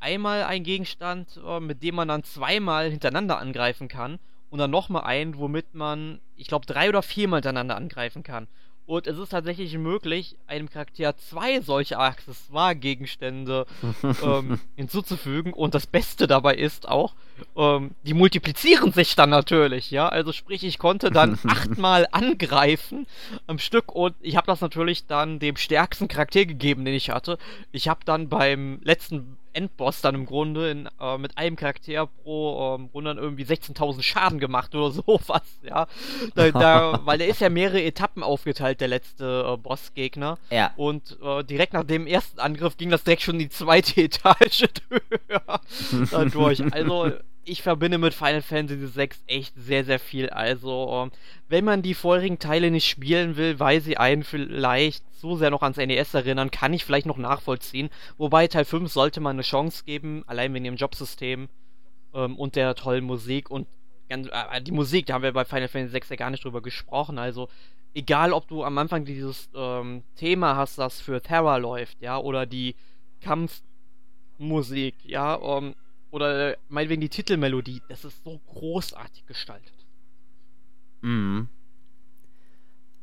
Einmal 0.00 0.44
ein 0.44 0.64
Gegenstand, 0.64 1.40
äh, 1.44 1.60
mit 1.60 1.82
dem 1.82 1.96
man 1.96 2.08
dann 2.08 2.24
zweimal 2.24 2.90
hintereinander 2.90 3.38
angreifen 3.38 3.88
kann. 3.88 4.18
Und 4.50 4.58
dann 4.60 4.70
nochmal 4.70 5.04
einen, 5.04 5.36
womit 5.38 5.74
man, 5.74 6.20
ich 6.36 6.46
glaube, 6.46 6.64
drei 6.64 6.88
oder 6.88 7.02
viermal 7.02 7.38
hintereinander 7.38 7.76
angreifen 7.76 8.22
kann. 8.22 8.48
Und 8.86 9.06
es 9.06 9.18
ist 9.18 9.28
tatsächlich 9.28 9.76
möglich, 9.76 10.38
einem 10.46 10.70
Charakter 10.70 11.14
zwei 11.18 11.60
solche 11.60 11.98
Accessoire-Gegenstände 11.98 13.66
ähm, 14.22 14.58
hinzuzufügen. 14.76 15.52
Und 15.52 15.74
das 15.74 15.86
Beste 15.86 16.26
dabei 16.26 16.54
ist 16.54 16.88
auch, 16.88 17.14
ähm, 17.56 17.92
die 18.04 18.14
multiplizieren 18.14 18.92
sich 18.92 19.14
dann 19.14 19.30
natürlich, 19.30 19.90
ja. 19.90 20.08
Also 20.08 20.32
sprich, 20.32 20.64
ich 20.64 20.78
konnte 20.78 21.10
dann 21.10 21.38
achtmal 21.46 22.06
angreifen 22.12 23.06
am 23.46 23.58
Stück 23.58 23.92
und 23.92 24.14
ich 24.20 24.36
habe 24.36 24.46
das 24.46 24.60
natürlich 24.60 25.06
dann 25.06 25.38
dem 25.38 25.56
stärksten 25.56 26.08
Charakter 26.08 26.46
gegeben, 26.46 26.84
den 26.84 26.94
ich 26.94 27.10
hatte. 27.10 27.38
Ich 27.72 27.88
habe 27.88 28.00
dann 28.04 28.28
beim 28.28 28.80
letzten 28.82 29.38
Endboss 29.58 30.00
dann 30.00 30.14
im 30.14 30.26
Grunde 30.26 30.70
in, 30.70 30.88
äh, 31.00 31.18
mit 31.18 31.36
einem 31.36 31.56
Charakter 31.56 32.06
pro 32.06 32.76
ähm, 32.76 32.90
Runde 32.94 33.14
dann 33.14 33.22
irgendwie 33.22 33.44
16.000 33.44 34.02
Schaden 34.02 34.38
gemacht 34.38 34.74
oder 34.74 34.90
sowas, 35.06 35.42
ja. 35.62 35.86
Da, 36.34 36.50
da, 36.50 37.00
weil 37.04 37.18
der 37.18 37.28
ist 37.28 37.40
ja 37.40 37.48
mehrere 37.48 37.82
Etappen 37.82 38.22
aufgeteilt, 38.22 38.80
der 38.80 38.88
letzte 38.88 39.54
äh, 39.54 39.56
Bossgegner. 39.56 40.38
Ja. 40.50 40.72
Und 40.76 41.18
äh, 41.22 41.42
direkt 41.42 41.72
nach 41.72 41.84
dem 41.84 42.06
ersten 42.06 42.38
Angriff 42.38 42.76
ging 42.76 42.90
das 42.90 43.04
direkt 43.04 43.22
schon 43.22 43.34
in 43.34 43.40
die 43.40 43.48
zweite 43.48 44.00
Etage 44.00 44.68
höher 44.88 45.60
dadurch. 46.10 46.62
Also 46.72 47.12
ich 47.48 47.62
verbinde 47.62 47.98
mit 47.98 48.14
Final 48.14 48.42
Fantasy 48.42 48.96
VI 48.96 49.08
echt 49.26 49.54
sehr, 49.56 49.84
sehr 49.84 49.98
viel. 49.98 50.28
Also, 50.30 50.88
ähm, 51.04 51.10
wenn 51.48 51.64
man 51.64 51.82
die 51.82 51.94
vorherigen 51.94 52.38
Teile 52.38 52.70
nicht 52.70 52.88
spielen 52.88 53.36
will, 53.36 53.58
weil 53.58 53.80
sie 53.80 53.96
einen 53.96 54.22
vielleicht 54.22 55.02
so 55.14 55.36
sehr 55.36 55.50
noch 55.50 55.62
ans 55.62 55.78
NES 55.78 56.14
erinnern, 56.14 56.50
kann 56.50 56.72
ich 56.72 56.84
vielleicht 56.84 57.06
noch 57.06 57.16
nachvollziehen. 57.16 57.90
Wobei 58.16 58.46
Teil 58.46 58.64
5 58.64 58.92
sollte 58.92 59.20
man 59.20 59.36
eine 59.36 59.42
Chance 59.42 59.84
geben, 59.84 60.22
allein 60.26 60.52
wegen 60.54 60.64
dem 60.64 60.76
Jobsystem 60.76 61.48
ähm, 62.14 62.36
und 62.36 62.56
der 62.56 62.74
tollen 62.74 63.04
Musik 63.04 63.50
und 63.50 63.66
ganz, 64.08 64.28
äh, 64.28 64.60
die 64.62 64.72
Musik, 64.72 65.06
da 65.06 65.14
haben 65.14 65.22
wir 65.22 65.32
bei 65.32 65.44
Final 65.44 65.68
Fantasy 65.68 65.94
VI 65.94 66.06
ja 66.10 66.16
gar 66.16 66.30
nicht 66.30 66.44
drüber 66.44 66.62
gesprochen. 66.62 67.18
Also, 67.18 67.48
egal 67.94 68.32
ob 68.32 68.46
du 68.48 68.64
am 68.64 68.78
Anfang 68.78 69.04
dieses 69.04 69.48
ähm, 69.54 70.02
Thema 70.16 70.56
hast, 70.56 70.78
das 70.78 71.00
für 71.00 71.22
Terra 71.22 71.56
läuft, 71.56 72.00
ja, 72.00 72.18
oder 72.18 72.46
die 72.46 72.76
Kampfmusik, 73.22 74.94
ja, 75.04 75.38
ähm, 75.40 75.74
oder 76.10 76.56
meinetwegen 76.68 77.00
die 77.00 77.08
Titelmelodie, 77.08 77.82
das 77.88 78.04
ist 78.04 78.22
so 78.24 78.40
großartig 78.46 79.26
gestaltet. 79.26 79.74
Mhm. 81.00 81.48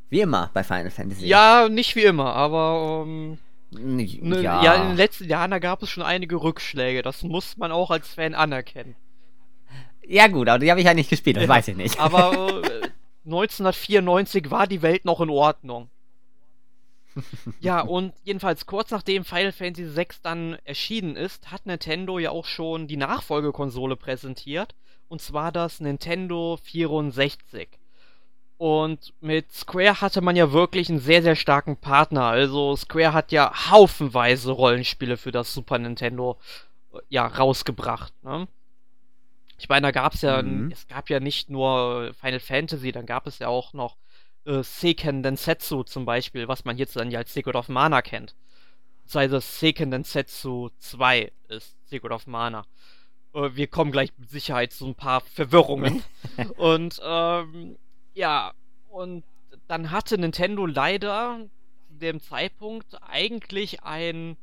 Wie 0.10 0.22
immer 0.22 0.49
bei 0.53 0.64
Final 0.64 0.91
Fantasy. 0.91 1.26
Ja, 1.26 1.68
nicht 1.70 1.95
wie 1.95 2.03
immer, 2.03 2.34
aber 2.34 3.03
ähm, 3.06 3.38
ja. 3.72 4.64
ja. 4.64 4.74
in 4.76 4.89
den 4.89 4.97
letzten 4.97 5.26
Jahren, 5.26 5.51
da 5.51 5.60
gab 5.60 5.82
es 5.84 5.89
schon 5.89 6.03
einige 6.03 6.41
Rückschläge. 6.41 7.01
Das 7.01 7.24
muss 7.24 7.58
man 7.58 7.72
auch 7.72 7.91
als 7.91 8.14
Fan 8.14 8.34
anerkennen. 8.34 8.95
Ja, 10.08 10.28
gut, 10.28 10.47
aber 10.47 10.60
die 10.60 10.70
habe 10.70 10.80
ich 10.80 10.86
ja 10.86 10.93
nicht 10.93 11.10
gespielt, 11.10 11.38
das 11.38 11.47
weiß 11.47 11.70
ich 11.70 11.76
nicht. 11.76 11.99
Aber 11.99 12.62
äh, 12.64 12.89
1994 13.26 14.51
war 14.51 14.68
die 14.68 14.82
Welt 14.82 15.06
noch 15.06 15.20
in 15.20 15.30
Ordnung. 15.30 15.89
Ja, 17.59 17.82
und 17.82 18.13
jedenfalls 18.24 18.66
kurz 18.66 18.91
nachdem 18.91 19.26
Final 19.26 19.51
Fantasy 19.51 19.95
VI 19.95 20.07
dann 20.24 20.57
erschienen 20.63 21.16
ist, 21.16 21.51
hat 21.51 21.66
Nintendo 21.66 22.20
ja 22.20 22.32
auch 22.32 22.45
schon 22.45 22.88
die 22.88 22.97
Nachfolgekonsole 22.97 23.95
präsentiert. 23.95 24.76
Und 25.07 25.22
zwar 25.22 25.51
das 25.51 25.80
Nintendo 25.80 26.57
64. 26.63 27.70
Und 28.57 29.13
mit 29.20 29.51
Square 29.51 30.01
hatte 30.01 30.22
man 30.22 30.36
ja 30.36 30.51
wirklich 30.51 30.89
einen 30.89 30.99
sehr, 30.99 31.22
sehr 31.22 31.36
starken 31.36 31.78
Partner. 31.78 32.24
Also 32.24 32.76
Square 32.76 33.13
hat 33.13 33.32
ja 33.32 33.70
haufenweise 33.70 34.51
Rollenspiele 34.51 35.18
für 35.18 35.32
das 35.32 35.53
Super 35.53 35.78
Nintendo 35.78 36.39
äh, 36.93 36.99
ja 37.09 37.28
rausgebracht. 37.28 38.13
Ne? 38.24 38.47
Ich 39.57 39.70
meine, 39.70 39.88
da 39.88 39.91
gab 39.91 40.13
es 40.13 40.22
ja, 40.22 40.41
mhm. 40.41 40.72
es 40.72 40.88
gab 40.88 41.09
ja 41.09 41.20
nicht 41.20 41.49
nur 41.49 42.13
Final 42.20 42.39
Fantasy, 42.39 42.91
dann 42.91 43.05
gab 43.05 43.28
es 43.28 43.39
ja 43.39 43.47
auch 43.47 43.74
noch 43.74 43.97
äh, 44.45 44.63
Seiken 44.63 45.23
Densetsu 45.23 45.83
zum 45.83 46.05
Beispiel, 46.05 46.47
was 46.47 46.65
man 46.65 46.77
jetzt 46.77 46.95
dann 46.95 47.11
ja 47.11 47.19
als 47.19 47.33
Secret 47.33 47.55
of 47.55 47.69
Mana 47.69 48.01
kennt. 48.01 48.35
Beziehungsweise 49.03 49.41
Seiken 49.41 49.91
Densetsu 49.91 50.69
2 50.79 51.31
ist 51.49 51.75
Secret 51.87 52.11
of 52.11 52.27
Mana. 52.27 52.65
Äh, 53.33 53.51
wir 53.53 53.67
kommen 53.67 53.91
gleich 53.91 54.11
mit 54.17 54.29
Sicherheit 54.29 54.73
zu 54.73 54.87
ein 54.87 54.95
paar 54.95 55.21
Verwirrungen. 55.21 56.03
und 56.57 56.99
ähm, 57.03 57.77
ja, 58.13 58.53
und 58.89 59.23
dann 59.67 59.91
hatte 59.91 60.17
Nintendo 60.17 60.65
leider 60.65 61.39
zu 61.87 61.95
dem 61.95 62.19
Zeitpunkt 62.19 62.97
eigentlich 63.01 63.83
ein 63.83 64.37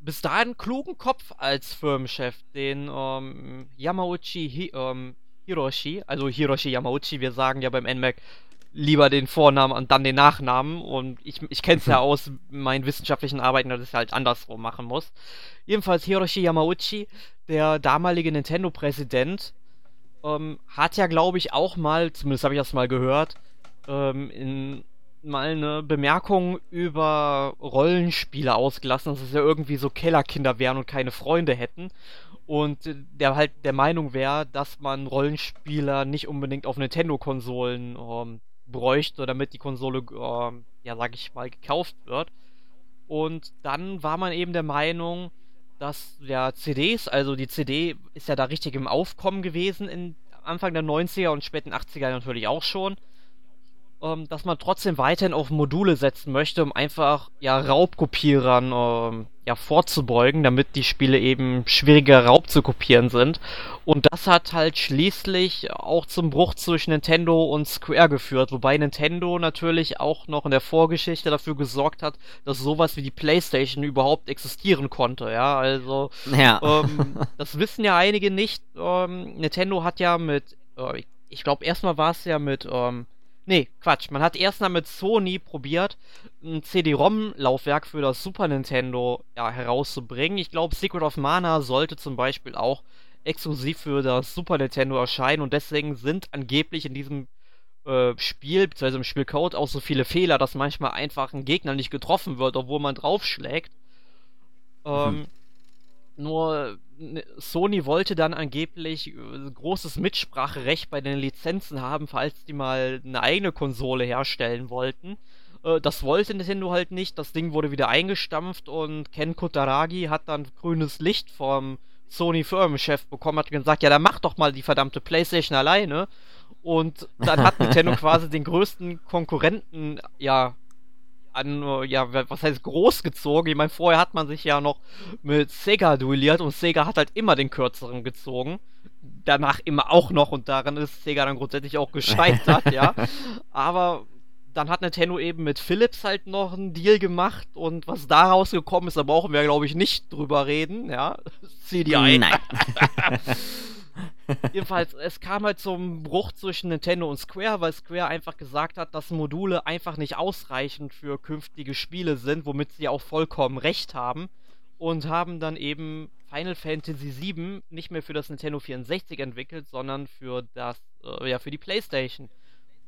bis 0.00 0.22
dahin 0.22 0.56
klugen 0.56 0.96
Kopf 0.96 1.32
als 1.36 1.74
Firmenchef, 1.74 2.36
den 2.54 2.90
ähm, 2.92 3.68
Yamauchi 3.76 4.48
Hi 4.50 4.70
ähm, 4.74 5.16
Hiroshi, 5.44 6.02
also 6.06 6.28
Hiroshi 6.28 6.70
Yamauchi, 6.70 7.20
wir 7.20 7.32
sagen 7.32 7.60
ja 7.60 7.70
beim 7.70 7.84
NMAC 7.84 8.16
lieber 8.72 9.10
den 9.10 9.26
Vornamen 9.26 9.72
und 9.72 9.90
dann 9.90 10.04
den 10.04 10.14
Nachnamen 10.14 10.80
und 10.80 11.18
ich, 11.24 11.40
ich 11.50 11.62
kenne 11.62 11.78
es 11.78 11.86
ja 11.86 11.98
aus 11.98 12.30
meinen 12.50 12.86
wissenschaftlichen 12.86 13.40
Arbeiten, 13.40 13.68
dass 13.68 13.80
ich 13.80 13.88
es 13.88 13.94
halt 13.94 14.12
andersrum 14.12 14.62
machen 14.62 14.86
muss. 14.86 15.12
Jedenfalls 15.66 16.04
Hiroshi 16.04 16.42
Yamauchi, 16.42 17.08
der 17.48 17.78
damalige 17.78 18.30
Nintendo-Präsident, 18.30 19.52
ähm, 20.22 20.60
hat 20.68 20.96
ja 20.96 21.06
glaube 21.08 21.38
ich 21.38 21.52
auch 21.52 21.76
mal, 21.76 22.12
zumindest 22.12 22.44
habe 22.44 22.54
ich 22.54 22.60
das 22.60 22.72
mal 22.72 22.88
gehört, 22.88 23.34
ähm, 23.88 24.30
in 24.30 24.84
mal 25.22 25.50
eine 25.50 25.82
Bemerkung 25.82 26.60
über 26.70 27.54
Rollenspiele 27.60 28.54
ausgelassen, 28.54 29.12
dass 29.12 29.22
es 29.22 29.32
ja 29.32 29.40
irgendwie 29.40 29.76
so 29.76 29.90
Kellerkinder 29.90 30.58
wären 30.58 30.78
und 30.78 30.86
keine 30.86 31.10
Freunde 31.10 31.54
hätten. 31.54 31.90
Und 32.46 32.78
der 33.12 33.36
halt 33.36 33.52
der 33.64 33.72
Meinung 33.72 34.12
wäre, 34.12 34.46
dass 34.46 34.80
man 34.80 35.06
Rollenspieler 35.06 36.04
nicht 36.04 36.26
unbedingt 36.26 36.66
auf 36.66 36.78
Nintendo-Konsolen 36.78 37.96
ähm, 37.96 38.40
bräuchte, 38.70 39.26
damit 39.26 39.52
die 39.52 39.58
Konsole, 39.58 39.98
ähm, 40.12 40.64
ja, 40.82 40.96
sag 40.96 41.14
ich 41.14 41.34
mal, 41.34 41.50
gekauft 41.50 41.96
wird. 42.04 42.30
Und 43.08 43.52
dann 43.62 44.02
war 44.02 44.16
man 44.16 44.32
eben 44.32 44.52
der 44.52 44.62
Meinung, 44.62 45.30
dass 45.78 46.16
ja 46.20 46.52
CDs, 46.52 47.08
also 47.08 47.36
die 47.36 47.48
CD 47.48 47.96
ist 48.14 48.28
ja 48.28 48.36
da 48.36 48.44
richtig 48.44 48.74
im 48.74 48.86
Aufkommen 48.86 49.42
gewesen 49.42 49.88
in 49.88 50.14
Anfang 50.42 50.74
der 50.74 50.82
90er 50.82 51.28
und 51.28 51.44
späten 51.44 51.72
80er 51.72 52.10
natürlich 52.10 52.46
auch 52.46 52.62
schon 52.62 52.96
ähm, 54.02 54.28
dass 54.28 54.44
man 54.44 54.58
trotzdem 54.58 54.98
weiterhin 54.98 55.34
auf 55.34 55.50
Module 55.50 55.96
setzen 55.96 56.32
möchte, 56.32 56.62
um 56.62 56.72
einfach 56.72 57.30
ja 57.40 57.58
Raubkopierern 57.58 58.72
ähm, 58.72 59.26
ja 59.46 59.56
vorzubeugen, 59.56 60.42
damit 60.42 60.76
die 60.76 60.84
Spiele 60.84 61.18
eben 61.18 61.64
schwieriger 61.66 62.24
Raub 62.24 62.48
zu 62.48 62.62
kopieren 62.62 63.08
sind. 63.08 63.40
Und 63.84 64.06
das 64.10 64.26
hat 64.26 64.52
halt 64.52 64.78
schließlich 64.78 65.72
auch 65.72 66.06
zum 66.06 66.30
Bruch 66.30 66.54
zwischen 66.54 66.90
Nintendo 66.90 67.44
und 67.44 67.66
Square 67.66 68.08
geführt, 68.08 68.52
wobei 68.52 68.78
Nintendo 68.78 69.38
natürlich 69.38 69.98
auch 69.98 70.28
noch 70.28 70.44
in 70.44 70.50
der 70.50 70.60
Vorgeschichte 70.60 71.30
dafür 71.30 71.56
gesorgt 71.56 72.02
hat, 72.02 72.14
dass 72.44 72.58
sowas 72.58 72.96
wie 72.96 73.02
die 73.02 73.10
PlayStation 73.10 73.82
überhaupt 73.82 74.28
existieren 74.28 74.88
konnte. 74.88 75.30
Ja, 75.30 75.58
also 75.58 76.10
ja. 76.36 76.60
Ähm, 76.62 77.16
das 77.38 77.58
wissen 77.58 77.84
ja 77.84 77.96
einige 77.96 78.30
nicht. 78.30 78.62
Ähm, 78.76 79.34
Nintendo 79.38 79.82
hat 79.82 80.00
ja 80.00 80.16
mit, 80.16 80.56
äh, 80.76 81.02
ich 81.28 81.44
glaube 81.44 81.64
erstmal 81.64 81.98
war 81.98 82.12
es 82.12 82.24
ja 82.24 82.38
mit 82.38 82.68
ähm, 82.70 83.06
Nee, 83.50 83.68
Quatsch. 83.80 84.12
Man 84.12 84.22
hat 84.22 84.36
erst 84.36 84.60
mal 84.60 84.68
mit 84.68 84.86
Sony 84.86 85.40
probiert, 85.40 85.98
ein 86.40 86.62
CD-ROM-Laufwerk 86.62 87.84
für 87.84 88.00
das 88.00 88.22
Super 88.22 88.46
Nintendo 88.46 89.24
ja, 89.36 89.50
herauszubringen. 89.50 90.38
Ich 90.38 90.52
glaube, 90.52 90.76
Secret 90.76 91.02
of 91.02 91.16
Mana 91.16 91.60
sollte 91.60 91.96
zum 91.96 92.14
Beispiel 92.14 92.54
auch 92.54 92.84
exklusiv 93.24 93.78
für 93.78 94.02
das 94.02 94.36
Super 94.36 94.56
Nintendo 94.56 94.96
erscheinen 94.98 95.42
und 95.42 95.52
deswegen 95.52 95.96
sind 95.96 96.28
angeblich 96.30 96.86
in 96.86 96.94
diesem 96.94 97.26
äh, 97.86 98.12
Spiel, 98.18 98.68
beziehungsweise 98.68 98.98
im 98.98 99.02
Spielcode 99.04 99.56
auch 99.56 99.66
so 99.66 99.80
viele 99.80 100.04
Fehler, 100.04 100.38
dass 100.38 100.54
manchmal 100.54 100.92
einfach 100.92 101.32
ein 101.32 101.44
Gegner 101.44 101.74
nicht 101.74 101.90
getroffen 101.90 102.38
wird, 102.38 102.54
obwohl 102.54 102.78
man 102.78 102.94
draufschlägt. 102.94 103.72
Ähm, 104.84 105.16
mhm. 105.16 105.26
Nur 106.20 106.78
Ne, 107.00 107.24
Sony 107.38 107.86
wollte 107.86 108.14
dann 108.14 108.34
angeblich 108.34 109.08
äh, 109.08 109.50
großes 109.54 109.96
Mitspracherecht 109.96 110.90
bei 110.90 111.00
den 111.00 111.18
Lizenzen 111.18 111.80
haben, 111.80 112.06
falls 112.06 112.44
die 112.44 112.52
mal 112.52 113.00
eine 113.02 113.22
eigene 113.22 113.52
Konsole 113.52 114.04
herstellen 114.04 114.68
wollten. 114.68 115.16
Äh, 115.64 115.80
das 115.80 116.02
wollte 116.02 116.34
Nintendo 116.34 116.72
halt 116.72 116.90
nicht. 116.90 117.18
Das 117.18 117.32
Ding 117.32 117.54
wurde 117.54 117.70
wieder 117.70 117.88
eingestampft 117.88 118.68
und 118.68 119.12
Ken 119.12 119.34
Kutaragi 119.34 120.08
hat 120.10 120.28
dann 120.28 120.48
grünes 120.60 121.00
Licht 121.00 121.30
vom 121.30 121.78
Sony 122.10 122.44
Firmenchef 122.44 123.06
bekommen, 123.06 123.38
hat 123.38 123.50
gesagt, 123.50 123.82
ja, 123.82 123.88
dann 123.88 124.02
mach 124.02 124.18
doch 124.18 124.36
mal 124.36 124.52
die 124.52 124.62
verdammte 124.62 125.00
PlayStation 125.00 125.56
alleine. 125.56 126.06
Und 126.62 127.08
dann 127.18 127.42
hat 127.42 127.58
Nintendo 127.60 127.96
quasi 127.96 128.28
den 128.28 128.44
größten 128.44 129.02
Konkurrenten 129.06 130.00
ja 130.18 130.54
an, 131.32 131.84
ja, 131.88 132.12
was 132.28 132.42
heißt 132.42 132.62
großgezogen? 132.62 133.50
Ich 133.50 133.56
meine, 133.56 133.68
vorher 133.68 134.00
hat 134.00 134.14
man 134.14 134.26
sich 134.26 134.44
ja 134.44 134.60
noch 134.60 134.78
mit 135.22 135.50
Sega 135.50 135.96
duelliert 135.96 136.40
und 136.40 136.54
Sega 136.54 136.86
hat 136.86 136.96
halt 136.96 137.10
immer 137.14 137.36
den 137.36 137.50
kürzeren 137.50 138.04
gezogen. 138.04 138.58
Danach 139.24 139.60
immer 139.64 139.90
auch 139.90 140.10
noch 140.10 140.32
und 140.32 140.48
daran 140.48 140.76
ist 140.76 141.04
Sega 141.04 141.24
dann 141.24 141.36
grundsätzlich 141.36 141.78
auch 141.78 141.92
gescheitert, 141.92 142.72
ja. 142.72 142.94
Aber 143.50 144.06
dann 144.54 144.68
hat 144.68 144.80
Nintendo 144.80 145.18
eben 145.18 145.44
mit 145.44 145.58
Philips 145.58 146.04
halt 146.04 146.26
noch 146.26 146.52
einen 146.52 146.74
Deal 146.74 146.98
gemacht 146.98 147.48
und 147.54 147.86
was 147.86 148.06
daraus 148.06 148.50
gekommen 148.50 148.88
ist, 148.88 148.96
da 148.96 149.02
brauchen 149.02 149.32
wir, 149.32 149.42
glaube 149.44 149.66
ich, 149.66 149.74
nicht 149.74 150.12
drüber 150.12 150.46
reden, 150.46 150.90
ja. 150.90 151.16
CDI. 151.66 152.18
Nein. 152.18 152.34
Jedenfalls, 154.52 154.94
es 154.94 155.20
kam 155.20 155.44
halt 155.44 155.58
zum 155.58 156.02
Bruch 156.02 156.32
zwischen 156.32 156.68
Nintendo 156.68 157.08
und 157.08 157.18
Square, 157.18 157.60
weil 157.60 157.72
Square 157.72 158.06
einfach 158.06 158.36
gesagt 158.36 158.78
hat, 158.78 158.94
dass 158.94 159.10
Module 159.10 159.66
einfach 159.66 159.96
nicht 159.96 160.16
ausreichend 160.16 160.94
für 160.94 161.18
künftige 161.18 161.74
Spiele 161.74 162.16
sind, 162.16 162.46
womit 162.46 162.72
sie 162.72 162.88
auch 162.88 163.00
vollkommen 163.00 163.58
recht 163.58 163.94
haben. 163.94 164.28
Und 164.78 165.06
haben 165.06 165.40
dann 165.40 165.56
eben 165.56 166.10
Final 166.30 166.54
Fantasy 166.54 167.14
VII 167.20 167.62
nicht 167.68 167.90
mehr 167.90 168.02
für 168.02 168.14
das 168.14 168.30
Nintendo 168.30 168.60
64 168.60 169.18
entwickelt, 169.18 169.68
sondern 169.68 170.06
für 170.06 170.42
das, 170.54 170.80
äh, 171.04 171.28
ja, 171.28 171.38
für 171.38 171.50
die 171.50 171.58
PlayStation. 171.58 172.30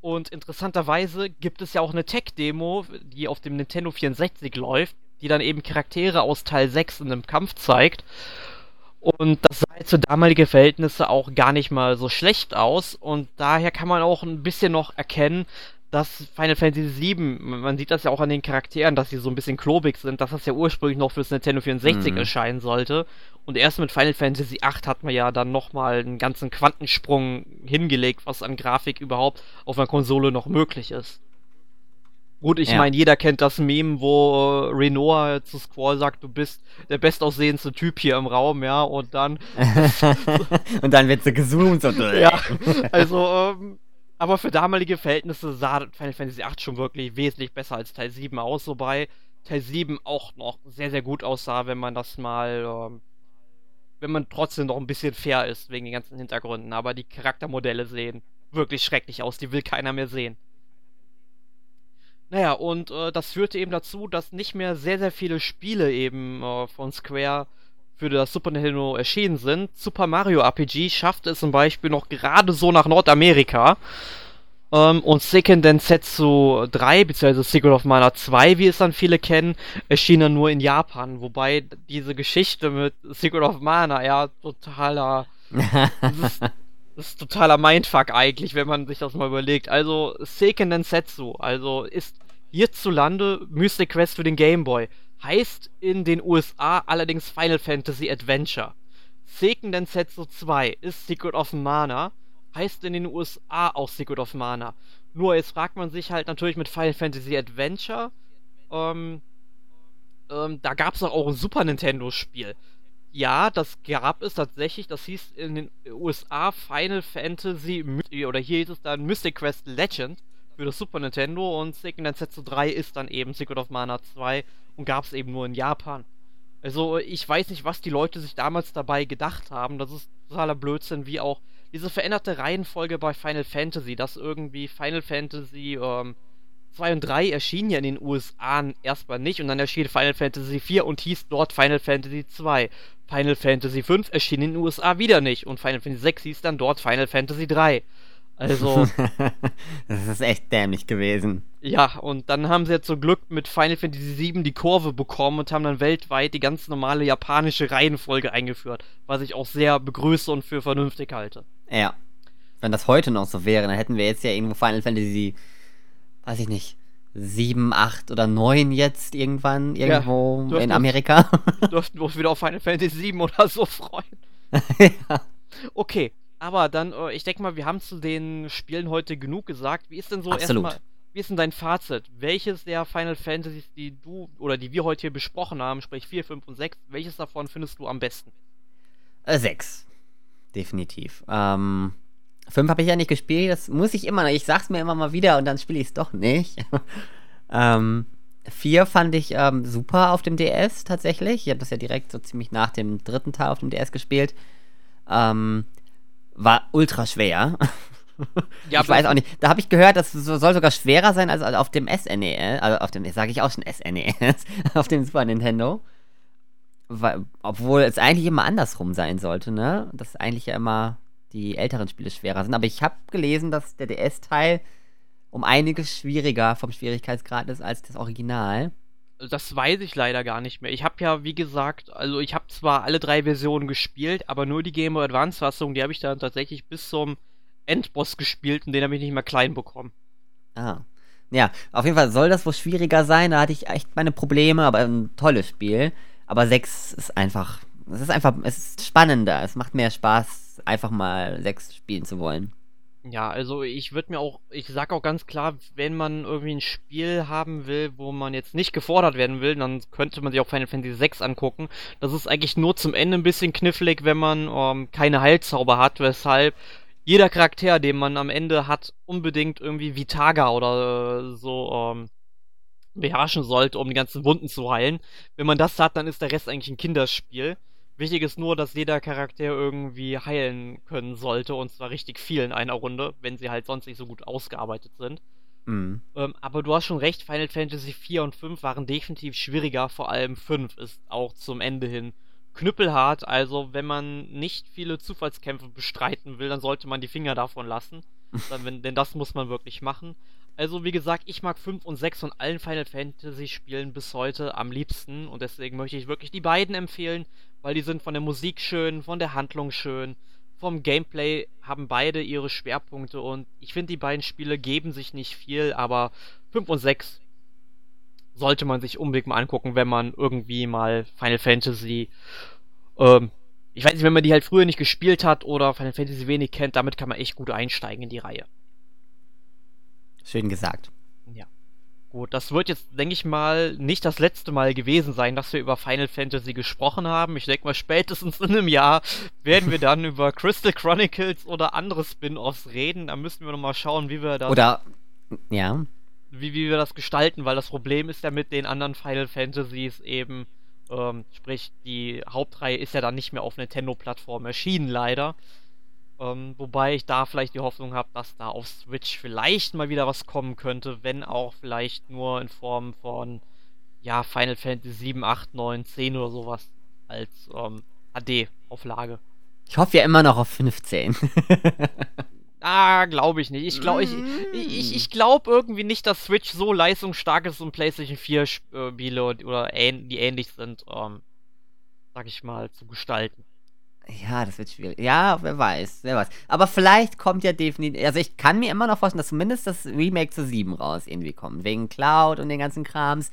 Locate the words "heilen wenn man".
274.71-275.59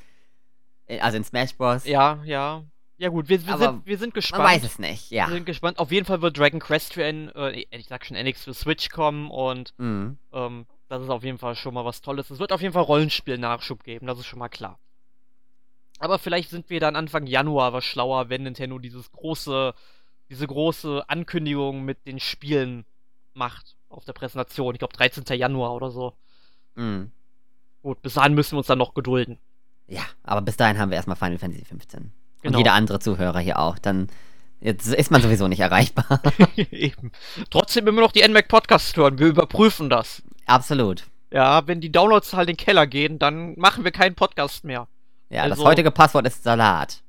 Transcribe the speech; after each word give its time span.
Äh, 0.88 1.00
also 1.00 1.18
in 1.18 1.24
Smash 1.24 1.56
Bros. 1.56 1.86
Ja, 1.86 2.20
ja. 2.24 2.64
Ja 2.98 3.08
gut, 3.08 3.30
wir, 3.30 3.48
wir, 3.48 3.58
sind, 3.58 3.86
wir 3.86 3.98
sind 3.98 4.14
gespannt. 4.14 4.44
Man 4.44 4.56
weiß 4.56 4.64
es 4.66 4.78
nicht, 4.78 5.10
ja. 5.10 5.28
Wir 5.28 5.36
sind 5.36 5.46
gespannt. 5.46 5.80
Auf 5.80 5.90
jeden 5.90 6.06
Fall 6.06 6.22
wird 6.22 6.38
Dragon 6.38 6.60
Quest 6.60 6.94
für 6.94 7.06
N, 7.06 7.30
äh, 7.34 7.64
ich 7.72 7.88
sag 7.88 8.06
schon 8.06 8.18
NX 8.18 8.44
für 8.44 8.54
Switch 8.54 8.90
kommen 8.90 9.32
und 9.32 9.74
mhm. 9.78 10.18
ähm, 10.34 10.66
das 10.90 11.04
ist 11.04 11.10
auf 11.10 11.24
jeden 11.24 11.38
Fall 11.38 11.56
schon 11.56 11.74
mal 11.74 11.86
was 11.86 12.02
Tolles. 12.02 12.30
Es 12.30 12.40
wird 12.40 12.52
auf 12.52 12.62
jeden 12.62 12.74
Fall 12.74 12.84
Rollenspiel-Nachschub 12.84 13.86
geben, 13.86 14.06
das 14.06 14.20
ist 14.20 14.26
schon 14.26 14.40
mal 14.40 14.50
klar. 14.50 14.80
Aber 16.00 16.20
vielleicht 16.20 16.50
sind 16.50 16.70
wir 16.70 16.82
dann 16.82 16.98
Anfang 16.98 17.26
Januar 17.26 17.72
was 17.72 17.86
schlauer, 17.86 18.28
wenn 18.28 18.44
Nintendo 18.44 18.80
dieses 18.80 19.12
große 19.14 19.74
diese 20.30 20.48
große 20.48 21.04
Ankündigung 21.08 21.84
mit 21.84 22.06
den 22.06 22.20
Spielen 22.20 22.86
macht 23.34 23.76
auf 23.90 24.06
der 24.06 24.14
Präsentation. 24.14 24.76
Ich 24.76 24.80
glaube 24.80 24.96
13. 24.96 25.24
Januar 25.38 25.74
oder 25.74 25.92
so. 25.92 26.14
Mhm. 26.76 27.12
Gut, 27.82 28.02
bis 28.02 28.14
dahin 28.14 28.34
müssen 28.34 28.54
wir 28.54 28.60
uns 28.60 28.68
dann 28.68 28.78
noch 28.78 28.94
gedulden. 28.94 29.40
Ja, 29.88 30.04
aber 30.24 30.42
bis 30.42 30.58
dahin 30.58 30.78
haben 30.78 30.92
wir 30.92 30.98
erstmal 30.98 31.16
Final 31.16 31.40
Fantasy 31.40 31.66
15. 31.66 32.12
Genau. 32.42 32.54
Und 32.54 32.60
jeder 32.60 32.74
andere 32.74 33.00
Zuhörer 33.00 33.40
hier 33.40 33.60
auch. 33.60 33.80
Dann 33.80 34.08
jetzt 34.62 34.88
ist 34.88 35.12
man 35.12 35.22
sowieso 35.22 35.48
nicht 35.48 35.62
erreichbar. 35.62 36.22
Eben. 36.72 37.12
Trotzdem 37.50 37.88
immer 37.88 38.02
noch 38.02 38.12
die 38.12 38.28
NMAC 38.28 38.48
Podcasts 38.48 38.96
hören. 38.96 39.18
Wir 39.18 39.28
überprüfen 39.28 39.90
das. 39.90 40.22
Absolut. 40.46 41.06
Ja, 41.32 41.68
wenn 41.68 41.82
die 41.82 41.92
Downloads 41.92 42.34
halt 42.34 42.50
in 42.50 42.56
den 42.56 42.64
Keller 42.64 42.88
gehen, 42.88 43.20
dann 43.20 43.58
machen 43.58 43.84
wir 43.84 43.92
keinen 43.92 44.16
Podcast 44.16 44.64
mehr. 44.64 44.88
Ja, 45.30 45.44
also, 45.44 45.56
das 45.56 45.64
heutige 45.64 45.92
Passwort 45.92 46.26
ist 46.26 46.44
Salat. 46.44 47.02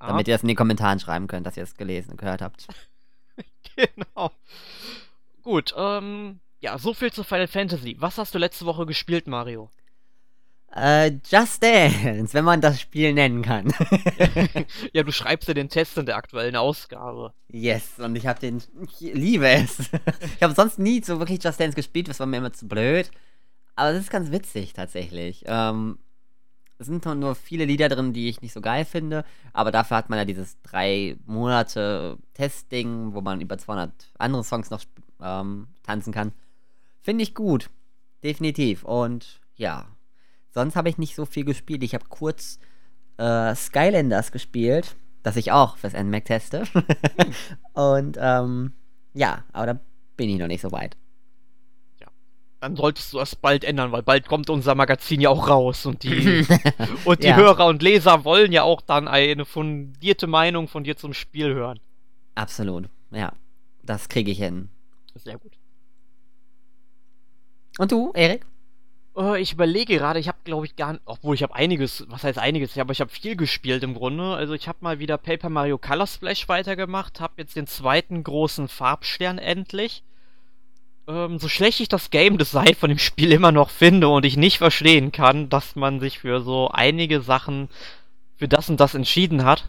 Damit 0.00 0.28
ihr 0.28 0.34
das 0.34 0.42
in 0.42 0.48
den 0.48 0.56
Kommentaren 0.56 1.00
schreiben 1.00 1.26
könnt, 1.26 1.46
dass 1.46 1.56
ihr 1.56 1.62
es 1.62 1.76
gelesen 1.76 2.12
und 2.12 2.16
gehört 2.18 2.42
habt. 2.42 2.66
genau. 3.76 4.30
Gut, 5.42 5.74
ähm, 5.76 6.40
ja, 6.60 6.78
so 6.78 6.94
viel 6.94 7.12
zu 7.12 7.22
Final 7.22 7.48
Fantasy. 7.48 7.96
Was 7.98 8.18
hast 8.18 8.34
du 8.34 8.38
letzte 8.38 8.66
Woche 8.66 8.86
gespielt, 8.86 9.26
Mario? 9.26 9.70
Äh, 10.74 11.12
Just 11.30 11.62
Dance, 11.62 12.34
wenn 12.34 12.44
man 12.44 12.60
das 12.60 12.80
Spiel 12.80 13.14
nennen 13.14 13.42
kann. 13.42 13.72
ja, 14.92 15.02
du 15.02 15.12
schreibst 15.12 15.48
ja 15.48 15.54
den 15.54 15.68
Test 15.68 15.96
in 15.96 16.06
der 16.06 16.16
aktuellen 16.16 16.56
Ausgabe. 16.56 17.32
Yes, 17.48 17.98
und 17.98 18.16
ich 18.16 18.26
hab 18.26 18.40
den. 18.40 18.62
Ich 18.82 19.00
liebe 19.00 19.48
es. 19.48 19.78
ich 20.36 20.42
habe 20.42 20.54
sonst 20.54 20.78
nie 20.78 21.02
so 21.02 21.18
wirklich 21.18 21.42
Just 21.42 21.60
Dance 21.60 21.76
gespielt, 21.76 22.08
das 22.08 22.20
war 22.20 22.26
mir 22.26 22.38
immer 22.38 22.52
zu 22.52 22.68
blöd. 22.68 23.10
Aber 23.74 23.92
das 23.92 24.02
ist 24.02 24.10
ganz 24.10 24.30
witzig 24.30 24.72
tatsächlich. 24.72 25.44
Ähm, 25.46 25.98
es 26.78 26.86
sind 26.86 27.04
nur 27.04 27.34
viele 27.34 27.64
Lieder 27.64 27.88
drin, 27.88 28.12
die 28.12 28.28
ich 28.28 28.42
nicht 28.42 28.52
so 28.52 28.60
geil 28.60 28.84
finde, 28.84 29.24
aber 29.52 29.72
dafür 29.72 29.96
hat 29.96 30.10
man 30.10 30.18
ja 30.18 30.24
dieses 30.24 30.60
drei 30.62 31.16
Monate 31.26 32.18
Testing, 32.34 33.14
wo 33.14 33.20
man 33.20 33.40
über 33.40 33.56
200 33.56 33.90
andere 34.18 34.44
Songs 34.44 34.70
noch 34.70 34.82
ähm, 35.22 35.68
tanzen 35.82 36.12
kann. 36.12 36.32
Finde 37.02 37.22
ich 37.22 37.34
gut, 37.34 37.70
definitiv. 38.22 38.84
Und 38.84 39.40
ja, 39.56 39.86
sonst 40.50 40.76
habe 40.76 40.88
ich 40.88 40.98
nicht 40.98 41.14
so 41.14 41.24
viel 41.24 41.44
gespielt. 41.44 41.82
Ich 41.82 41.94
habe 41.94 42.04
kurz 42.08 42.58
äh, 43.16 43.54
Skylanders 43.54 44.32
gespielt, 44.32 44.96
das 45.22 45.36
ich 45.36 45.52
auch 45.52 45.78
fürs 45.78 45.94
NMAC 45.94 46.26
teste. 46.26 46.64
Und 47.72 48.18
ähm, 48.20 48.72
ja, 49.14 49.44
aber 49.52 49.66
da 49.66 49.80
bin 50.16 50.28
ich 50.28 50.38
noch 50.38 50.48
nicht 50.48 50.60
so 50.60 50.72
weit 50.72 50.96
dann 52.66 52.74
solltest 52.74 53.12
du 53.12 53.18
das 53.18 53.36
bald 53.36 53.62
ändern, 53.62 53.92
weil 53.92 54.02
bald 54.02 54.26
kommt 54.26 54.50
unser 54.50 54.74
Magazin 54.74 55.20
ja 55.20 55.30
auch 55.30 55.48
raus 55.48 55.86
und 55.86 56.02
die, 56.02 56.44
und 57.04 57.22
die 57.22 57.28
ja. 57.28 57.36
Hörer 57.36 57.66
und 57.66 57.80
Leser 57.80 58.24
wollen 58.24 58.50
ja 58.50 58.64
auch 58.64 58.80
dann 58.80 59.06
eine 59.06 59.44
fundierte 59.44 60.26
Meinung 60.26 60.66
von 60.66 60.82
dir 60.82 60.96
zum 60.96 61.14
Spiel 61.14 61.54
hören. 61.54 61.78
Absolut, 62.34 62.88
ja. 63.12 63.32
Das 63.84 64.08
kriege 64.08 64.32
ich 64.32 64.38
hin. 64.38 64.68
Sehr 65.14 65.38
gut. 65.38 65.52
Und 67.78 67.92
du, 67.92 68.10
Erik? 68.14 68.44
Uh, 69.14 69.34
ich 69.34 69.52
überlege 69.52 69.96
gerade, 69.96 70.18
ich 70.18 70.26
habe 70.26 70.38
glaube 70.42 70.66
ich 70.66 70.74
gar 70.74 70.94
nicht, 70.94 71.02
obwohl 71.04 71.36
ich 71.36 71.44
habe 71.44 71.54
einiges, 71.54 72.04
was 72.08 72.24
heißt 72.24 72.38
einiges, 72.38 72.76
aber 72.76 72.90
ich 72.90 73.00
habe 73.00 73.10
viel 73.10 73.36
gespielt 73.36 73.84
im 73.84 73.94
Grunde. 73.94 74.34
Also 74.34 74.54
ich 74.54 74.66
habe 74.66 74.78
mal 74.80 74.98
wieder 74.98 75.18
Paper 75.18 75.50
Mario 75.50 75.78
Color 75.78 76.08
Splash 76.08 76.48
weitergemacht, 76.48 77.20
habe 77.20 77.34
jetzt 77.36 77.54
den 77.54 77.68
zweiten 77.68 78.24
großen 78.24 78.66
Farbstern 78.66 79.38
endlich 79.38 80.02
ähm, 81.08 81.38
so 81.38 81.48
schlecht 81.48 81.80
ich 81.80 81.88
das 81.88 82.10
Game 82.10 82.38
Design 82.38 82.74
von 82.74 82.88
dem 82.88 82.98
Spiel 82.98 83.32
immer 83.32 83.52
noch 83.52 83.70
finde 83.70 84.08
und 84.08 84.24
ich 84.24 84.36
nicht 84.36 84.58
verstehen 84.58 85.12
kann, 85.12 85.48
dass 85.48 85.76
man 85.76 86.00
sich 86.00 86.18
für 86.18 86.40
so 86.40 86.68
einige 86.68 87.20
Sachen 87.20 87.68
für 88.36 88.48
das 88.48 88.68
und 88.68 88.80
das 88.80 88.94
entschieden 88.94 89.44
hat, 89.44 89.68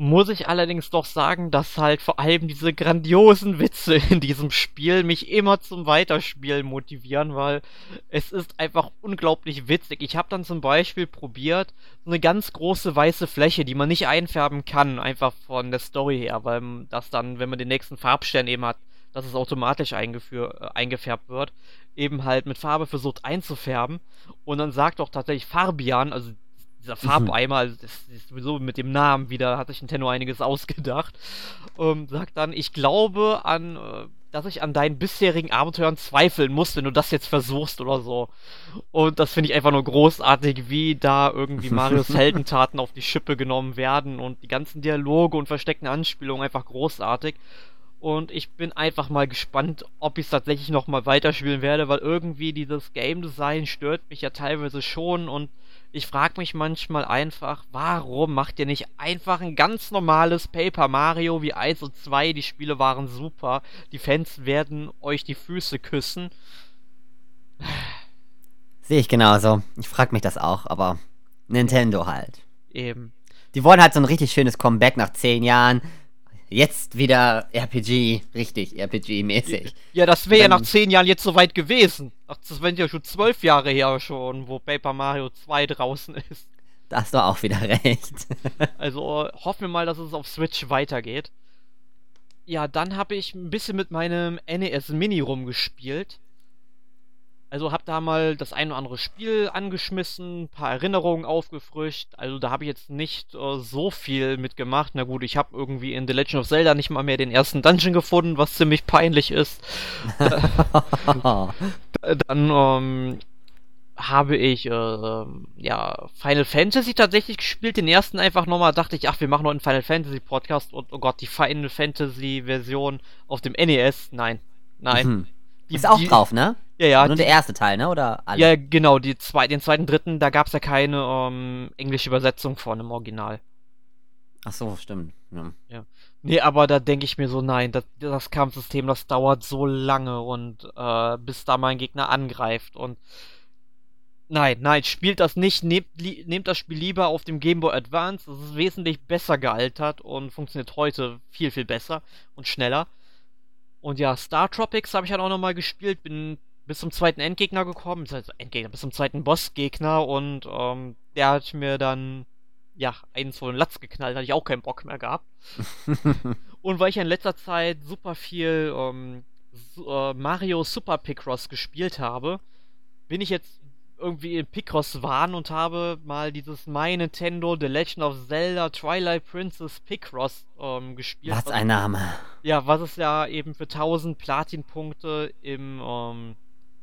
muss 0.00 0.28
ich 0.28 0.46
allerdings 0.46 0.90
doch 0.90 1.04
sagen, 1.04 1.50
dass 1.50 1.76
halt 1.76 2.00
vor 2.00 2.20
allem 2.20 2.46
diese 2.46 2.72
grandiosen 2.72 3.58
Witze 3.58 3.96
in 4.10 4.20
diesem 4.20 4.52
Spiel 4.52 5.02
mich 5.02 5.28
immer 5.28 5.60
zum 5.60 5.86
Weiterspielen 5.86 6.64
motivieren, 6.64 7.34
weil 7.34 7.62
es 8.08 8.30
ist 8.30 8.60
einfach 8.60 8.92
unglaublich 9.00 9.66
witzig. 9.66 10.00
Ich 10.02 10.14
habe 10.14 10.28
dann 10.30 10.44
zum 10.44 10.60
Beispiel 10.60 11.08
probiert, 11.08 11.74
so 12.04 12.12
eine 12.12 12.20
ganz 12.20 12.52
große 12.52 12.94
weiße 12.94 13.26
Fläche, 13.26 13.64
die 13.64 13.74
man 13.74 13.88
nicht 13.88 14.06
einfärben 14.06 14.64
kann, 14.64 15.00
einfach 15.00 15.32
von 15.46 15.72
der 15.72 15.80
Story 15.80 16.20
her, 16.20 16.44
weil 16.44 16.86
das 16.90 17.10
dann, 17.10 17.40
wenn 17.40 17.50
man 17.50 17.58
den 17.58 17.68
nächsten 17.68 17.96
Farbstern 17.96 18.46
eben 18.46 18.64
hat, 18.64 18.76
dass 19.12 19.24
es 19.24 19.34
automatisch 19.34 19.92
eingeführ, 19.92 20.54
äh, 20.60 20.68
eingefärbt 20.74 21.28
wird, 21.28 21.52
eben 21.96 22.24
halt 22.24 22.46
mit 22.46 22.58
Farbe 22.58 22.86
versucht 22.86 23.24
einzufärben. 23.24 24.00
Und 24.44 24.58
dann 24.58 24.72
sagt 24.72 25.00
doch 25.00 25.08
tatsächlich 25.08 25.46
Fabian, 25.46 26.12
also 26.12 26.32
dieser 26.80 26.94
mhm. 26.94 27.08
Farbeimer, 27.08 27.56
also 27.56 27.76
das 27.80 28.02
ist 28.08 28.28
sowieso 28.28 28.58
mit 28.58 28.76
dem 28.76 28.92
Namen 28.92 29.30
wieder, 29.30 29.58
hat 29.58 29.68
sich 29.68 29.82
Nintendo 29.82 30.08
einiges 30.08 30.40
ausgedacht, 30.40 31.18
ähm, 31.78 32.08
sagt 32.08 32.36
dann, 32.36 32.52
ich 32.52 32.72
glaube 32.72 33.44
an, 33.44 33.76
äh, 33.76 34.06
dass 34.30 34.44
ich 34.44 34.62
an 34.62 34.74
deinen 34.74 34.98
bisherigen 34.98 35.52
Abenteuern 35.52 35.96
zweifeln 35.96 36.52
muss, 36.52 36.76
wenn 36.76 36.84
du 36.84 36.92
das 36.92 37.10
jetzt 37.10 37.26
versuchst 37.26 37.80
oder 37.80 38.00
so. 38.00 38.28
Und 38.90 39.18
das 39.18 39.32
finde 39.32 39.48
ich 39.48 39.56
einfach 39.56 39.70
nur 39.70 39.84
großartig, 39.84 40.68
wie 40.68 40.96
da 40.96 41.30
irgendwie 41.30 41.70
Marios 41.70 42.08
Heldentaten 42.14 42.78
auf 42.78 42.92
die 42.92 43.02
Schippe 43.02 43.36
genommen 43.36 43.76
werden 43.76 44.20
und 44.20 44.42
die 44.42 44.48
ganzen 44.48 44.82
Dialoge 44.82 45.38
und 45.38 45.46
versteckten 45.46 45.88
Anspielungen 45.88 46.42
einfach 46.42 46.66
großartig. 46.66 47.36
Und 48.00 48.30
ich 48.30 48.50
bin 48.50 48.72
einfach 48.72 49.08
mal 49.08 49.26
gespannt, 49.26 49.84
ob 49.98 50.18
ich 50.18 50.26
es 50.26 50.30
tatsächlich 50.30 50.68
nochmal 50.68 51.04
weiterspielen 51.04 51.62
werde, 51.62 51.88
weil 51.88 51.98
irgendwie 51.98 52.52
dieses 52.52 52.92
Game 52.92 53.22
Design 53.22 53.66
stört 53.66 54.02
mich 54.08 54.20
ja 54.20 54.30
teilweise 54.30 54.82
schon 54.82 55.28
und 55.28 55.50
ich 55.90 56.06
frage 56.06 56.34
mich 56.36 56.54
manchmal 56.54 57.04
einfach, 57.04 57.64
warum 57.72 58.34
macht 58.34 58.58
ihr 58.58 58.66
nicht 58.66 58.86
einfach 58.98 59.40
ein 59.40 59.56
ganz 59.56 59.90
normales 59.90 60.46
Paper 60.46 60.86
Mario 60.86 61.40
wie 61.42 61.54
1 61.54 61.82
und 61.82 61.96
2? 61.96 62.34
Die 62.34 62.42
Spiele 62.42 62.78
waren 62.78 63.08
super. 63.08 63.62
Die 63.90 63.98
Fans 63.98 64.44
werden 64.44 64.90
euch 65.00 65.24
die 65.24 65.34
Füße 65.34 65.78
küssen. 65.78 66.30
Sehe 68.82 69.00
ich 69.00 69.08
genauso. 69.08 69.62
Ich 69.76 69.88
frage 69.88 70.12
mich 70.12 70.22
das 70.22 70.36
auch, 70.36 70.66
aber 70.66 70.98
Nintendo 71.48 72.06
halt. 72.06 72.42
Eben. 72.70 73.12
Die 73.54 73.64
wollen 73.64 73.80
halt 73.80 73.94
so 73.94 74.00
ein 74.00 74.04
richtig 74.04 74.32
schönes 74.32 74.58
Comeback 74.58 74.96
nach 74.98 75.12
10 75.12 75.42
Jahren 75.42 75.80
Jetzt 76.50 76.96
wieder 76.96 77.48
RPG, 77.52 78.22
richtig 78.34 78.78
RPG-mäßig. 78.78 79.72
Ja, 79.92 80.06
das 80.06 80.30
wäre 80.30 80.42
ja 80.42 80.48
nach 80.48 80.62
zehn 80.62 80.90
Jahren 80.90 81.06
jetzt 81.06 81.22
soweit 81.22 81.54
gewesen. 81.54 82.12
Ach, 82.26 82.38
das 82.48 82.62
wären 82.62 82.76
ja 82.76 82.88
schon 82.88 83.04
zwölf 83.04 83.42
Jahre 83.42 83.70
her 83.70 84.00
schon, 84.00 84.48
wo 84.48 84.58
Paper 84.58 84.94
Mario 84.94 85.28
2 85.28 85.66
draußen 85.66 86.14
ist. 86.30 86.48
Da 86.88 87.02
hast 87.02 87.12
du 87.12 87.22
auch 87.22 87.42
wieder 87.42 87.60
recht. 87.60 88.26
also 88.78 89.28
hoffen 89.34 89.62
wir 89.62 89.68
mal, 89.68 89.84
dass 89.84 89.98
es 89.98 90.14
auf 90.14 90.26
Switch 90.26 90.70
weitergeht. 90.70 91.30
Ja, 92.46 92.66
dann 92.66 92.96
habe 92.96 93.14
ich 93.14 93.34
ein 93.34 93.50
bisschen 93.50 93.76
mit 93.76 93.90
meinem 93.90 94.40
NES 94.48 94.88
Mini 94.88 95.20
rumgespielt. 95.20 96.18
Also 97.50 97.72
hab 97.72 97.86
da 97.86 98.02
mal 98.02 98.36
das 98.36 98.52
ein 98.52 98.68
oder 98.68 98.76
andere 98.76 98.98
Spiel 98.98 99.48
angeschmissen, 99.50 100.42
ein 100.42 100.48
paar 100.48 100.70
Erinnerungen 100.70 101.24
aufgefrischt. 101.24 102.08
Also 102.18 102.38
da 102.38 102.50
habe 102.50 102.64
ich 102.64 102.68
jetzt 102.68 102.90
nicht 102.90 103.34
äh, 103.34 103.58
so 103.58 103.90
viel 103.90 104.36
mitgemacht. 104.36 104.94
Na 104.94 105.04
gut, 105.04 105.22
ich 105.22 105.38
habe 105.38 105.56
irgendwie 105.56 105.94
in 105.94 106.06
The 106.06 106.12
Legend 106.12 106.42
of 106.42 106.48
Zelda 106.48 106.74
nicht 106.74 106.90
mal 106.90 107.02
mehr 107.02 107.16
den 107.16 107.30
ersten 107.30 107.62
Dungeon 107.62 107.94
gefunden, 107.94 108.36
was 108.36 108.52
ziemlich 108.54 108.84
peinlich 108.86 109.30
ist. 109.30 109.62
Dann 110.18 111.54
ähm, 112.50 113.18
habe 113.96 114.36
ich 114.36 114.66
äh, 114.66 115.24
ja 115.56 116.08
Final 116.14 116.44
Fantasy 116.44 116.92
tatsächlich 116.92 117.38
gespielt. 117.38 117.78
Den 117.78 117.88
ersten 117.88 118.18
einfach 118.18 118.44
nochmal 118.44 118.74
dachte 118.74 118.94
ich, 118.94 119.08
ach, 119.08 119.18
wir 119.20 119.28
machen 119.28 119.44
noch 119.44 119.50
einen 119.50 119.60
Final 119.60 119.82
Fantasy 119.82 120.20
Podcast 120.20 120.74
und 120.74 120.92
oh 120.92 120.98
Gott, 120.98 121.22
die 121.22 121.26
Final 121.26 121.70
Fantasy 121.70 122.42
Version 122.44 123.00
auf 123.26 123.40
dem 123.40 123.54
NES. 123.54 124.10
Nein, 124.12 124.40
nein. 124.80 125.06
Mhm. 125.06 125.26
Die, 125.70 125.74
ist 125.74 125.86
auch 125.86 125.98
die, 125.98 126.06
drauf, 126.06 126.32
ne? 126.32 126.56
Ja, 126.78 126.86
ja. 126.86 127.06
Nur 127.06 127.16
die, 127.16 127.22
der 127.22 127.30
erste 127.30 127.52
Teil, 127.52 127.76
ne? 127.76 127.88
Oder 127.88 128.22
alle? 128.26 128.40
Ja, 128.40 128.56
genau. 128.56 128.98
Die 128.98 129.16
zwei, 129.18 129.46
den 129.48 129.60
zweiten, 129.60 129.86
dritten, 129.86 130.18
da 130.18 130.30
gab 130.30 130.46
es 130.46 130.52
ja 130.52 130.60
keine 130.60 130.96
ähm, 130.96 131.70
englische 131.76 132.08
Übersetzung 132.08 132.56
von 132.56 132.80
im 132.80 132.90
Original. 132.90 133.40
Ach 134.44 134.52
so, 134.52 134.76
stimmt. 134.76 135.12
Ja. 135.30 135.52
ja. 135.68 135.84
Nee, 136.22 136.40
aber 136.40 136.66
da 136.66 136.80
denke 136.80 137.04
ich 137.04 137.18
mir 137.18 137.28
so, 137.28 137.42
nein, 137.42 137.72
das, 137.72 137.84
das 137.98 138.30
Kampfsystem, 138.30 138.86
das 138.86 139.06
dauert 139.06 139.44
so 139.44 139.66
lange 139.66 140.20
und 140.20 140.64
äh, 140.76 141.18
bis 141.18 141.44
da 141.44 141.58
mein 141.58 141.78
Gegner 141.78 142.08
angreift 142.08 142.76
und 142.76 142.96
Nein, 144.30 144.58
nein, 144.60 144.84
spielt 144.84 145.20
das 145.20 145.36
nicht. 145.36 145.64
Nehmt, 145.64 145.86
nehmt, 145.96 146.48
das 146.48 146.58
Spiel 146.58 146.76
lieber 146.76 147.06
auf 147.06 147.24
dem 147.24 147.40
Game 147.40 147.60
Boy 147.60 147.72
Advance. 147.72 148.26
Das 148.26 148.38
ist 148.38 148.56
wesentlich 148.56 149.00
besser 149.00 149.38
gealtert 149.38 150.02
und 150.02 150.32
funktioniert 150.32 150.76
heute 150.76 151.20
viel, 151.30 151.50
viel 151.50 151.64
besser 151.64 152.02
und 152.34 152.46
schneller. 152.46 152.88
Und 153.80 153.98
ja, 153.98 154.16
Star 154.16 154.50
Tropics 154.50 154.94
habe 154.94 155.06
ich 155.06 155.12
halt 155.12 155.20
auch 155.20 155.28
nochmal 155.28 155.54
gespielt. 155.54 156.02
Bin 156.02 156.38
bis 156.66 156.78
zum 156.78 156.90
zweiten 156.90 157.20
Endgegner 157.20 157.64
gekommen. 157.64 158.06
Also 158.10 158.32
Endgegner, 158.38 158.68
bis 158.68 158.80
zum 158.80 158.92
zweiten 158.92 159.24
Bossgegner. 159.24 160.06
Und 160.06 160.46
ähm, 160.50 160.96
der 161.16 161.30
hat 161.30 161.54
mir 161.54 161.78
dann, 161.78 162.26
ja, 162.74 162.94
einen 163.12 163.32
vor 163.32 163.52
den 163.52 163.58
Latz 163.58 163.80
geknallt. 163.80 164.16
Hatte 164.16 164.24
ich 164.24 164.32
auch 164.32 164.44
keinen 164.44 164.62
Bock 164.62 164.84
mehr 164.84 164.98
gehabt. 164.98 165.26
und 166.62 166.78
weil 166.78 166.90
ich 166.90 166.96
in 166.96 167.06
letzter 167.06 167.36
Zeit 167.36 167.78
super 167.82 168.14
viel 168.14 168.72
ähm, 168.76 169.24
äh, 169.86 170.14
Mario 170.14 170.64
Super 170.64 170.98
Picross 170.98 171.48
gespielt 171.48 171.98
habe, 171.98 172.40
bin 173.08 173.20
ich 173.20 173.30
jetzt 173.30 173.60
irgendwie 173.98 174.36
in 174.36 174.46
Picross 174.46 175.02
waren 175.02 175.34
und 175.34 175.50
habe 175.50 175.98
mal 176.04 176.32
dieses 176.32 176.66
My 176.66 176.96
Nintendo 176.96 177.56
The 177.58 177.66
Legend 177.66 178.04
of 178.04 178.28
Zelda 178.28 178.68
Twilight 178.70 179.24
Princess 179.24 179.80
Picross 179.80 180.46
ähm, 180.58 180.96
gespielt. 180.96 181.36
Was 181.36 181.48
ein 181.48 181.66
Name. 181.66 182.00
Ja, 182.42 182.66
was 182.66 182.80
es 182.80 182.96
ja 182.96 183.26
eben 183.26 183.54
für 183.54 183.64
1000 183.64 184.16
Platinpunkte 184.18 185.32
im 185.42 185.80
ähm, 185.82 186.36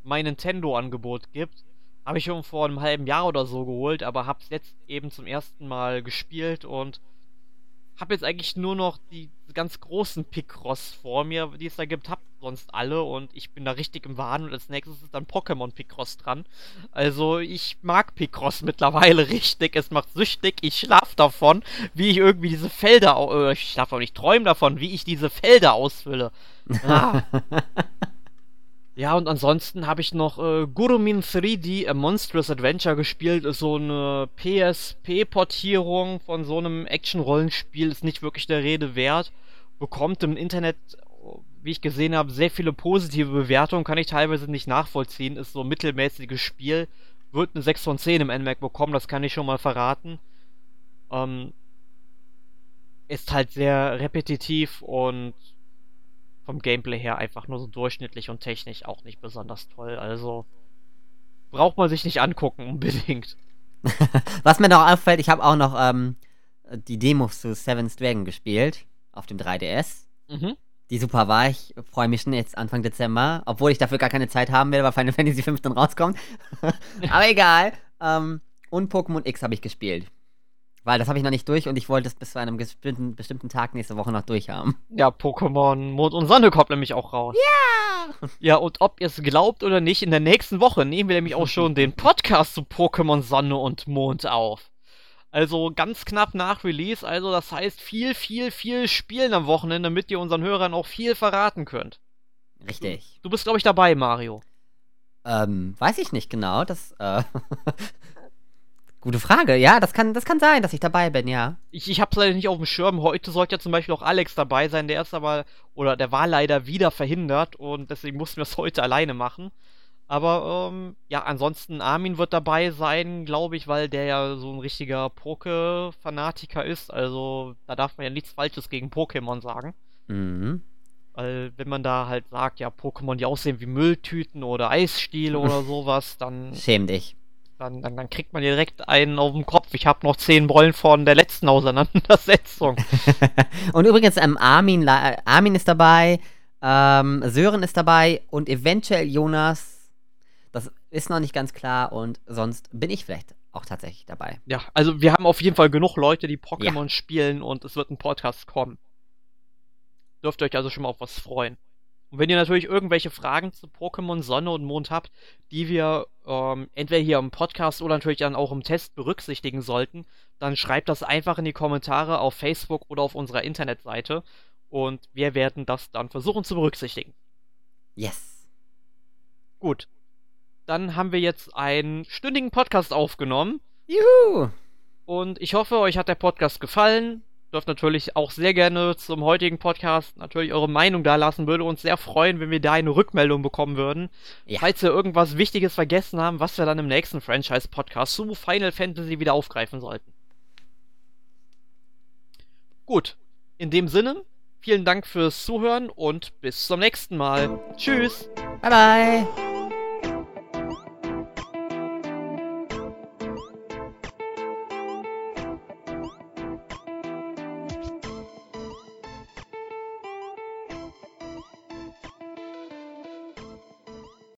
My 0.04 0.22
Nintendo 0.22 0.78
Angebot 0.78 1.32
gibt. 1.32 1.64
Habe 2.06 2.20
ich 2.20 2.26
schon 2.26 2.44
vor 2.44 2.66
einem 2.66 2.82
halben 2.82 3.08
Jahr 3.08 3.26
oder 3.26 3.46
so 3.46 3.66
geholt, 3.66 4.04
aber 4.04 4.28
habe 4.28 4.40
es 4.42 4.50
jetzt 4.50 4.76
eben 4.88 5.10
zum 5.10 5.26
ersten 5.26 5.68
Mal 5.68 6.04
gespielt 6.04 6.64
und 6.64 7.02
habe 7.98 8.14
jetzt 8.14 8.24
eigentlich 8.24 8.56
nur 8.56 8.76
noch 8.76 8.98
die 9.12 9.30
ganz 9.54 9.80
großen 9.80 10.26
Picross 10.26 10.92
vor 11.02 11.24
mir, 11.24 11.52
die 11.60 11.68
es 11.68 11.78
da 11.78 11.86
gibt, 11.86 12.10
hab 12.10 12.20
sonst 12.42 12.74
alle 12.74 13.02
und 13.02 13.32
ich 13.34 13.52
bin 13.52 13.66
da 13.66 13.72
richtig 13.72 14.06
im 14.06 14.18
Wahn 14.18 14.44
und 14.44 14.54
als 14.54 14.70
nächstes 14.70 15.02
ist 15.02 15.16
dann 15.16 15.26
Pokémon 15.26 15.72
Picross 15.72 16.18
dran. 16.18 16.46
Also 16.92 17.40
ich 17.40 17.78
mag 17.82 18.14
Picross 18.14 18.62
mittlerweile 18.62 19.30
richtig, 19.30 19.76
es 19.76 19.92
macht 19.92 20.14
süchtig, 20.14 20.58
ich 20.62 20.78
schlaf 20.78 21.16
davon, 21.16 21.64
wie 21.94 22.10
ich 22.10 22.18
irgendwie 22.18 22.50
diese 22.50 22.70
Felder, 22.70 23.18
äh, 23.32 23.54
ich 23.54 23.72
schlaf 23.72 23.94
auch 23.94 24.00
nicht, 24.00 24.14
träume 24.14 24.46
davon, 24.46 24.80
wie 24.80 24.94
ich 24.94 25.06
diese 25.06 25.30
Felder 25.30 25.74
ausfülle. 25.74 26.32
Ah. 26.84 27.24
Ja, 28.98 29.16
und 29.16 29.28
ansonsten 29.28 29.88
habe 29.88 30.00
ich 30.00 30.14
noch 30.14 30.40
äh, 30.40 30.68
Gurumin 30.68 31.22
3D 31.22 31.90
A 31.90 31.94
Monstrous 31.94 32.50
Adventure 32.50 32.96
gespielt. 32.96 33.44
Ist 33.44 33.60
so 33.60 33.76
eine 33.76 34.30
PSP-Portierung 34.38 36.22
von 36.22 36.46
so 36.46 36.58
einem 36.60 36.86
Action-Rollenspiel. 36.86 37.92
Ist 37.92 38.06
nicht 38.06 38.22
wirklich 38.22 38.48
der 38.48 38.64
Rede 38.64 38.96
wert. 38.96 39.34
Bekommt 39.80 40.24
im 40.24 40.38
Internet, 40.38 40.78
wie 41.62 41.72
ich 41.72 41.82
gesehen 41.82 42.16
habe, 42.16 42.32
sehr 42.32 42.50
viele 42.50 42.72
positive 42.72 43.32
Bewertungen. 43.32 43.84
Kann 43.84 43.98
ich 43.98 44.08
teilweise 44.08 44.50
nicht 44.50 44.68
nachvollziehen. 44.68 45.36
Ist 45.36 45.52
so 45.52 45.62
ein 45.62 45.68
mittelmäßiges 45.68 46.40
Spiel. 46.40 46.88
Wird 47.34 47.50
eine 47.54 47.64
6 47.64 47.84
von 47.84 47.98
10 47.98 48.22
im 48.22 48.28
NMAC 48.28 48.62
bekommen, 48.62 48.94
das 48.94 49.10
kann 49.10 49.26
ich 49.26 49.34
schon 49.34 49.46
mal 49.46 49.58
verraten. 49.58 50.20
Ähm, 51.12 51.52
ist 53.10 53.34
halt 53.34 53.52
sehr 53.52 54.00
repetitiv 54.00 54.82
und 54.82 55.34
vom 56.46 56.60
Gameplay 56.60 57.00
her 57.00 57.18
einfach 57.18 57.48
nur 57.48 57.60
so 57.60 57.68
durchschnittlich 57.68 58.30
und 58.30 58.40
technisch 58.40 58.86
auch 58.86 59.04
nicht 59.04 59.20
besonders 59.20 59.68
toll. 59.70 59.98
Also 59.98 60.46
braucht 61.52 61.78
man 61.78 61.90
sich 61.90 62.06
nicht 62.06 62.22
angucken 62.22 62.68
unbedingt. 62.70 63.38
Was 64.44 64.60
mir 64.60 64.70
noch 64.70 64.88
auffällt, 64.88 65.20
ich 65.20 65.30
habe 65.30 65.44
auch 65.44 65.56
noch 65.56 65.76
ähm, 65.78 66.16
die 66.72 66.98
Demos 66.98 67.42
zu 67.42 67.54
Seven's 67.54 67.96
Dragon 67.96 68.26
gespielt 68.26 68.86
auf 69.12 69.26
dem 69.26 69.38
3DS. 69.38 70.06
Mhm. 70.28 70.56
Die 70.90 71.00
super 71.00 71.28
war. 71.28 71.50
Ich 71.50 71.74
freue 71.92 72.08
mich 72.08 72.22
schon 72.22 72.34
jetzt 72.34 72.58
Anfang 72.58 72.84
Dezember, 72.84 73.42
obwohl 73.46 73.72
ich 73.72 73.78
dafür 73.78 73.98
gar 73.98 74.10
keine 74.10 74.28
Zeit 74.28 74.52
haben 74.52 74.72
werde, 74.72 74.84
weil 74.84 74.92
Final 74.92 75.14
Fantasy 75.14 75.42
15 75.42 75.72
rauskommt. 75.72 76.18
Aber 77.10 77.30
egal. 77.30 77.74
Ähm, 78.00 78.42
und 78.70 78.92
Pokémon 78.92 79.26
X 79.26 79.42
habe 79.42 79.54
ich 79.54 79.62
gespielt. 79.62 80.06
Weil 80.86 81.00
das 81.00 81.08
habe 81.08 81.18
ich 81.18 81.24
noch 81.24 81.32
nicht 81.32 81.50
durch 81.50 81.68
und 81.68 81.78
ich 81.78 81.90
wollte 81.90 82.08
es 82.08 82.14
bis 82.14 82.34
zu 82.34 82.40
einem 82.40 82.58
bestimmten, 82.58 83.16
bestimmten 83.16 83.50
Tag 83.50 83.74
nächste 83.74 83.98
Woche 83.98 84.12
noch 84.12 84.22
durchhaben. 84.22 84.78
Ja, 84.92 85.08
Pokémon 85.08 85.76
Mond 85.76 86.14
und 86.14 86.28
Sonne 86.28 86.52
kommt 86.52 86.70
nämlich 86.70 86.94
auch 86.94 87.12
raus. 87.12 87.36
Ja! 87.36 88.30
Ja, 88.40 88.58
und 88.58 88.82
ob 88.82 89.02
ihr 89.02 89.08
es 89.08 89.20
glaubt 89.24 89.64
oder 89.64 89.82
nicht, 89.82 90.04
in 90.04 90.12
der 90.12 90.20
nächsten 90.20 90.60
Woche 90.60 90.86
nehmen 90.86 91.10
wir 91.10 91.16
nämlich 91.16 91.34
auch 91.34 91.48
schon 91.48 91.74
den 91.74 91.94
Podcast 91.94 92.54
zu 92.54 92.62
Pokémon 92.62 93.24
Sonne 93.24 93.56
und 93.56 93.88
Mond 93.88 94.28
auf. 94.28 94.70
Also 95.32 95.72
ganz 95.76 96.06
knapp 96.06 96.36
nach 96.36 96.64
Release, 96.64 97.06
also 97.06 97.32
das 97.32 97.52
heißt 97.52 97.82
viel, 97.82 98.14
viel, 98.14 98.52
viel 98.52 98.88
spielen 98.88 99.34
am 99.34 99.48
Wochenende, 99.48 99.90
damit 99.90 100.12
ihr 100.12 100.20
unseren 100.20 100.44
Hörern 100.44 100.76
auch 100.76 100.86
viel 100.86 101.16
verraten 101.16 101.66
könnt. 101.66 102.00
Richtig. 102.66 103.20
Du 103.24 103.32
bist, 103.32 103.44
glaube 103.46 103.58
ich, 103.58 103.64
dabei, 103.64 103.96
Mario. 103.96 104.42
Ähm, 105.26 105.74
weiß 105.80 105.98
ich 105.98 106.12
nicht 106.12 106.30
genau. 106.30 106.64
Das, 106.64 106.92
äh, 107.00 107.24
Gute 109.06 109.20
Frage. 109.20 109.56
Ja, 109.56 109.80
das 109.80 109.94
kann, 109.94 110.16
das 110.16 110.26
kann 110.26 110.40
sein, 110.40 110.64
dass 110.64 110.74
ich 110.74 110.80
dabei 110.80 111.12
bin, 111.12 111.28
ja. 111.28 111.60
Ich, 111.70 111.92
ich 111.92 112.02
hab's 112.02 112.18
leider 112.18 112.34
nicht 112.34 112.48
auf 112.48 112.58
dem 112.58 112.66
Schirm. 112.66 113.04
Heute 113.04 113.30
sollte 113.30 113.54
ja 113.54 113.60
zum 113.60 113.72
Beispiel 113.72 113.94
auch 113.94 114.02
Alex 114.02 114.34
dabei 114.34 114.68
sein. 114.68 114.88
Der 114.88 115.00
ist 115.00 115.14
aber, 115.14 115.46
oder 115.76 115.96
der 115.96 116.12
war 116.12 116.26
leider 116.26 116.66
wieder 116.66 116.90
verhindert 116.90 117.56
und 117.56 117.92
deswegen 117.92 118.18
mussten 118.18 118.38
wir 118.38 118.44
es 118.44 118.58
heute 118.58 118.82
alleine 118.82 119.14
machen. 119.14 119.52
Aber, 120.08 120.72
ähm, 120.74 120.96
ja, 121.08 121.22
ansonsten 121.22 121.82
Armin 121.82 122.18
wird 122.18 122.34
dabei 122.34 122.72
sein, 122.72 123.26
glaube 123.26 123.56
ich, 123.58 123.68
weil 123.68 123.90
der 123.90 124.06
ja 124.06 124.38
so 124.38 124.52
ein 124.52 124.60
richtiger 124.60 125.12
Poke-Fanatiker 125.12 126.66
ist. 126.66 126.92
Also, 126.92 127.54
da 127.68 127.76
darf 127.76 128.00
man 128.00 128.06
ja 128.06 128.10
nichts 128.10 128.32
Falsches 128.32 128.70
gegen 128.70 128.90
Pokémon 128.90 129.40
sagen. 129.40 129.76
Mhm. 130.08 130.64
Weil, 131.14 131.54
wenn 131.58 131.70
man 131.70 131.84
da 131.84 132.08
halt 132.08 132.28
sagt, 132.30 132.60
ja, 132.60 132.70
Pokémon, 132.70 133.18
die 133.18 133.26
aussehen 133.26 133.60
wie 133.60 133.68
Mülltüten 133.68 134.42
oder 134.42 134.72
Eisstiele 134.72 135.38
oder 135.38 135.62
sowas, 135.64 136.18
dann. 136.18 136.56
Schäm 136.56 136.88
dich. 136.88 137.16
Dann, 137.58 137.82
dann, 137.82 137.96
dann 137.96 138.10
kriegt 138.10 138.34
man 138.34 138.42
direkt 138.42 138.88
einen 138.90 139.18
auf 139.18 139.32
den 139.32 139.46
Kopf. 139.46 139.74
Ich 139.74 139.86
habe 139.86 140.06
noch 140.06 140.18
zehn 140.18 140.48
Bollen 140.48 140.74
von 140.74 141.06
der 141.06 141.16
letzten 141.16 141.48
Auseinandersetzung. 141.48 142.76
und 143.74 143.86
übrigens, 143.86 144.18
ähm, 144.18 144.38
Armin, 144.38 144.88
Armin 144.90 145.56
ist 145.56 145.68
dabei, 145.68 146.20
ähm, 146.62 147.24
Sören 147.26 147.64
ist 147.64 147.78
dabei 147.78 148.22
und 148.30 148.50
eventuell 148.50 149.08
Jonas. 149.08 149.90
Das 150.52 150.70
ist 150.90 151.10
noch 151.10 151.20
nicht 151.20 151.34
ganz 151.34 151.54
klar 151.54 151.94
und 151.94 152.20
sonst 152.28 152.70
bin 152.74 152.90
ich 152.90 153.06
vielleicht 153.06 153.36
auch 153.54 153.66
tatsächlich 153.66 154.06
dabei. 154.06 154.40
Ja, 154.46 154.62
also 154.74 155.02
wir 155.02 155.14
haben 155.14 155.26
auf 155.26 155.42
jeden 155.42 155.56
Fall 155.56 155.70
genug 155.70 155.96
Leute, 155.96 156.28
die 156.28 156.38
Pokémon 156.38 156.84
ja. 156.84 156.90
spielen 156.90 157.42
und 157.42 157.64
es 157.64 157.78
wird 157.78 157.90
ein 157.90 157.98
Podcast 157.98 158.48
kommen. 158.48 158.78
Dürft 160.24 160.42
ihr 160.42 160.46
euch 160.46 160.56
also 160.56 160.70
schon 160.70 160.84
mal 160.84 160.90
auf 160.90 161.00
was 161.00 161.20
freuen. 161.20 161.58
Und 162.16 162.20
wenn 162.20 162.30
ihr 162.30 162.38
natürlich 162.38 162.64
irgendwelche 162.64 163.10
Fragen 163.10 163.52
zu 163.52 163.68
Pokémon 163.68 164.24
Sonne 164.24 164.50
und 164.50 164.64
Mond 164.64 164.90
habt, 164.90 165.12
die 165.52 165.68
wir 165.68 166.08
ähm, 166.26 166.70
entweder 166.74 167.02
hier 167.02 167.18
im 167.18 167.30
Podcast 167.30 167.82
oder 167.82 167.96
natürlich 167.96 168.20
dann 168.20 168.38
auch 168.38 168.54
im 168.54 168.64
Test 168.64 168.96
berücksichtigen 168.96 169.62
sollten, 169.62 170.06
dann 170.40 170.56
schreibt 170.56 170.88
das 170.88 171.04
einfach 171.04 171.40
in 171.40 171.44
die 171.44 171.52
Kommentare 171.52 172.20
auf 172.20 172.34
Facebook 172.34 172.84
oder 172.88 173.02
auf 173.02 173.16
unserer 173.16 173.44
Internetseite 173.44 174.24
und 174.70 175.10
wir 175.12 175.36
werden 175.36 175.66
das 175.66 175.92
dann 175.92 176.08
versuchen 176.08 176.46
zu 176.46 176.56
berücksichtigen. 176.56 177.14
Yes. 177.96 178.48
Gut. 179.60 179.90
Dann 180.66 180.96
haben 180.96 181.12
wir 181.12 181.20
jetzt 181.20 181.54
einen 181.54 182.06
stündigen 182.06 182.50
Podcast 182.50 182.94
aufgenommen. 182.94 183.60
Juhu! 183.88 184.52
Und 185.06 185.42
ich 185.42 185.54
hoffe, 185.54 185.80
euch 185.80 185.98
hat 185.98 186.08
der 186.08 186.16
Podcast 186.16 186.62
gefallen 186.62 187.24
dürft 187.56 187.68
natürlich 187.68 188.16
auch 188.16 188.32
sehr 188.32 188.54
gerne 188.54 188.96
zum 188.98 189.24
heutigen 189.24 189.58
Podcast 189.58 190.18
natürlich 190.18 190.54
eure 190.54 190.70
Meinung 190.70 191.04
da 191.04 191.16
lassen. 191.16 191.48
Würde 191.48 191.64
uns 191.64 191.82
sehr 191.82 191.98
freuen, 191.98 192.40
wenn 192.40 192.52
wir 192.52 192.60
da 192.60 192.74
eine 192.74 192.90
Rückmeldung 192.90 193.42
bekommen 193.42 193.78
würden. 193.78 194.10
Ja. 194.46 194.60
Falls 194.60 194.84
wir 194.84 194.90
irgendwas 194.90 195.38
Wichtiges 195.38 195.74
vergessen 195.74 196.20
haben, 196.20 196.40
was 196.40 196.58
wir 196.58 196.66
dann 196.66 196.80
im 196.80 196.88
nächsten 196.88 197.22
Franchise-Podcast 197.22 198.14
zu 198.14 198.36
Final 198.36 198.72
Fantasy 198.72 199.20
wieder 199.20 199.34
aufgreifen 199.34 199.80
sollten. 199.80 200.12
Gut, 202.86 203.16
in 203.58 203.72
dem 203.72 203.88
Sinne, 203.88 204.24
vielen 204.60 204.86
Dank 204.86 205.08
fürs 205.08 205.46
Zuhören 205.46 205.90
und 205.90 206.40
bis 206.42 206.68
zum 206.68 206.82
nächsten 206.82 207.18
Mal. 207.18 207.60
Tschüss. 207.78 208.30
Bye 208.62 208.70
bye. 208.70 209.55